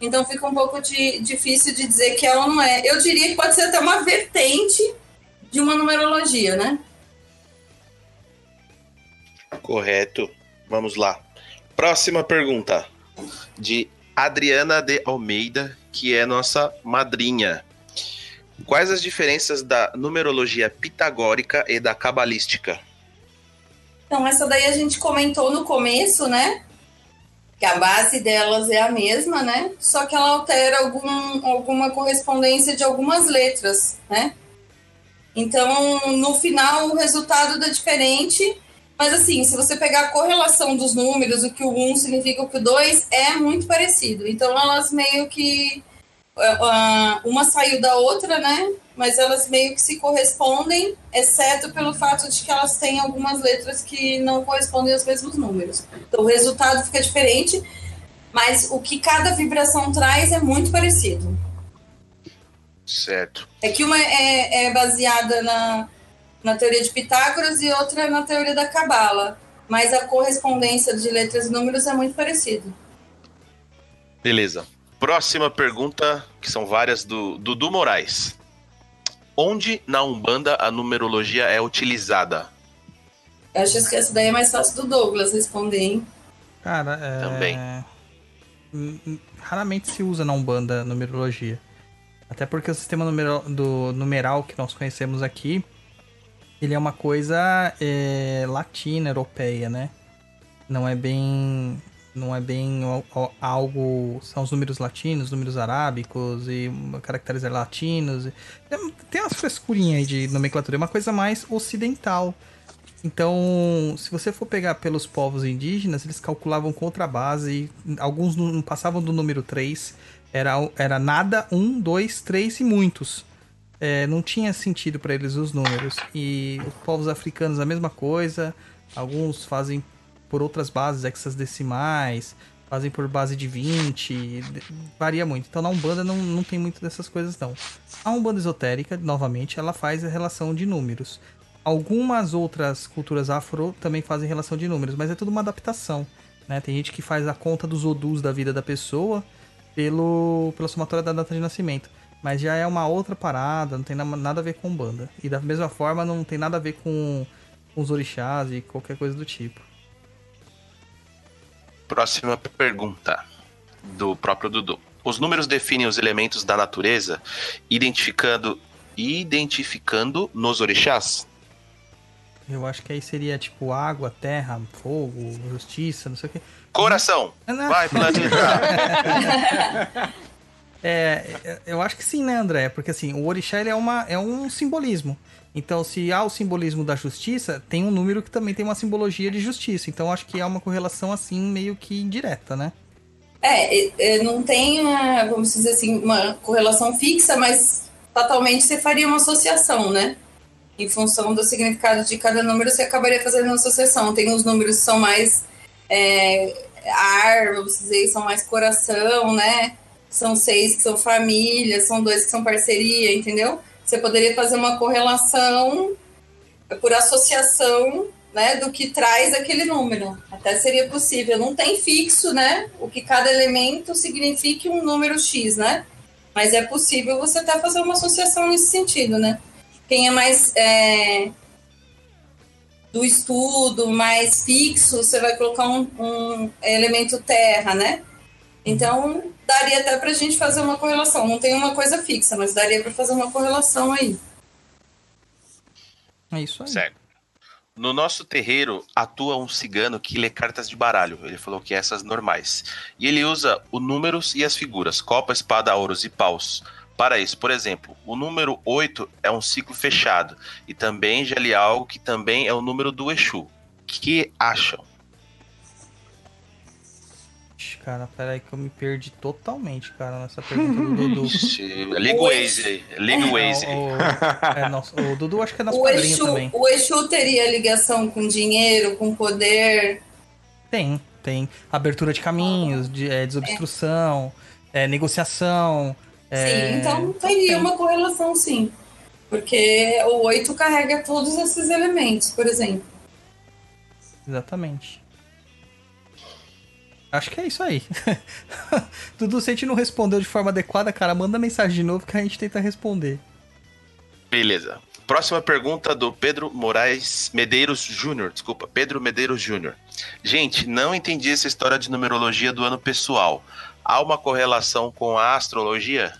[0.00, 2.82] Então fica um pouco de, difícil de dizer que é ou não é.
[2.84, 4.94] Eu diria que pode ser até uma vertente
[5.50, 6.78] de uma numerologia, né?
[9.62, 10.30] Correto.
[10.68, 11.20] Vamos lá.
[11.74, 12.86] Próxima pergunta
[13.58, 17.64] de Adriana de Almeida, que é nossa madrinha.
[18.66, 22.80] Quais as diferenças da numerologia pitagórica e da cabalística?
[24.06, 26.64] Então, essa daí a gente comentou no começo, né?
[27.58, 29.72] que a base delas é a mesma, né?
[29.80, 34.32] Só que ela altera algum, alguma correspondência de algumas letras, né?
[35.34, 38.56] Então, no final, o resultado dá diferente.
[38.98, 42.48] Mas, assim, se você pegar a correlação dos números, o que o 1 significa o
[42.48, 44.26] que o 2, é muito parecido.
[44.26, 45.82] Então, elas meio que.
[47.24, 48.70] Uma saiu da outra, né?
[48.98, 53.80] mas elas meio que se correspondem, exceto pelo fato de que elas têm algumas letras
[53.80, 55.84] que não correspondem aos mesmos números.
[56.08, 57.62] Então o resultado fica diferente,
[58.32, 61.38] mas o que cada vibração traz é muito parecido.
[62.84, 63.48] Certo.
[63.62, 65.88] É que uma é, é baseada na,
[66.42, 69.38] na teoria de Pitágoras e outra na teoria da Cabala,
[69.68, 72.64] mas a correspondência de letras e números é muito parecida.
[74.22, 74.66] Beleza.
[74.98, 78.36] Próxima pergunta, que são várias do Dudu Moraes.
[79.36, 82.48] Onde na Umbanda a numerologia é utilizada?
[83.54, 86.06] Eu acho que essa daí é mais fácil do Douglas responder, hein?
[86.64, 87.20] Cara, é...
[87.20, 87.58] Também.
[89.40, 91.60] Raramente se usa na Umbanda numerologia.
[92.28, 95.64] Até porque o sistema numeral, do numeral que nós conhecemos aqui,
[96.60, 99.90] ele é uma coisa é, latina, europeia, né?
[100.68, 101.80] Não é bem
[102.14, 102.82] não é bem
[103.40, 104.20] algo.
[104.22, 106.70] São os números latinos, números arábicos e
[107.02, 108.28] caracteres latinos.
[109.10, 112.34] Tem umas frescurinhas aí de nomenclatura, é uma coisa mais ocidental.
[113.04, 117.70] Então, se você for pegar pelos povos indígenas, eles calculavam com outra base,
[118.00, 119.94] alguns não passavam do número 3,
[120.32, 123.24] era, era nada, um, dois, três e muitos.
[123.80, 125.96] É, não tinha sentido para eles os números.
[126.14, 128.54] E os povos africanos a mesma coisa,
[128.94, 129.82] alguns fazem
[130.28, 132.34] por outras bases hexadecimais,
[132.68, 134.44] fazem por base de 20,
[134.98, 135.46] varia muito.
[135.48, 137.54] Então na Umbanda não, não tem muito dessas coisas não.
[138.04, 141.20] A Umbanda esotérica, novamente, ela faz a relação de números.
[141.64, 146.06] Algumas outras culturas afro também fazem relação de números, mas é tudo uma adaptação.
[146.46, 146.60] Né?
[146.60, 149.24] Tem gente que faz a conta dos odus da vida da pessoa
[149.74, 151.90] pelo, pela somatória da data de nascimento.
[152.22, 155.08] Mas já é uma outra parada, não tem nada a ver com Umbanda.
[155.22, 157.26] E da mesma forma não tem nada a ver com,
[157.74, 159.60] com os orixás e qualquer coisa do tipo.
[161.86, 163.24] Próxima pergunta
[163.96, 164.78] do próprio Dudu.
[165.04, 167.22] Os números definem os elementos da natureza,
[167.70, 168.60] identificando
[168.98, 171.26] identificando nos orixás?
[172.48, 176.40] Eu acho que aí seria tipo água, terra, fogo, justiça, não sei o que.
[176.72, 177.32] Coração!
[177.46, 177.68] Não.
[177.68, 178.36] Vai, planeta!
[180.82, 182.68] É, é, eu acho que sim, né, André?
[182.68, 185.16] Porque assim, o orixá é, uma, é um simbolismo.
[185.54, 189.30] Então, se há o simbolismo da justiça, tem um número que também tem uma simbologia
[189.30, 189.90] de justiça.
[189.90, 192.72] Então, acho que há uma correlação assim, meio que indireta, né?
[193.40, 194.82] É, é, não tem,
[195.30, 200.16] vamos dizer assim, uma correlação fixa, mas fatalmente você faria uma associação, né?
[200.78, 204.14] Em função do significado de cada número, você acabaria fazendo uma associação.
[204.14, 205.44] Tem uns números que são mais
[205.88, 206.54] é,
[206.86, 209.76] ar, vamos dizer, são mais coração, né?
[210.10, 213.60] São seis que são família, são dois que são parceria, entendeu?
[213.84, 215.92] Você poderia fazer uma correlação
[216.80, 220.16] por associação né, do que traz aquele número.
[220.30, 221.38] Até seria possível.
[221.38, 222.68] Não tem fixo, né?
[222.78, 225.84] O que cada elemento signifique um número X, né?
[226.34, 229.40] Mas é possível você até fazer uma associação nesse sentido, né?
[229.88, 231.30] Quem é mais é,
[232.92, 238.02] do estudo, mais fixo, você vai colocar um, um elemento terra, né?
[238.64, 241.26] Então, daria até para a gente fazer uma correlação.
[241.26, 244.18] Não tem uma coisa fixa, mas daria para fazer uma correlação aí.
[246.30, 246.68] É isso aí.
[246.68, 246.96] Certo.
[247.78, 251.18] No nosso terreiro atua um cigano que lê cartas de baralho.
[251.22, 252.64] Ele falou que é essas normais.
[252.98, 256.64] E ele usa os números e as figuras: copa, espada, ouros e paus.
[256.96, 260.36] Para isso, por exemplo, o número 8 é um ciclo fechado.
[260.66, 263.42] E também já li algo que também é o número do Exu.
[263.42, 263.50] O
[263.86, 264.84] que acham?
[267.88, 271.22] Cara, peraí que eu me perdi totalmente, cara, nessa pergunta do Dudu.
[271.98, 272.84] Liga o Waze aí.
[272.98, 274.62] Liga o Waze aí.
[274.62, 276.50] é, nossa, o Dudu acho que é nosso Exu, também.
[276.52, 280.02] o Exu teria ligação com dinheiro, com poder.
[280.70, 281.48] Tem, tem.
[281.72, 284.30] Abertura de caminhos, de, é, desobstrução,
[284.70, 285.96] é, negociação.
[286.30, 287.56] é, Sim, então teria tem.
[287.56, 288.70] uma correlação, sim.
[289.30, 292.84] Porque o 8 carrega todos esses elementos, por exemplo.
[294.28, 295.07] Exatamente.
[297.10, 297.82] Acho que é isso aí.
[299.18, 302.16] Dudu, se a gente não respondeu de forma adequada, cara, manda mensagem de novo que
[302.16, 303.18] a gente tenta responder.
[304.30, 304.78] Beleza.
[305.06, 308.30] Próxima pergunta do Pedro Moraes Medeiros Júnior.
[308.30, 309.74] Desculpa, Pedro Medeiros Júnior.
[310.22, 313.42] Gente, não entendi essa história de numerologia do ano pessoal.
[313.82, 316.12] Há uma correlação com a astrologia?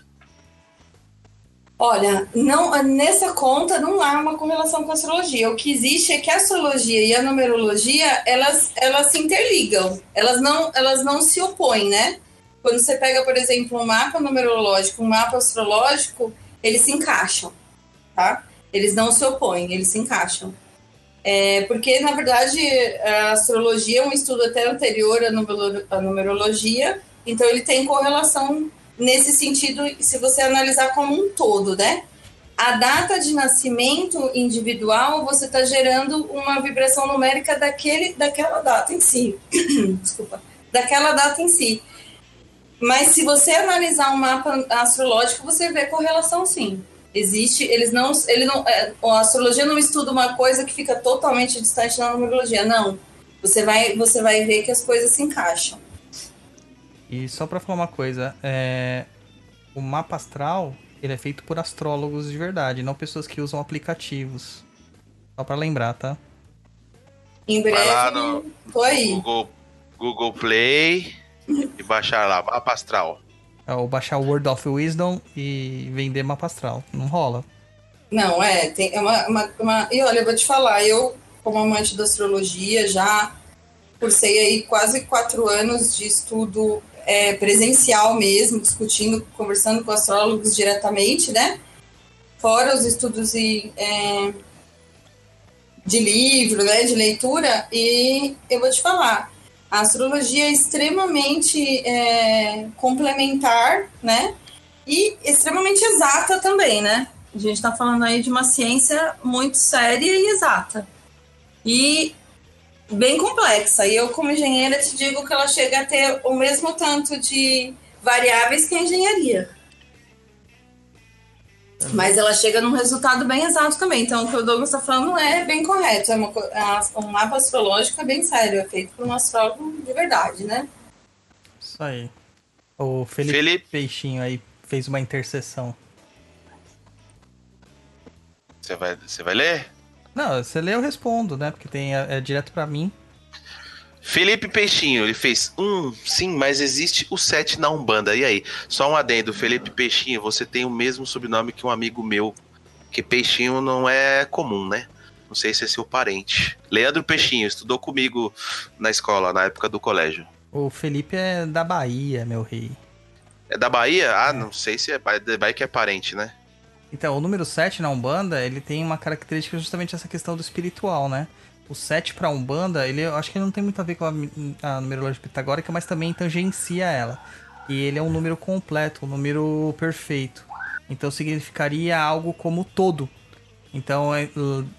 [1.81, 5.49] Olha, não, nessa conta não há uma correlação com a astrologia.
[5.49, 9.97] O que existe é que a astrologia e a numerologia, elas, elas se interligam.
[10.13, 12.19] Elas não, elas não se opõem, né?
[12.61, 17.53] Quando você pega, por exemplo, um mapa numerológico, um mapa astrológico, eles se encaixam,
[18.13, 18.43] tá?
[18.73, 20.53] Eles não se opõem, eles se encaixam.
[21.23, 22.59] É, porque, na verdade,
[23.05, 28.69] a astrologia é um estudo até anterior à numero- à numerologia, então ele tem correlação
[28.99, 32.03] nesse sentido, se você analisar como um todo, né?
[32.57, 38.99] A data de nascimento individual, você está gerando uma vibração numérica daquele, daquela data em
[38.99, 39.39] si.
[40.03, 40.41] Desculpa.
[40.69, 41.81] Daquela data em si.
[42.81, 46.83] Mas se você analisar um mapa astrológico, você vê correlação sim.
[47.15, 51.59] Existe, eles não, ele não, é, a astrologia não estuda uma coisa que fica totalmente
[51.59, 52.99] distante da numerologia, não.
[53.41, 55.79] Você vai, você vai ver que as coisas se encaixam.
[57.09, 59.05] E só pra falar uma coisa, é...
[59.73, 64.63] o mapa astral, ele é feito por astrólogos de verdade, não pessoas que usam aplicativos.
[65.35, 66.17] Só pra lembrar, tá?
[67.47, 69.13] Em Vai breve, lá no tô aí.
[69.15, 69.49] Google,
[69.97, 71.15] Google Play
[71.47, 73.19] e baixar lá, mapa astral.
[73.65, 76.83] É, ou baixar o Word of Wisdom e vender mapa astral.
[76.93, 77.43] Não rola.
[78.11, 81.57] Não, é, tem é uma, uma, uma- E olha, eu vou te falar, eu, como
[81.59, 83.31] amante da astrologia, já
[83.99, 91.31] cursei aí quase quatro anos de estudo é, presencial mesmo, discutindo, conversando com astrólogos diretamente,
[91.31, 91.59] né?
[92.37, 94.31] Fora os estudos e, é,
[95.83, 96.83] de livro, né?
[96.83, 99.33] De leitura, e eu vou te falar,
[99.71, 104.35] a astrologia é extremamente é, complementar, né?
[104.85, 107.07] E extremamente exata também, né?
[107.33, 110.87] A gente está falando aí de uma ciência muito séria e exata.
[111.65, 112.15] E
[112.91, 113.85] bem complexa.
[113.87, 117.73] E eu, como engenheira, te digo que ela chega a ter o mesmo tanto de
[118.01, 119.49] variáveis que a engenharia.
[121.93, 124.03] Mas ela chega num resultado bem exato também.
[124.03, 126.11] Então, o que o Douglas está falando é bem correto.
[126.11, 128.59] É uma, a- um mapa astrológico é bem sério.
[128.59, 130.67] É feito por um astrólogo de verdade, né?
[131.59, 132.09] Isso aí.
[132.77, 133.65] O Felipe, Felipe.
[133.71, 135.73] Peixinho aí fez uma interseção.
[138.61, 139.71] Você vai, você vai ler?
[140.13, 141.51] Não, você lê eu respondo, né?
[141.51, 142.91] Porque tem é, é direto pra mim.
[144.01, 148.15] Felipe Peixinho, ele fez um, sim, mas existe o 7 na Umbanda.
[148.15, 148.43] E aí?
[148.67, 152.33] Só um adendo, Felipe Peixinho, você tem o mesmo sobrenome que um amigo meu,
[152.91, 154.87] que Peixinho não é comum, né?
[155.27, 156.57] Não sei se é seu parente.
[156.71, 158.33] Leandro Peixinho, estudou comigo
[158.79, 160.25] na escola, na época do colégio.
[160.51, 162.71] O Felipe é da Bahia, meu rei.
[163.47, 164.15] É da Bahia?
[164.15, 166.33] Ah, não sei se é Bahia que é parente, né?
[166.91, 171.07] Então, o número 7 na Umbanda, ele tem uma característica justamente essa questão do espiritual,
[171.07, 171.27] né?
[171.67, 174.13] O 7 pra Umbanda, ele eu acho que não tem muito a ver com a,
[174.63, 177.19] a numerologia pitagórica, mas também tangencia ela.
[177.69, 180.43] E ele é um número completo, um número perfeito.
[180.89, 183.07] Então significaria algo como todo.
[183.71, 184.27] Então, é,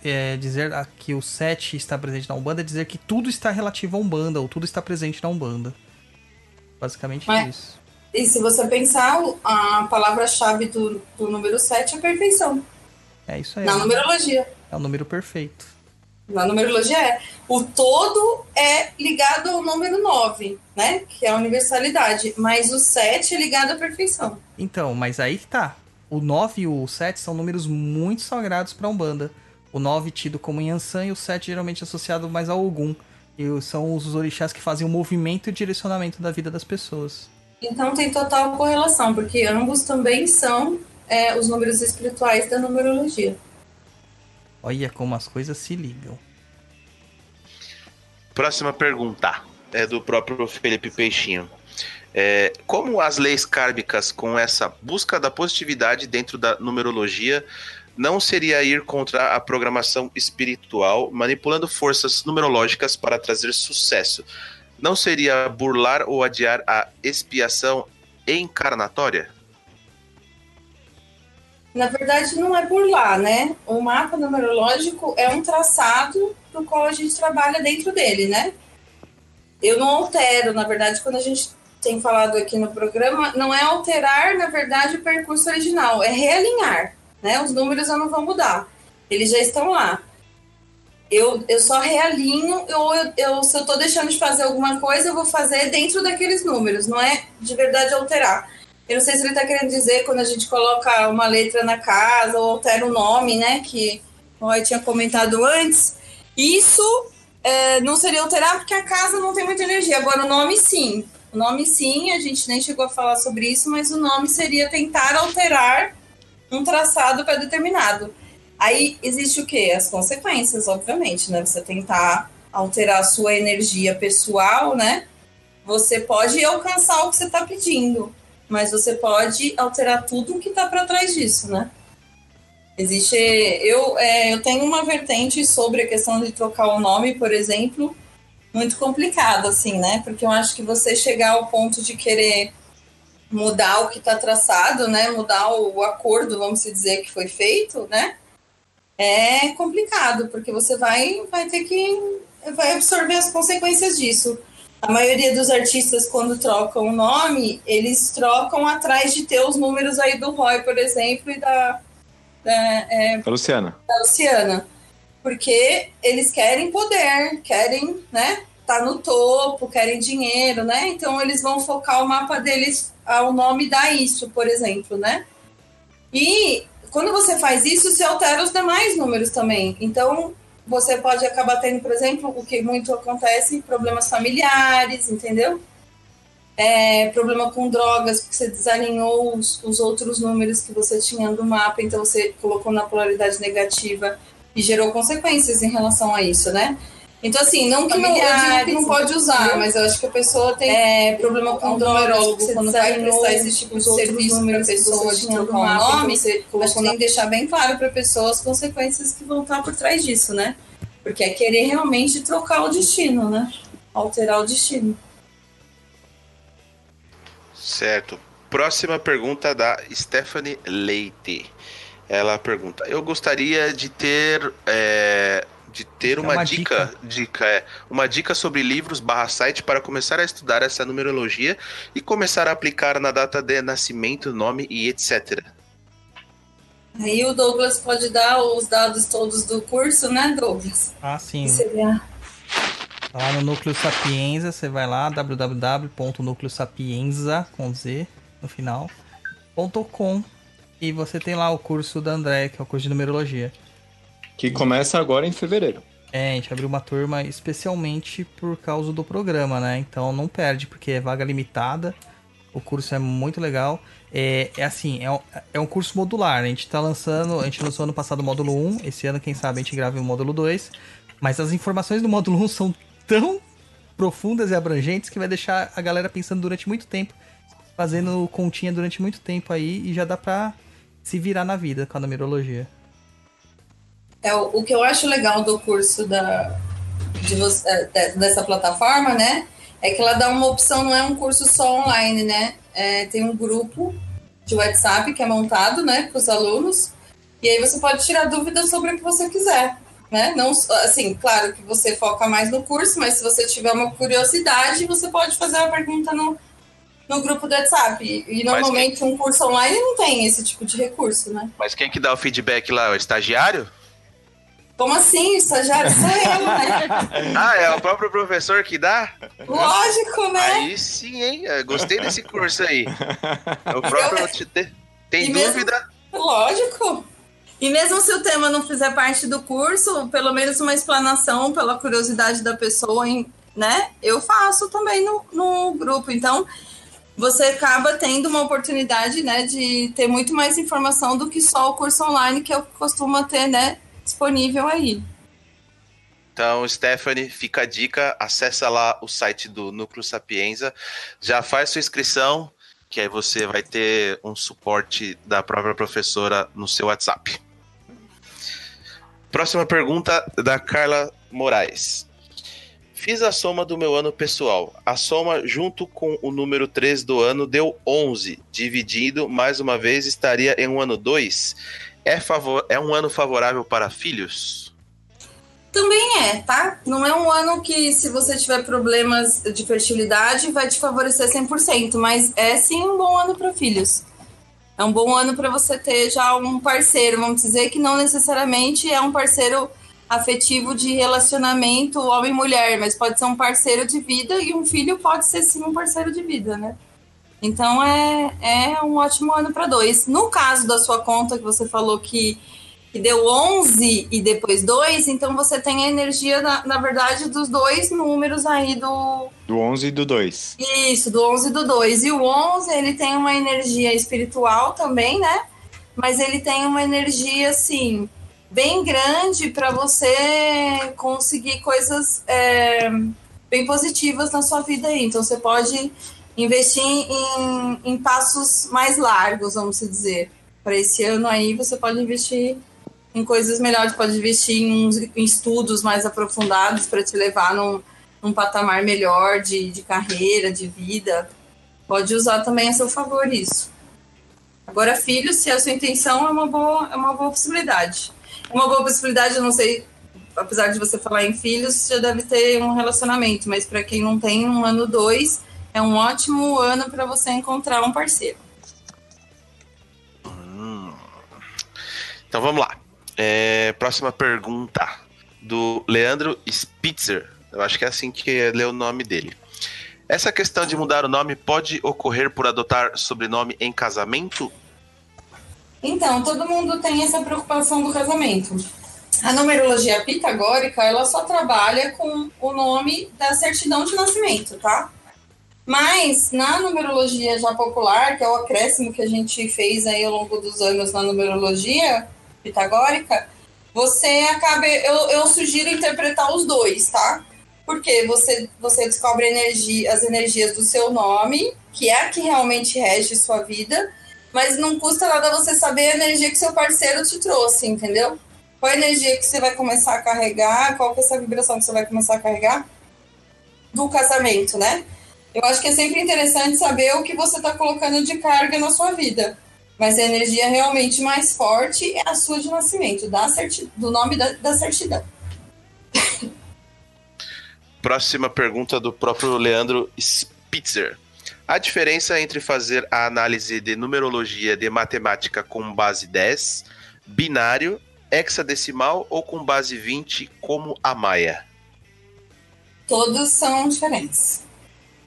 [0.03, 3.97] é dizer que o 7 está presente na Umbanda é dizer que tudo está relativo
[3.97, 5.73] à Umbanda, ou tudo está presente na Umbanda.
[6.81, 7.80] Basicamente Mas- isso.
[8.13, 12.65] E se você pensar, a palavra-chave do, do número 7 é perfeição.
[13.27, 13.65] É isso aí.
[13.65, 14.49] Na numerologia.
[14.71, 15.67] É o número perfeito.
[16.29, 17.21] Na numerologia é.
[17.49, 21.01] O todo é ligado ao número 9, né?
[21.09, 22.35] Que é a universalidade.
[22.37, 24.39] Mas o 7 é ligado à perfeição.
[24.59, 25.77] Então, mas aí que tá.
[26.09, 29.31] O 9 e o 7 são números muito sagrados pra Umbanda.
[29.73, 32.95] O 9 tido como Yansan e o 7 geralmente associado mais ao Ogum.
[33.39, 37.29] E são os orixás que fazem o movimento e o direcionamento da vida das pessoas.
[37.63, 43.37] Então tem total correlação, porque ambos também são é, os números espirituais da numerologia.
[44.63, 46.19] Olha como as coisas se ligam.
[48.35, 49.43] Próxima pergunta
[49.73, 51.51] é do próprio Felipe Peixinho.
[52.15, 57.45] É, como as leis kármicas com essa busca da positividade dentro da numerologia
[57.97, 64.25] não seria ir contra a programação espiritual, manipulando forças numerológicas para trazer sucesso?
[64.81, 67.87] Não seria burlar ou adiar a expiação
[68.27, 69.31] encarnatória?
[71.75, 73.55] Na verdade, não é burlar, né?
[73.67, 78.53] O mapa numerológico é um traçado do qual a gente trabalha dentro dele, né?
[79.63, 81.51] Eu não altero, na verdade, quando a gente
[81.81, 86.95] tem falado aqui no programa, não é alterar, na verdade, o percurso original, é realinhar,
[87.23, 87.43] né?
[87.43, 88.67] Os números eu não vou mudar,
[89.09, 90.03] eles já estão lá.
[91.11, 95.09] Eu, eu só realinho, ou eu, eu, se eu tô deixando de fazer alguma coisa,
[95.09, 98.49] eu vou fazer dentro daqueles números, não é de verdade alterar.
[98.89, 101.79] Eu não sei se ele está querendo dizer quando a gente coloca uma letra na
[101.79, 103.61] casa ou altera o nome, né?
[103.61, 104.03] Que
[104.41, 105.97] o tinha comentado antes.
[106.37, 106.83] Isso
[107.45, 109.99] é, não seria alterar porque a casa não tem muita energia.
[109.99, 111.05] Agora, o nome sim.
[111.33, 114.69] O nome sim, a gente nem chegou a falar sobre isso, mas o nome seria
[114.69, 115.95] tentar alterar
[116.51, 118.13] um traçado para determinado.
[118.61, 119.73] Aí existe o quê?
[119.75, 121.45] As consequências, obviamente, né?
[121.45, 125.07] Você tentar alterar a sua energia pessoal, né?
[125.65, 128.15] Você pode alcançar o que você está pedindo
[128.51, 131.71] mas você pode alterar tudo que está para trás disso, né?
[132.77, 137.33] Existe, eu, é, eu tenho uma vertente sobre a questão de trocar o nome, por
[137.33, 137.97] exemplo,
[138.53, 140.01] muito complicado, assim, né?
[140.03, 142.53] Porque eu acho que você chegar ao ponto de querer
[143.31, 145.11] mudar o que está traçado, né?
[145.11, 148.17] Mudar o, o acordo, vamos dizer, que foi feito, né?
[149.03, 152.21] É complicado, porque você vai, vai ter que
[152.55, 154.39] vai absorver as consequências disso.
[154.83, 159.99] A maioria dos artistas, quando trocam o nome, eles trocam atrás de ter os números
[159.99, 161.81] aí do Roy, por exemplo, e da,
[162.45, 163.75] da, é, Luciana.
[163.89, 164.67] da Luciana.
[165.23, 168.43] Porque eles querem poder, querem, né?
[168.67, 170.89] Tá no topo, querem dinheiro, né?
[170.89, 175.25] Então eles vão focar o mapa deles ao nome da isso, por exemplo, né?
[176.13, 179.77] E quando você faz isso, você altera os demais números também.
[179.81, 180.35] Então,
[180.67, 185.61] você pode acabar tendo, por exemplo, o que muito acontece, problemas familiares, entendeu?
[186.57, 191.45] É, problema com drogas, porque você desalinhou os, os, outros números que você tinha no
[191.45, 194.19] mapa, então você colocou na polaridade negativa
[194.55, 196.77] e gerou consequências em relação a isso, né?
[197.23, 200.07] Então, assim, não que não, eu digo que não pode usar, mas eu acho que
[200.07, 204.47] a pessoa tem é, problema com o numerólogo quando vai prestar esse tipo de serviço
[204.47, 207.77] para a pessoa de trocar o nome, você acho que tem que deixar bem claro
[207.77, 210.57] para a pessoa as consequências que vão estar por trás disso, né?
[211.03, 213.53] Porque é querer realmente trocar o destino, né?
[213.93, 214.97] Alterar o destino.
[217.55, 218.19] Certo.
[218.49, 221.51] Próxima pergunta da Stephanie Leite.
[222.09, 226.99] Ela pergunta: Eu gostaria de ter é, de ter uma, uma dica, dica.
[227.03, 231.57] dica é, uma dica sobre livros barra site para começar a estudar essa numerologia
[231.95, 235.45] e começar a aplicar na data de nascimento, nome e etc.
[236.99, 240.93] Aí o Douglas pode dar os dados todos do curso, né, Douglas?
[241.01, 241.47] Ah, sim.
[241.47, 242.01] Seria
[243.13, 248.07] Lá no Núcleo Sapienza, você vai lá, www.nucleosapienza, com Z
[248.41, 248.89] no final,
[249.53, 250.23] ponto .com,
[250.81, 253.53] e você tem lá o curso da André, que é o curso de numerologia.
[254.41, 255.83] Que começa agora em fevereiro.
[256.11, 259.77] É, a gente abriu uma turma especialmente por causa do programa, né?
[259.77, 261.95] Então não perde, porque é vaga limitada.
[262.51, 263.79] O curso é muito legal.
[264.11, 265.19] É, é assim, é um,
[265.53, 266.43] é um curso modular.
[266.43, 268.79] A gente tá lançando, a gente lançou ano passado o módulo 1.
[268.83, 270.73] Esse ano, quem sabe, a gente grava o módulo 2.
[271.21, 272.75] Mas as informações do módulo 1 são
[273.07, 273.43] tão
[273.95, 277.13] profundas e abrangentes que vai deixar a galera pensando durante muito tempo
[277.77, 280.55] fazendo continha durante muito tempo aí e já dá pra
[281.03, 282.67] se virar na vida com a numerologia.
[284.23, 286.57] É, o, que eu acho legal do curso da,
[287.23, 287.37] de
[287.95, 289.47] é, dessa plataforma, né?
[289.81, 292.55] É que ela dá uma opção, não é um curso só online, né?
[292.75, 293.95] É, tem um grupo
[294.51, 296.91] de WhatsApp que é montado, né, para os alunos,
[297.41, 299.77] e aí você pode tirar dúvidas sobre o que você quiser,
[300.11, 300.35] né?
[300.37, 304.87] Não, assim, claro que você foca mais no curso, mas se você tiver uma curiosidade,
[304.87, 306.37] você pode fazer uma pergunta no,
[307.09, 308.25] no grupo do WhatsApp.
[308.29, 309.13] E normalmente quem...
[309.13, 311.49] um curso online não tem esse tipo de recurso, né?
[311.59, 312.89] Mas quem que dá o feedback lá?
[312.89, 313.69] É o estagiário?
[314.81, 315.37] Como assim?
[315.37, 316.89] Estagiário sou eu, né?
[317.37, 319.13] ah, é o próprio professor que dá?
[319.47, 320.53] Lógico, né?
[320.53, 321.43] Aí sim, hein?
[321.45, 322.87] Eu gostei desse curso aí.
[323.77, 324.25] O próprio.
[324.25, 324.67] Eu...
[325.11, 325.87] Tem e dúvida?
[326.11, 326.25] Mesmo...
[326.25, 327.05] Lógico.
[327.61, 331.77] E mesmo se o tema não fizer parte do curso, pelo menos uma explanação pela
[331.77, 333.05] curiosidade da pessoa,
[333.55, 333.91] né?
[334.03, 336.11] Eu faço também no, no grupo.
[336.11, 336.47] Então,
[337.19, 341.75] você acaba tendo uma oportunidade, né, de ter muito mais informação do que só o
[341.75, 343.77] curso online que eu costumo ter, né,
[344.11, 345.03] disponível aí.
[346.33, 350.73] Então, Stephanie, fica a dica, acessa lá o site do Núcleo Sapienza,
[351.21, 352.51] já faz sua inscrição,
[352.89, 357.39] que aí você vai ter um suporte da própria professora no seu WhatsApp.
[359.31, 362.09] Próxima pergunta da Carla Moraes.
[362.95, 364.75] Fiz a soma do meu ano pessoal.
[364.85, 368.39] A soma junto com o número 3 do ano deu 11.
[368.53, 371.57] Dividido, mais uma vez, estaria em um ano 2.
[372.11, 372.67] É, favor...
[372.69, 374.75] é um ano favorável para filhos?
[375.71, 376.81] Também é, tá?
[376.85, 381.95] Não é um ano que, se você tiver problemas de fertilidade, vai te favorecer 100%,
[381.95, 384.03] mas é sim um bom ano para filhos.
[384.77, 388.91] É um bom ano para você ter já um parceiro, vamos dizer que não necessariamente
[388.91, 389.71] é um parceiro
[390.09, 395.29] afetivo de relacionamento homem-mulher, mas pode ser um parceiro de vida e um filho pode
[395.29, 396.77] ser sim um parceiro de vida, né?
[397.43, 400.07] Então é, é um ótimo ano para dois.
[400.07, 402.37] No caso da sua conta, que você falou que,
[402.93, 407.49] que deu 11 e depois 2, então você tem a energia, na, na verdade, dos
[407.49, 409.29] dois números aí do.
[409.47, 410.57] Do 11 e do 2.
[410.89, 412.05] Isso, do 11 e do 2.
[412.05, 415.45] E o 11, ele tem uma energia espiritual também, né?
[415.97, 418.09] Mas ele tem uma energia, assim,
[418.51, 422.91] bem grande para você conseguir coisas é,
[423.49, 425.05] bem positivas na sua vida aí.
[425.05, 425.91] Então você pode
[426.43, 430.31] investir em, em passos mais largos, vamos dizer.
[430.63, 432.57] Para esse ano aí, você pode investir
[433.15, 437.83] em coisas melhores, pode investir em, em estudos mais aprofundados para te levar num,
[438.23, 441.29] num patamar melhor de, de carreira, de vida.
[441.89, 443.71] Pode usar também a seu favor isso.
[444.67, 448.13] Agora, filho, se a sua intenção é uma boa, é uma boa possibilidade.
[448.53, 449.85] Uma boa possibilidade, eu não sei,
[450.37, 454.21] apesar de você falar em filhos, já deve ter um relacionamento, mas para quem não
[454.21, 455.41] tem, um ano, dois,
[455.73, 458.39] é um ótimo ano para você encontrar um parceiro.
[460.27, 460.93] Hum.
[462.29, 462.77] Então vamos lá.
[463.17, 464.89] É, próxima pergunta
[465.41, 467.31] do Leandro Spitzer.
[467.53, 469.37] Eu acho que é assim que lê o nome dele.
[470.09, 474.51] Essa questão de mudar o nome pode ocorrer por adotar sobrenome em casamento?
[475.83, 478.57] Então, todo mundo tem essa preocupação do casamento.
[479.23, 484.91] A numerologia pitagórica, ela só trabalha com o nome da certidão de nascimento, tá?
[485.67, 490.13] Mas na numerologia já popular, que é o acréscimo que a gente fez aí ao
[490.13, 492.09] longo dos anos na numerologia
[492.43, 493.29] pitagórica,
[493.73, 494.67] você acaba.
[494.67, 497.25] Eu, eu sugiro interpretar os dois, tá?
[497.65, 502.79] Porque você, você descobre energia, as energias do seu nome, que é a que realmente
[502.79, 503.93] rege sua vida,
[504.33, 508.19] mas não custa nada você saber a energia que seu parceiro te trouxe, entendeu?
[508.59, 511.65] Qual a energia que você vai começar a carregar, qual que é essa vibração que
[511.65, 512.69] você vai começar a carregar
[513.73, 514.85] do casamento, né?
[515.35, 518.71] Eu acho que é sempre interessante saber o que você está colocando de carga na
[518.71, 519.39] sua vida.
[519.79, 524.17] Mas a energia realmente mais forte é a sua de nascimento, da certi do nome
[524.17, 525.03] da, da certidão.
[527.81, 530.99] Próxima pergunta do próprio Leandro Spitzer.
[531.49, 536.65] A diferença entre fazer a análise de numerologia de matemática com base 10,
[537.07, 537.81] binário,
[538.11, 541.47] hexadecimal ou com base 20, como a Maia?
[542.87, 544.50] Todos são diferentes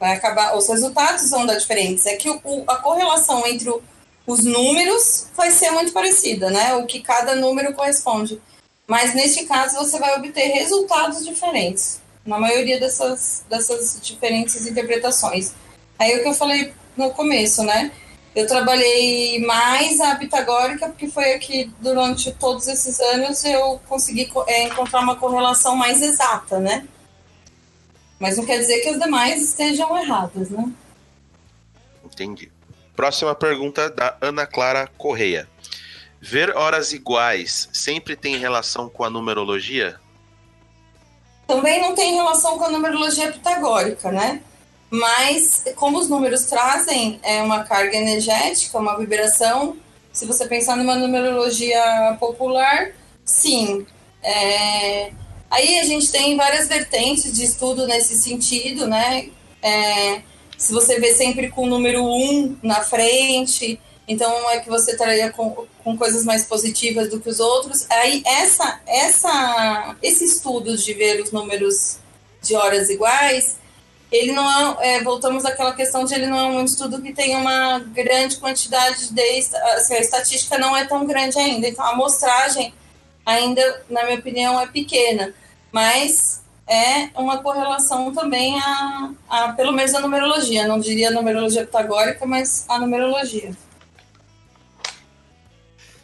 [0.03, 2.05] vai acabar, os resultados vão dar diferentes.
[2.05, 3.81] É que o, a correlação entre o,
[4.27, 6.75] os números vai ser muito parecida, né?
[6.75, 8.41] O que cada número corresponde.
[8.85, 15.53] Mas neste caso você vai obter resultados diferentes na maioria dessas, dessas diferentes interpretações.
[15.97, 17.89] Aí o que eu falei no começo, né?
[18.35, 24.63] Eu trabalhei mais a pitagórica porque foi aqui durante todos esses anos eu consegui é,
[24.63, 26.85] encontrar uma correlação mais exata, né?
[28.23, 30.71] Mas não quer dizer que as demais estejam erradas, né?
[32.05, 32.49] Entendi.
[32.95, 35.45] Próxima pergunta da Ana Clara Correia.
[36.21, 39.99] Ver horas iguais sempre tem relação com a numerologia?
[41.45, 44.41] Também não tem relação com a numerologia pitagórica, né?
[44.89, 49.75] Mas como os números trazem é, uma carga energética, uma vibração,
[50.13, 52.93] se você pensar numa numerologia popular,
[53.25, 53.85] sim.
[54.21, 55.11] É...
[55.53, 59.29] Aí a gente tem várias vertentes de estudo nesse sentido, né?
[59.61, 60.23] É...
[60.57, 65.29] Se você vê sempre com o número 1 na frente, então é que você estaria
[65.31, 67.85] com, com coisas mais positivas do que os outros.
[67.91, 71.97] Aí essa, essa, esse estudo de ver os números
[72.41, 73.57] de horas iguais,
[74.11, 77.35] ele não é, é, voltamos àquela questão de ele não é um estudo que tem
[77.35, 79.21] uma grande quantidade de
[79.75, 82.73] assim, a estatística não é tão grande ainda, então a amostragem
[83.25, 85.33] ainda, na minha opinião, é pequena,
[85.73, 91.65] mas é uma correlação também a, a pelo menos a numerologia, não diria a numerologia
[91.65, 93.51] pitagórica, mas a numerologia.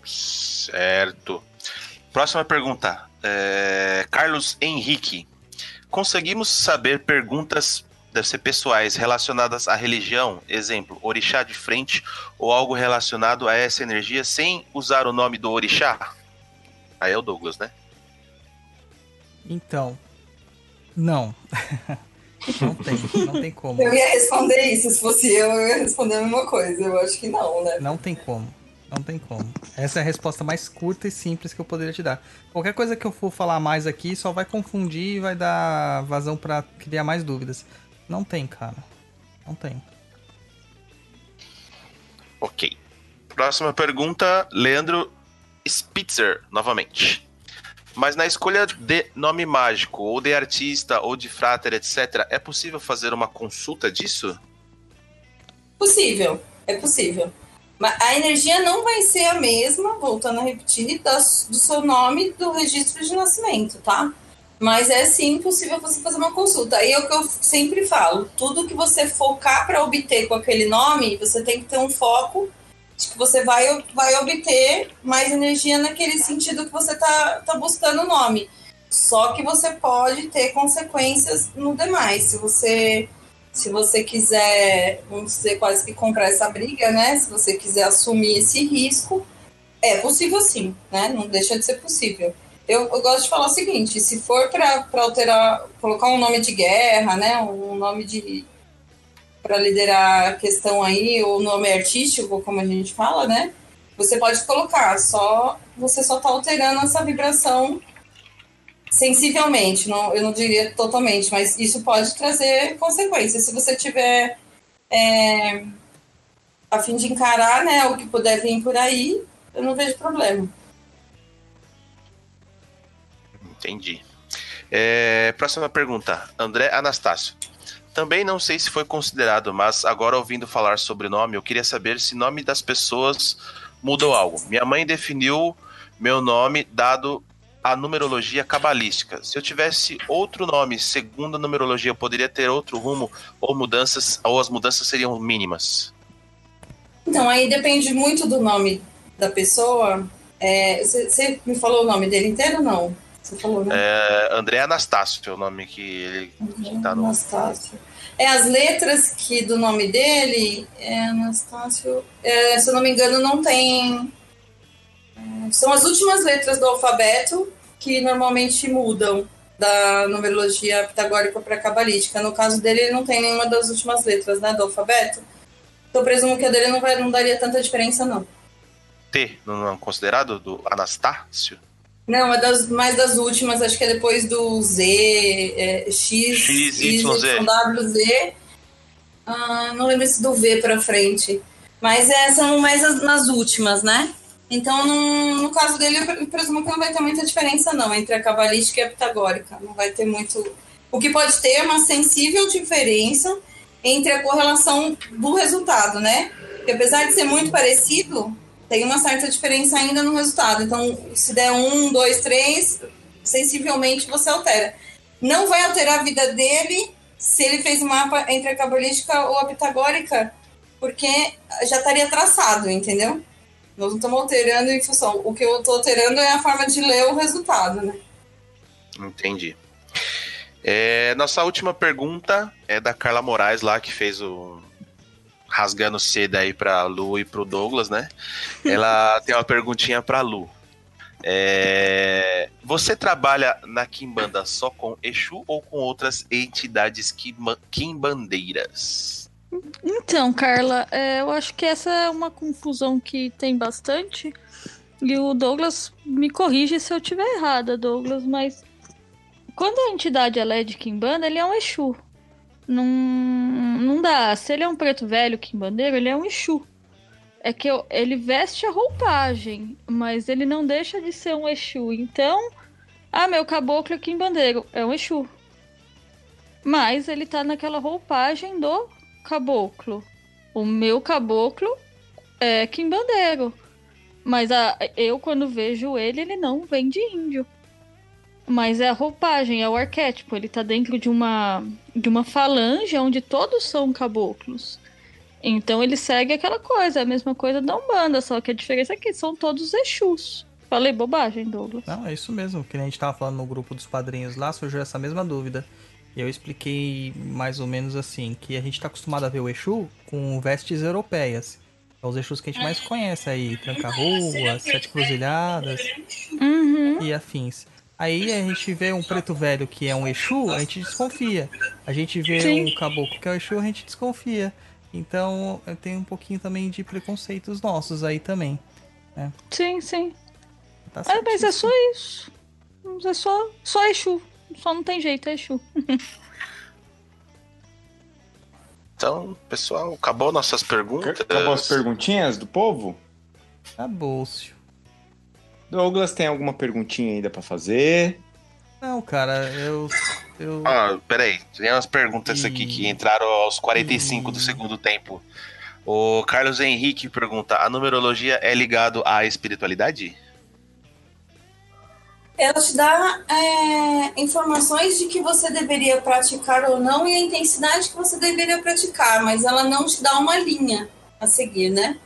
[0.04, 1.42] Certo.
[2.12, 3.08] Próxima pergunta.
[3.22, 5.28] É, Carlos Henrique.
[5.90, 7.84] Conseguimos saber perguntas,
[8.14, 12.04] deve ser pessoais, relacionadas à religião, exemplo, orixá de frente
[12.38, 16.14] ou algo relacionado a essa energia sem usar o nome do orixá?
[17.00, 17.72] Aí é o Douglas, né?
[19.50, 19.98] Então,
[20.96, 21.34] não.
[22.62, 23.82] não tem, não tem como.
[23.82, 26.84] Eu ia responder isso, se fosse eu, eu ia responder a mesma coisa.
[26.84, 27.80] Eu acho que não, né?
[27.80, 28.54] Não tem como.
[28.92, 29.52] Não tem como.
[29.78, 32.24] Essa é a resposta mais curta e simples que eu poderia te dar.
[32.52, 36.36] Qualquer coisa que eu for falar mais aqui só vai confundir e vai dar vazão
[36.36, 37.66] para criar mais dúvidas.
[38.08, 38.78] Não tem, cara.
[39.46, 39.82] Não tem.
[42.42, 42.76] Ok.
[43.30, 45.12] Próxima pergunta, Leandro
[45.68, 47.29] Spitzer, novamente.
[47.96, 52.80] Mas na escolha de nome mágico, ou de artista, ou de frater, etc., é possível
[52.80, 54.40] fazer uma consulta disso?
[55.78, 57.32] Possível, é possível.
[57.82, 63.04] A energia não vai ser a mesma, voltando a repetir, do seu nome do registro
[63.04, 64.14] de nascimento, tá?
[64.60, 66.84] Mas é sim possível você fazer uma consulta.
[66.84, 70.66] E é o que eu sempre falo: tudo que você focar para obter com aquele
[70.66, 72.50] nome, você tem que ter um foco
[73.08, 78.08] que você vai, vai obter mais energia naquele sentido que você tá, tá buscando o
[78.08, 78.50] nome.
[78.90, 82.24] Só que você pode ter consequências no demais.
[82.24, 83.08] Se você
[83.52, 87.18] se você quiser, vamos dizer, quase que comprar essa briga, né?
[87.18, 89.26] Se você quiser assumir esse risco,
[89.82, 91.10] é possível sim, né?
[91.10, 92.34] Não deixa de ser possível.
[92.68, 96.54] Eu, eu gosto de falar o seguinte: se for para alterar, colocar um nome de
[96.54, 97.42] guerra, né?
[97.42, 98.46] Um nome de.
[99.42, 103.54] Para liderar a questão aí, ou nome artístico, como a gente fala, né?
[103.98, 107.82] Você pode colocar, só você só está alterando essa vibração
[108.90, 113.44] sensivelmente, não, eu não diria totalmente, mas isso pode trazer consequências.
[113.44, 114.38] Se você tiver
[114.90, 115.64] é,
[116.72, 120.48] a fim de encarar né, o que puder vir por aí, eu não vejo problema.
[123.52, 124.02] Entendi.
[124.72, 127.36] É, próxima pergunta, André Anastácio.
[127.94, 132.00] Também não sei se foi considerado, mas agora ouvindo falar sobre nome, eu queria saber
[132.00, 133.38] se nome das pessoas
[133.82, 134.40] mudou algo.
[134.48, 135.56] Minha mãe definiu
[136.00, 137.24] meu nome dado
[137.64, 139.22] a numerologia cabalística.
[139.24, 143.12] Se eu tivesse outro nome segundo a numerologia, eu poderia ter outro rumo
[143.42, 145.94] ou mudanças, ou as mudanças seriam mínimas?
[147.06, 148.82] Então, aí depende muito do nome
[149.18, 150.08] da pessoa.
[150.82, 152.96] Você é, me falou o nome dele inteiro ou não?
[153.30, 153.76] Você falou, né?
[153.78, 156.34] É, André Anastácio, é o nome que ele
[156.82, 157.06] tá no.
[157.06, 157.78] Anastácio.
[158.18, 163.20] É, as letras que do nome dele, é Anastácio, é, se eu não me engano,
[163.20, 164.12] não tem
[165.52, 169.28] são as últimas letras do alfabeto que normalmente mudam
[169.58, 172.22] da numerologia pitagórica para cabalística.
[172.22, 175.22] No caso dele, ele não tem nenhuma das últimas letras né, do alfabeto.
[175.90, 178.26] Então, presumo que a dele não, vai, não daria tanta diferença, não.
[179.12, 181.60] T, não é considerado do Anastácio?
[182.10, 184.84] Não, é das, mais das últimas, acho que é depois do Z,
[185.56, 187.40] é, X, X, Y, Z.
[187.44, 188.34] W, Z.
[189.28, 191.40] Ah, não lembro se do V para frente.
[191.80, 194.12] Mas é, são mais as, nas últimas, né?
[194.50, 198.16] Então, no, no caso dele, eu presumo que não vai ter muita diferença, não, entre
[198.16, 199.60] a cabalística e a pitagórica.
[199.62, 200.44] Não vai ter muito.
[200.92, 203.38] O que pode ter é uma sensível diferença
[203.84, 206.32] entre a correlação do resultado, né?
[206.56, 208.36] Porque apesar de ser muito parecido,
[208.70, 210.64] tem uma certa diferença ainda no resultado.
[210.64, 212.80] Então, se der um, dois, três,
[213.24, 214.76] sensivelmente você altera.
[215.20, 219.40] Não vai alterar a vida dele se ele fez um mapa entre a cabalística ou
[219.40, 220.34] a pitagórica,
[220.80, 221.34] porque
[221.68, 223.22] já estaria traçado, entendeu?
[223.76, 225.20] Nós não estamos alterando em função.
[225.26, 227.94] O que eu estou alterando é a forma de ler o resultado, né?
[229.00, 229.58] Entendi.
[230.64, 234.62] É, nossa última pergunta é da Carla Moraes lá, que fez o,
[235.50, 238.08] rasgando seda aí pra Lu e pro Douglas, né?
[238.64, 240.50] Ela tem uma perguntinha pra Lu.
[241.22, 247.14] É, Você trabalha na Kimbanda só com Exu ou com outras entidades
[247.70, 249.30] quimbandeiras?
[249.84, 254.32] Então, Carla, é, eu acho que essa é uma confusão que tem bastante.
[255.02, 258.64] E o Douglas me corrige se eu estiver errada, Douglas, mas
[259.56, 261.96] quando a entidade ela é de Kimbanda, ele é um Exu.
[262.70, 264.36] Não, não dá.
[264.36, 266.64] Se ele é um preto velho quimbandeiro, ele é um Exu.
[267.42, 271.92] É que eu- ele veste a roupagem, mas ele não deixa de ser um Exu.
[271.92, 272.52] Então,
[273.12, 275.28] ah, meu caboclo é quimbandeiro, é um Exu.
[276.64, 278.88] Mas ele tá naquela roupagem do
[279.26, 280.04] caboclo.
[280.54, 281.76] O meu caboclo
[282.40, 283.52] é quimbandeiro.
[284.24, 287.48] Mas a, eu, quando vejo ele, ele não vem de índio.
[288.50, 290.36] Mas é a roupagem, é o arquétipo.
[290.36, 291.64] Ele tá dentro de uma,
[291.96, 294.80] de uma falange onde todos são caboclos.
[295.44, 298.98] Então ele segue aquela coisa, a mesma coisa da Umbanda, só que a diferença é
[298.98, 300.48] que são todos Exus.
[300.68, 301.84] Falei bobagem, Douglas.
[301.86, 302.64] Não, é isso mesmo.
[302.64, 305.64] Que a gente tava falando no grupo dos padrinhos lá, surgiu essa mesma dúvida.
[306.16, 309.48] E eu expliquei mais ou menos assim, que a gente tá acostumado a ver o
[309.48, 311.60] Exu com vestes europeias.
[312.02, 315.82] É os Exus que a gente mais conhece aí, Tranca-Rua, Sete Cruzilhadas
[316.42, 317.02] Uhum.
[317.02, 317.68] e afins.
[318.00, 321.50] Aí a gente vê um preto velho que é um Exu, a gente desconfia.
[321.86, 322.72] A gente vê Sim.
[322.72, 324.54] um caboclo que é o Exu, a gente desconfia.
[324.94, 328.58] Então tem um pouquinho também de preconceitos nossos aí também.
[329.52, 330.14] Sim, sim.
[330.94, 332.32] Tá Ah, mas é só isso.
[333.06, 334.22] É só, só Exu.
[334.56, 335.60] Só não tem jeito, é Exu.
[339.00, 341.22] Então, pessoal, acabou nossas perguntas.
[341.22, 342.98] Acabou as perguntinhas do povo?
[343.74, 344.52] Acabou-se.
[345.70, 348.20] Douglas, tem alguma perguntinha ainda pra fazer?
[348.82, 349.90] Não, cara, eu.
[350.40, 350.64] eu...
[350.66, 354.42] Ah, peraí, tem umas perguntas aqui que entraram aos 45 do Ih.
[354.42, 355.22] segundo tempo.
[355.86, 360.18] O Carlos Henrique pergunta: a numerologia é ligado à espiritualidade?
[362.38, 367.90] Ela te dá é, informações de que você deveria praticar ou não e a intensidade
[367.90, 370.88] que você deveria praticar, mas ela não te dá uma linha
[371.20, 371.98] a seguir, né?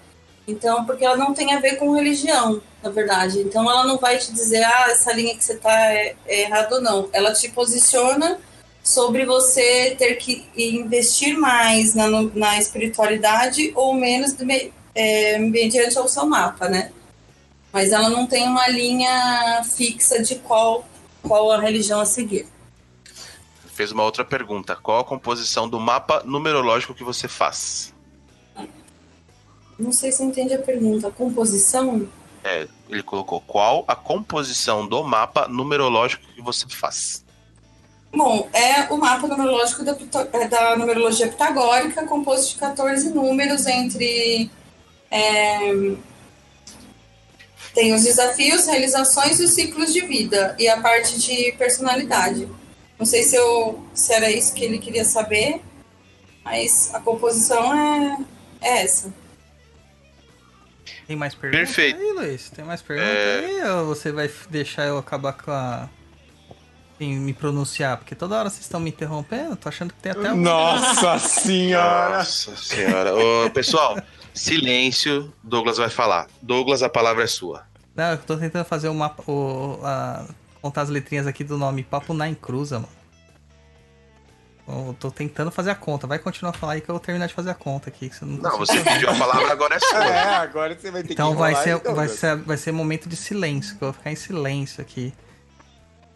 [0.47, 3.39] Então, porque ela não tem a ver com religião, na verdade.
[3.39, 6.73] Então, ela não vai te dizer, ah, essa linha que você tá é, é errado
[6.73, 7.09] ou não.
[7.13, 8.39] Ela te posiciona
[8.83, 16.09] sobre você ter que investir mais na, na espiritualidade ou menos me- é, mediante ao
[16.09, 16.91] seu mapa, né?
[17.71, 20.85] Mas ela não tem uma linha fixa de qual,
[21.21, 22.45] qual a religião a seguir.
[23.73, 27.92] Fez uma outra pergunta: qual a composição do mapa numerológico que você faz?
[29.77, 31.09] Não sei se eu entendi a pergunta.
[31.11, 32.07] Composição?
[32.43, 37.23] É, ele colocou: qual a composição do mapa numerológico que você faz?
[38.13, 39.97] Bom, é o mapa numerológico da,
[40.33, 44.51] é da numerologia pitagórica, composto de 14 números entre.
[45.09, 45.95] é,
[47.73, 52.47] tem os desafios, realizações e os ciclos de vida, e a parte de personalidade.
[52.99, 55.59] Não sei se, eu, se era isso que ele queria saber,
[56.45, 58.17] mas a composição é,
[58.61, 59.11] é essa.
[61.07, 61.99] Tem mais perguntas Perfeito.
[61.99, 62.49] aí, Luiz?
[62.49, 63.39] Tem mais perguntas É.
[63.45, 63.69] aí?
[63.71, 65.89] Ou você vai deixar eu acabar com a.
[66.99, 67.97] Em me pronunciar?
[67.97, 70.37] Porque toda hora vocês estão me interrompendo, tô achando que tem até um.
[70.37, 72.17] Nossa senhora!
[72.19, 73.13] Nossa senhora.
[73.15, 73.97] Ô, pessoal,
[74.33, 75.33] silêncio.
[75.43, 76.27] Douglas vai falar.
[76.41, 77.63] Douglas, a palavra é sua.
[77.95, 79.23] Não, eu tô tentando fazer o mapa.
[79.29, 80.25] O, a-
[80.61, 82.89] contar as letrinhas aqui do nome Papo na Cruza, mano.
[84.65, 86.07] Eu tô tentando fazer a conta.
[86.07, 88.09] Vai continuar a falar aí que eu vou terminar de fazer a conta aqui.
[88.09, 89.99] que você não, Não, você pediu a palavra, agora é sua.
[90.07, 91.95] É, agora você vai ter Então que vai ser, Douglas.
[91.95, 95.13] vai, ser, vai ser momento de silêncio, que eu vou ficar em silêncio aqui.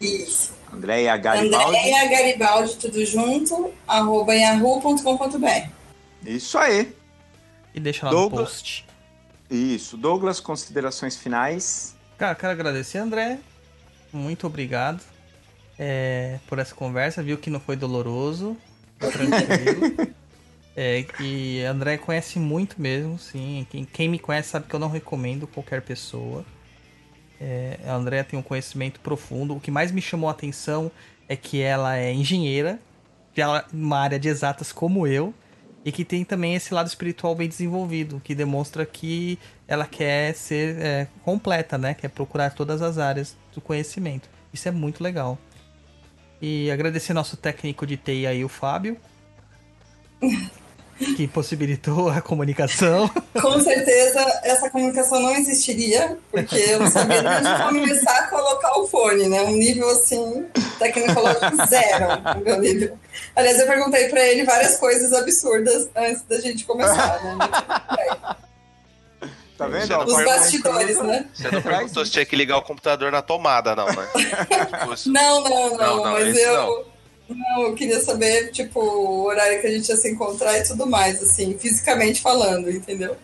[0.00, 0.54] Isso.
[0.72, 1.76] Andréia Garibaldi.
[1.76, 5.83] Andréia Garibaldi, tudo junto, arroba yahoo.com.br.
[6.26, 6.94] Isso aí.
[7.74, 8.40] E deixa lá Douglas.
[8.40, 8.86] no post.
[9.50, 9.96] Isso.
[9.96, 11.94] Douglas, considerações finais.
[12.16, 13.38] Cara, quero agradecer, André.
[14.12, 15.02] Muito obrigado
[15.78, 17.22] é, por essa conversa.
[17.22, 18.56] Viu que não foi doloroso.
[18.98, 20.14] Foi tranquilo.
[20.76, 23.66] é, e André conhece muito mesmo, sim.
[23.70, 26.44] Quem, quem me conhece sabe que eu não recomendo qualquer pessoa.
[27.40, 29.56] É, a André tem um conhecimento profundo.
[29.56, 30.90] O que mais me chamou a atenção
[31.28, 32.78] é que ela é engenheira,
[33.34, 35.34] que ela uma área de exatas como eu,
[35.84, 39.38] e que tem também esse lado espiritual bem desenvolvido, que demonstra que
[39.68, 41.92] ela quer ser é, completa, né?
[41.92, 44.28] Quer procurar todas as áreas do conhecimento.
[44.52, 45.38] Isso é muito legal.
[46.40, 48.96] E agradecer nosso técnico de TI aí, o Fábio,
[50.98, 53.10] que possibilitou a comunicação.
[53.40, 58.78] Com certeza essa comunicação não existiria, porque eu não sabia nem onde começar a colocar
[58.78, 59.42] o fone, né?
[59.42, 60.46] Um nível assim,
[60.78, 62.06] tecnológico zero,
[62.44, 62.98] meu nível.
[63.34, 68.36] Aliás, eu perguntei pra ele várias coisas absurdas antes da gente começar, né?
[69.56, 69.98] Tá vendo?
[69.98, 71.26] Os bastidores, né?
[71.32, 74.08] Você não perguntou se tinha que ligar o computador na tomada, não, né?
[74.14, 75.10] Tipo.
[75.10, 76.93] Não, não, não, Não, não, mas eu.
[77.28, 80.86] Não, eu queria saber, tipo, o horário que a gente ia se encontrar e tudo
[80.86, 83.16] mais, assim, fisicamente falando, entendeu?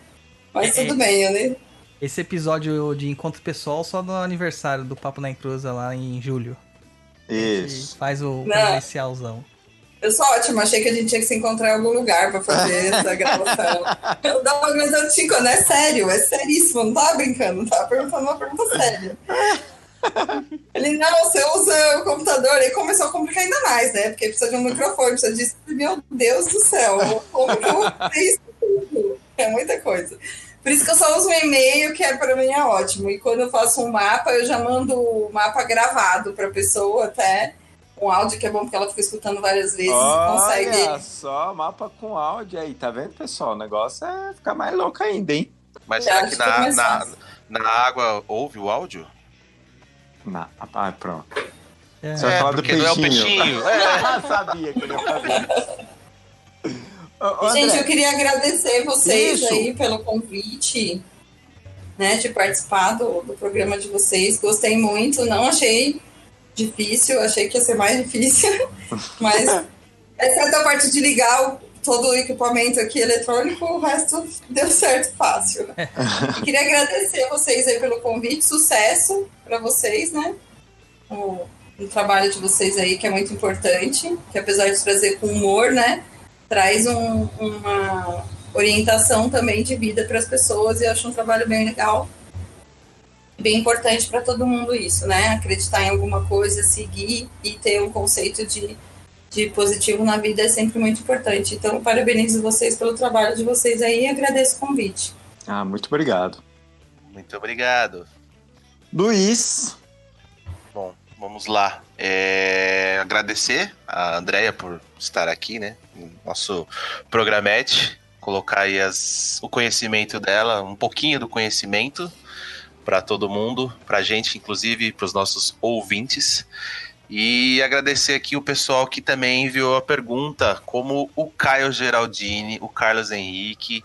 [0.53, 1.57] Mas É, tudo bem, eu nem.
[2.01, 6.57] Esse episódio de encontro pessoal só no aniversário do Papo na Encruza lá em julho.
[7.29, 7.95] Isso.
[7.97, 8.45] faz o Não.
[8.45, 9.45] presencialzão.
[10.01, 12.41] Eu sou ótima, achei que a gente tinha que se encontrar em algum lugar pra
[12.41, 13.83] fazer essa gravação.
[14.23, 18.23] Eu dava uma coisa assim, quando é sério, é seríssimo, não tava brincando, tava perguntando
[18.23, 19.17] uma pergunta séria.
[20.73, 24.09] Ele, não, você usa o computador, aí começou a complicar ainda mais, né?
[24.09, 25.55] Porque precisa de um microfone, precisa disso.
[25.67, 29.19] Meu Deus do céu, como que eu vou fazer isso tudo?
[29.37, 30.17] É muita coisa.
[30.63, 33.09] Por isso que eu só uso um e-mail, que é para mim é ótimo.
[33.09, 37.05] E quando eu faço um mapa, eu já mando o mapa gravado para a pessoa
[37.05, 37.55] até.
[37.99, 40.83] Um áudio que é bom porque ela fica escutando várias vezes e consegue.
[40.87, 43.51] Olha só, mapa com áudio aí, tá vendo, pessoal?
[43.51, 45.51] O negócio é ficar mais louco ainda, hein?
[45.85, 47.07] Mas Eu será que que na, na,
[47.47, 49.05] na água ouve o áudio?
[50.25, 50.47] Na...
[50.73, 51.25] Ah, pronto.
[52.03, 52.15] É.
[52.15, 53.25] Você vai falar do porque não é o peixinho.
[53.25, 53.61] peixinho.
[53.69, 54.21] É.
[54.27, 55.91] Sabia que ele ia fazer isso.
[57.19, 59.53] Ô, Gente, eu queria agradecer vocês Isso.
[59.53, 61.01] aí pelo convite,
[61.97, 64.39] né, de participar do, do programa de vocês.
[64.39, 66.01] Gostei muito, não achei
[66.55, 68.49] difícil, achei que ia ser mais difícil,
[69.21, 69.47] mas
[70.19, 75.15] exceto a parte de ligar o- todo o equipamento aqui eletrônico, o resto deu certo
[75.15, 75.67] fácil.
[76.43, 80.35] Queria agradecer vocês aí pelo convite, sucesso para vocês, né?
[81.09, 81.39] O,
[81.79, 85.71] o trabalho de vocês aí, que é muito importante, que apesar de trazer com humor,
[85.71, 86.03] né?
[86.51, 91.47] traz um- uma orientação também de vida para as pessoas e eu acho um trabalho
[91.47, 92.09] bem legal.
[93.39, 95.29] Bem importante para todo mundo isso, né?
[95.29, 98.77] Acreditar em alguma coisa, seguir e ter um conceito de,
[99.31, 101.55] de positivo na vida é sempre muito importante.
[101.55, 105.13] Então, parabenizo vocês pelo trabalho de vocês aí e agradeço o convite.
[105.47, 106.43] Ah, muito obrigado.
[107.11, 108.05] Muito obrigado.
[108.93, 109.77] Luiz,
[110.73, 111.81] Bom, vamos lá.
[111.97, 115.75] É, agradecer a Andrea por estar aqui, né?
[115.95, 116.67] No nosso
[117.09, 117.99] programete.
[118.19, 122.11] Colocar aí as, o conhecimento dela, um pouquinho do conhecimento
[122.85, 126.45] para todo mundo, para gente, inclusive para os nossos ouvintes.
[127.13, 132.69] E agradecer aqui o pessoal que também enviou a pergunta, como o Caio Geraldini, o
[132.69, 133.83] Carlos Henrique,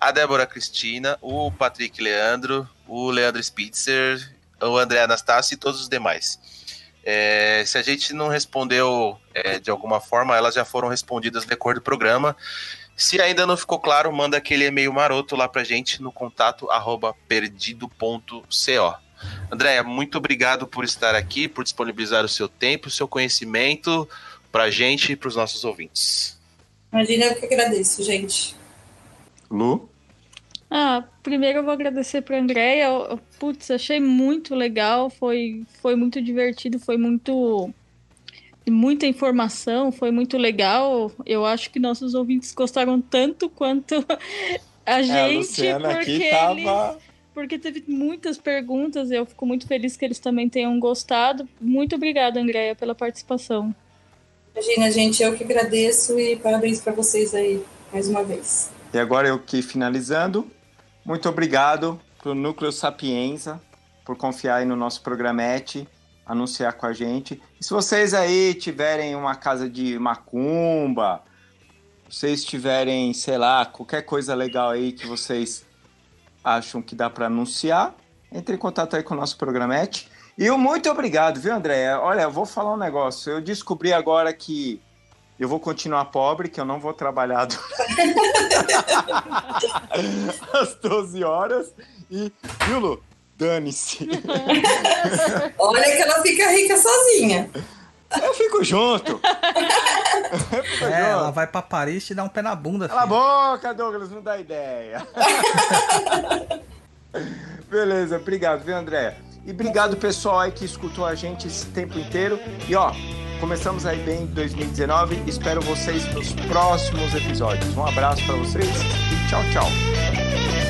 [0.00, 5.88] a Débora Cristina, o Patrick Leandro, o Leandro Spitzer, o André Anastácio e todos os
[5.88, 6.38] demais.
[7.02, 11.50] É, se a gente não respondeu é, de alguma forma, elas já foram respondidas no
[11.50, 12.36] decorrer do programa.
[12.96, 17.16] Se ainda não ficou claro, manda aquele e-mail maroto lá pra gente no contato arroba
[17.26, 17.90] perdido.co.
[19.50, 24.08] Andréia, muito obrigado por estar aqui, por disponibilizar o seu tempo, o seu conhecimento
[24.52, 26.38] pra gente e pros nossos ouvintes.
[26.92, 28.56] Imagina, eu que agradeço, gente.
[29.50, 29.88] Lu?
[30.70, 32.84] Ah, primeiro eu vou agradecer para Andréia.
[32.84, 37.72] Eu- Putz, achei muito legal, foi, foi muito divertido, foi muito
[38.68, 41.10] muita informação, foi muito legal.
[41.26, 43.94] Eu acho que nossos ouvintes gostaram tanto quanto
[44.86, 46.98] a É, a gente, Luciana porque aqui eles, tava.
[47.34, 49.10] Porque teve muitas perguntas.
[49.10, 51.48] Eu fico muito feliz que eles também tenham gostado.
[51.60, 53.74] Muito obrigada, Andréia, pela participação.
[54.54, 57.62] Imagina, gente, eu que agradeço e parabéns para vocês aí,
[57.92, 58.70] mais uma vez.
[58.92, 60.50] E agora eu que finalizando.
[61.04, 63.60] Muito obrigado pro Núcleo Sapienza
[64.04, 65.86] por confiar aí no nosso programete,
[66.26, 67.40] anunciar com a gente.
[67.60, 71.22] E se vocês aí tiverem uma casa de macumba,
[72.08, 75.64] vocês tiverem, sei lá, qualquer coisa legal aí que vocês
[76.42, 77.94] acham que dá para anunciar,
[78.32, 80.08] entre em contato aí com o nosso programete.
[80.38, 81.94] E muito obrigado, viu, André?
[81.96, 83.32] Olha, eu vou falar um negócio.
[83.32, 84.80] Eu descobri agora que
[85.38, 87.58] eu vou continuar pobre, que eu não vou trabalhar do-
[90.52, 91.72] às 12 horas.
[92.10, 92.32] E,
[92.66, 93.02] viu, Lu?
[93.36, 94.08] Dane-se.
[95.58, 97.50] Olha que ela fica rica sozinha.
[98.22, 99.20] Eu fico junto.
[100.52, 101.34] Eu fico É, ela junto.
[101.34, 103.16] vai pra Paris te dar um pé na bunda, Cala a filho.
[103.16, 105.06] boca, Douglas, não dá ideia.
[107.70, 109.16] Beleza, obrigado, viu, André?
[109.46, 112.38] E obrigado, pessoal aí que escutou a gente esse tempo inteiro.
[112.68, 112.92] E ó,
[113.40, 115.22] começamos aí bem em 2019.
[115.26, 117.74] Espero vocês nos próximos episódios.
[117.76, 120.69] Um abraço pra vocês e tchau, tchau.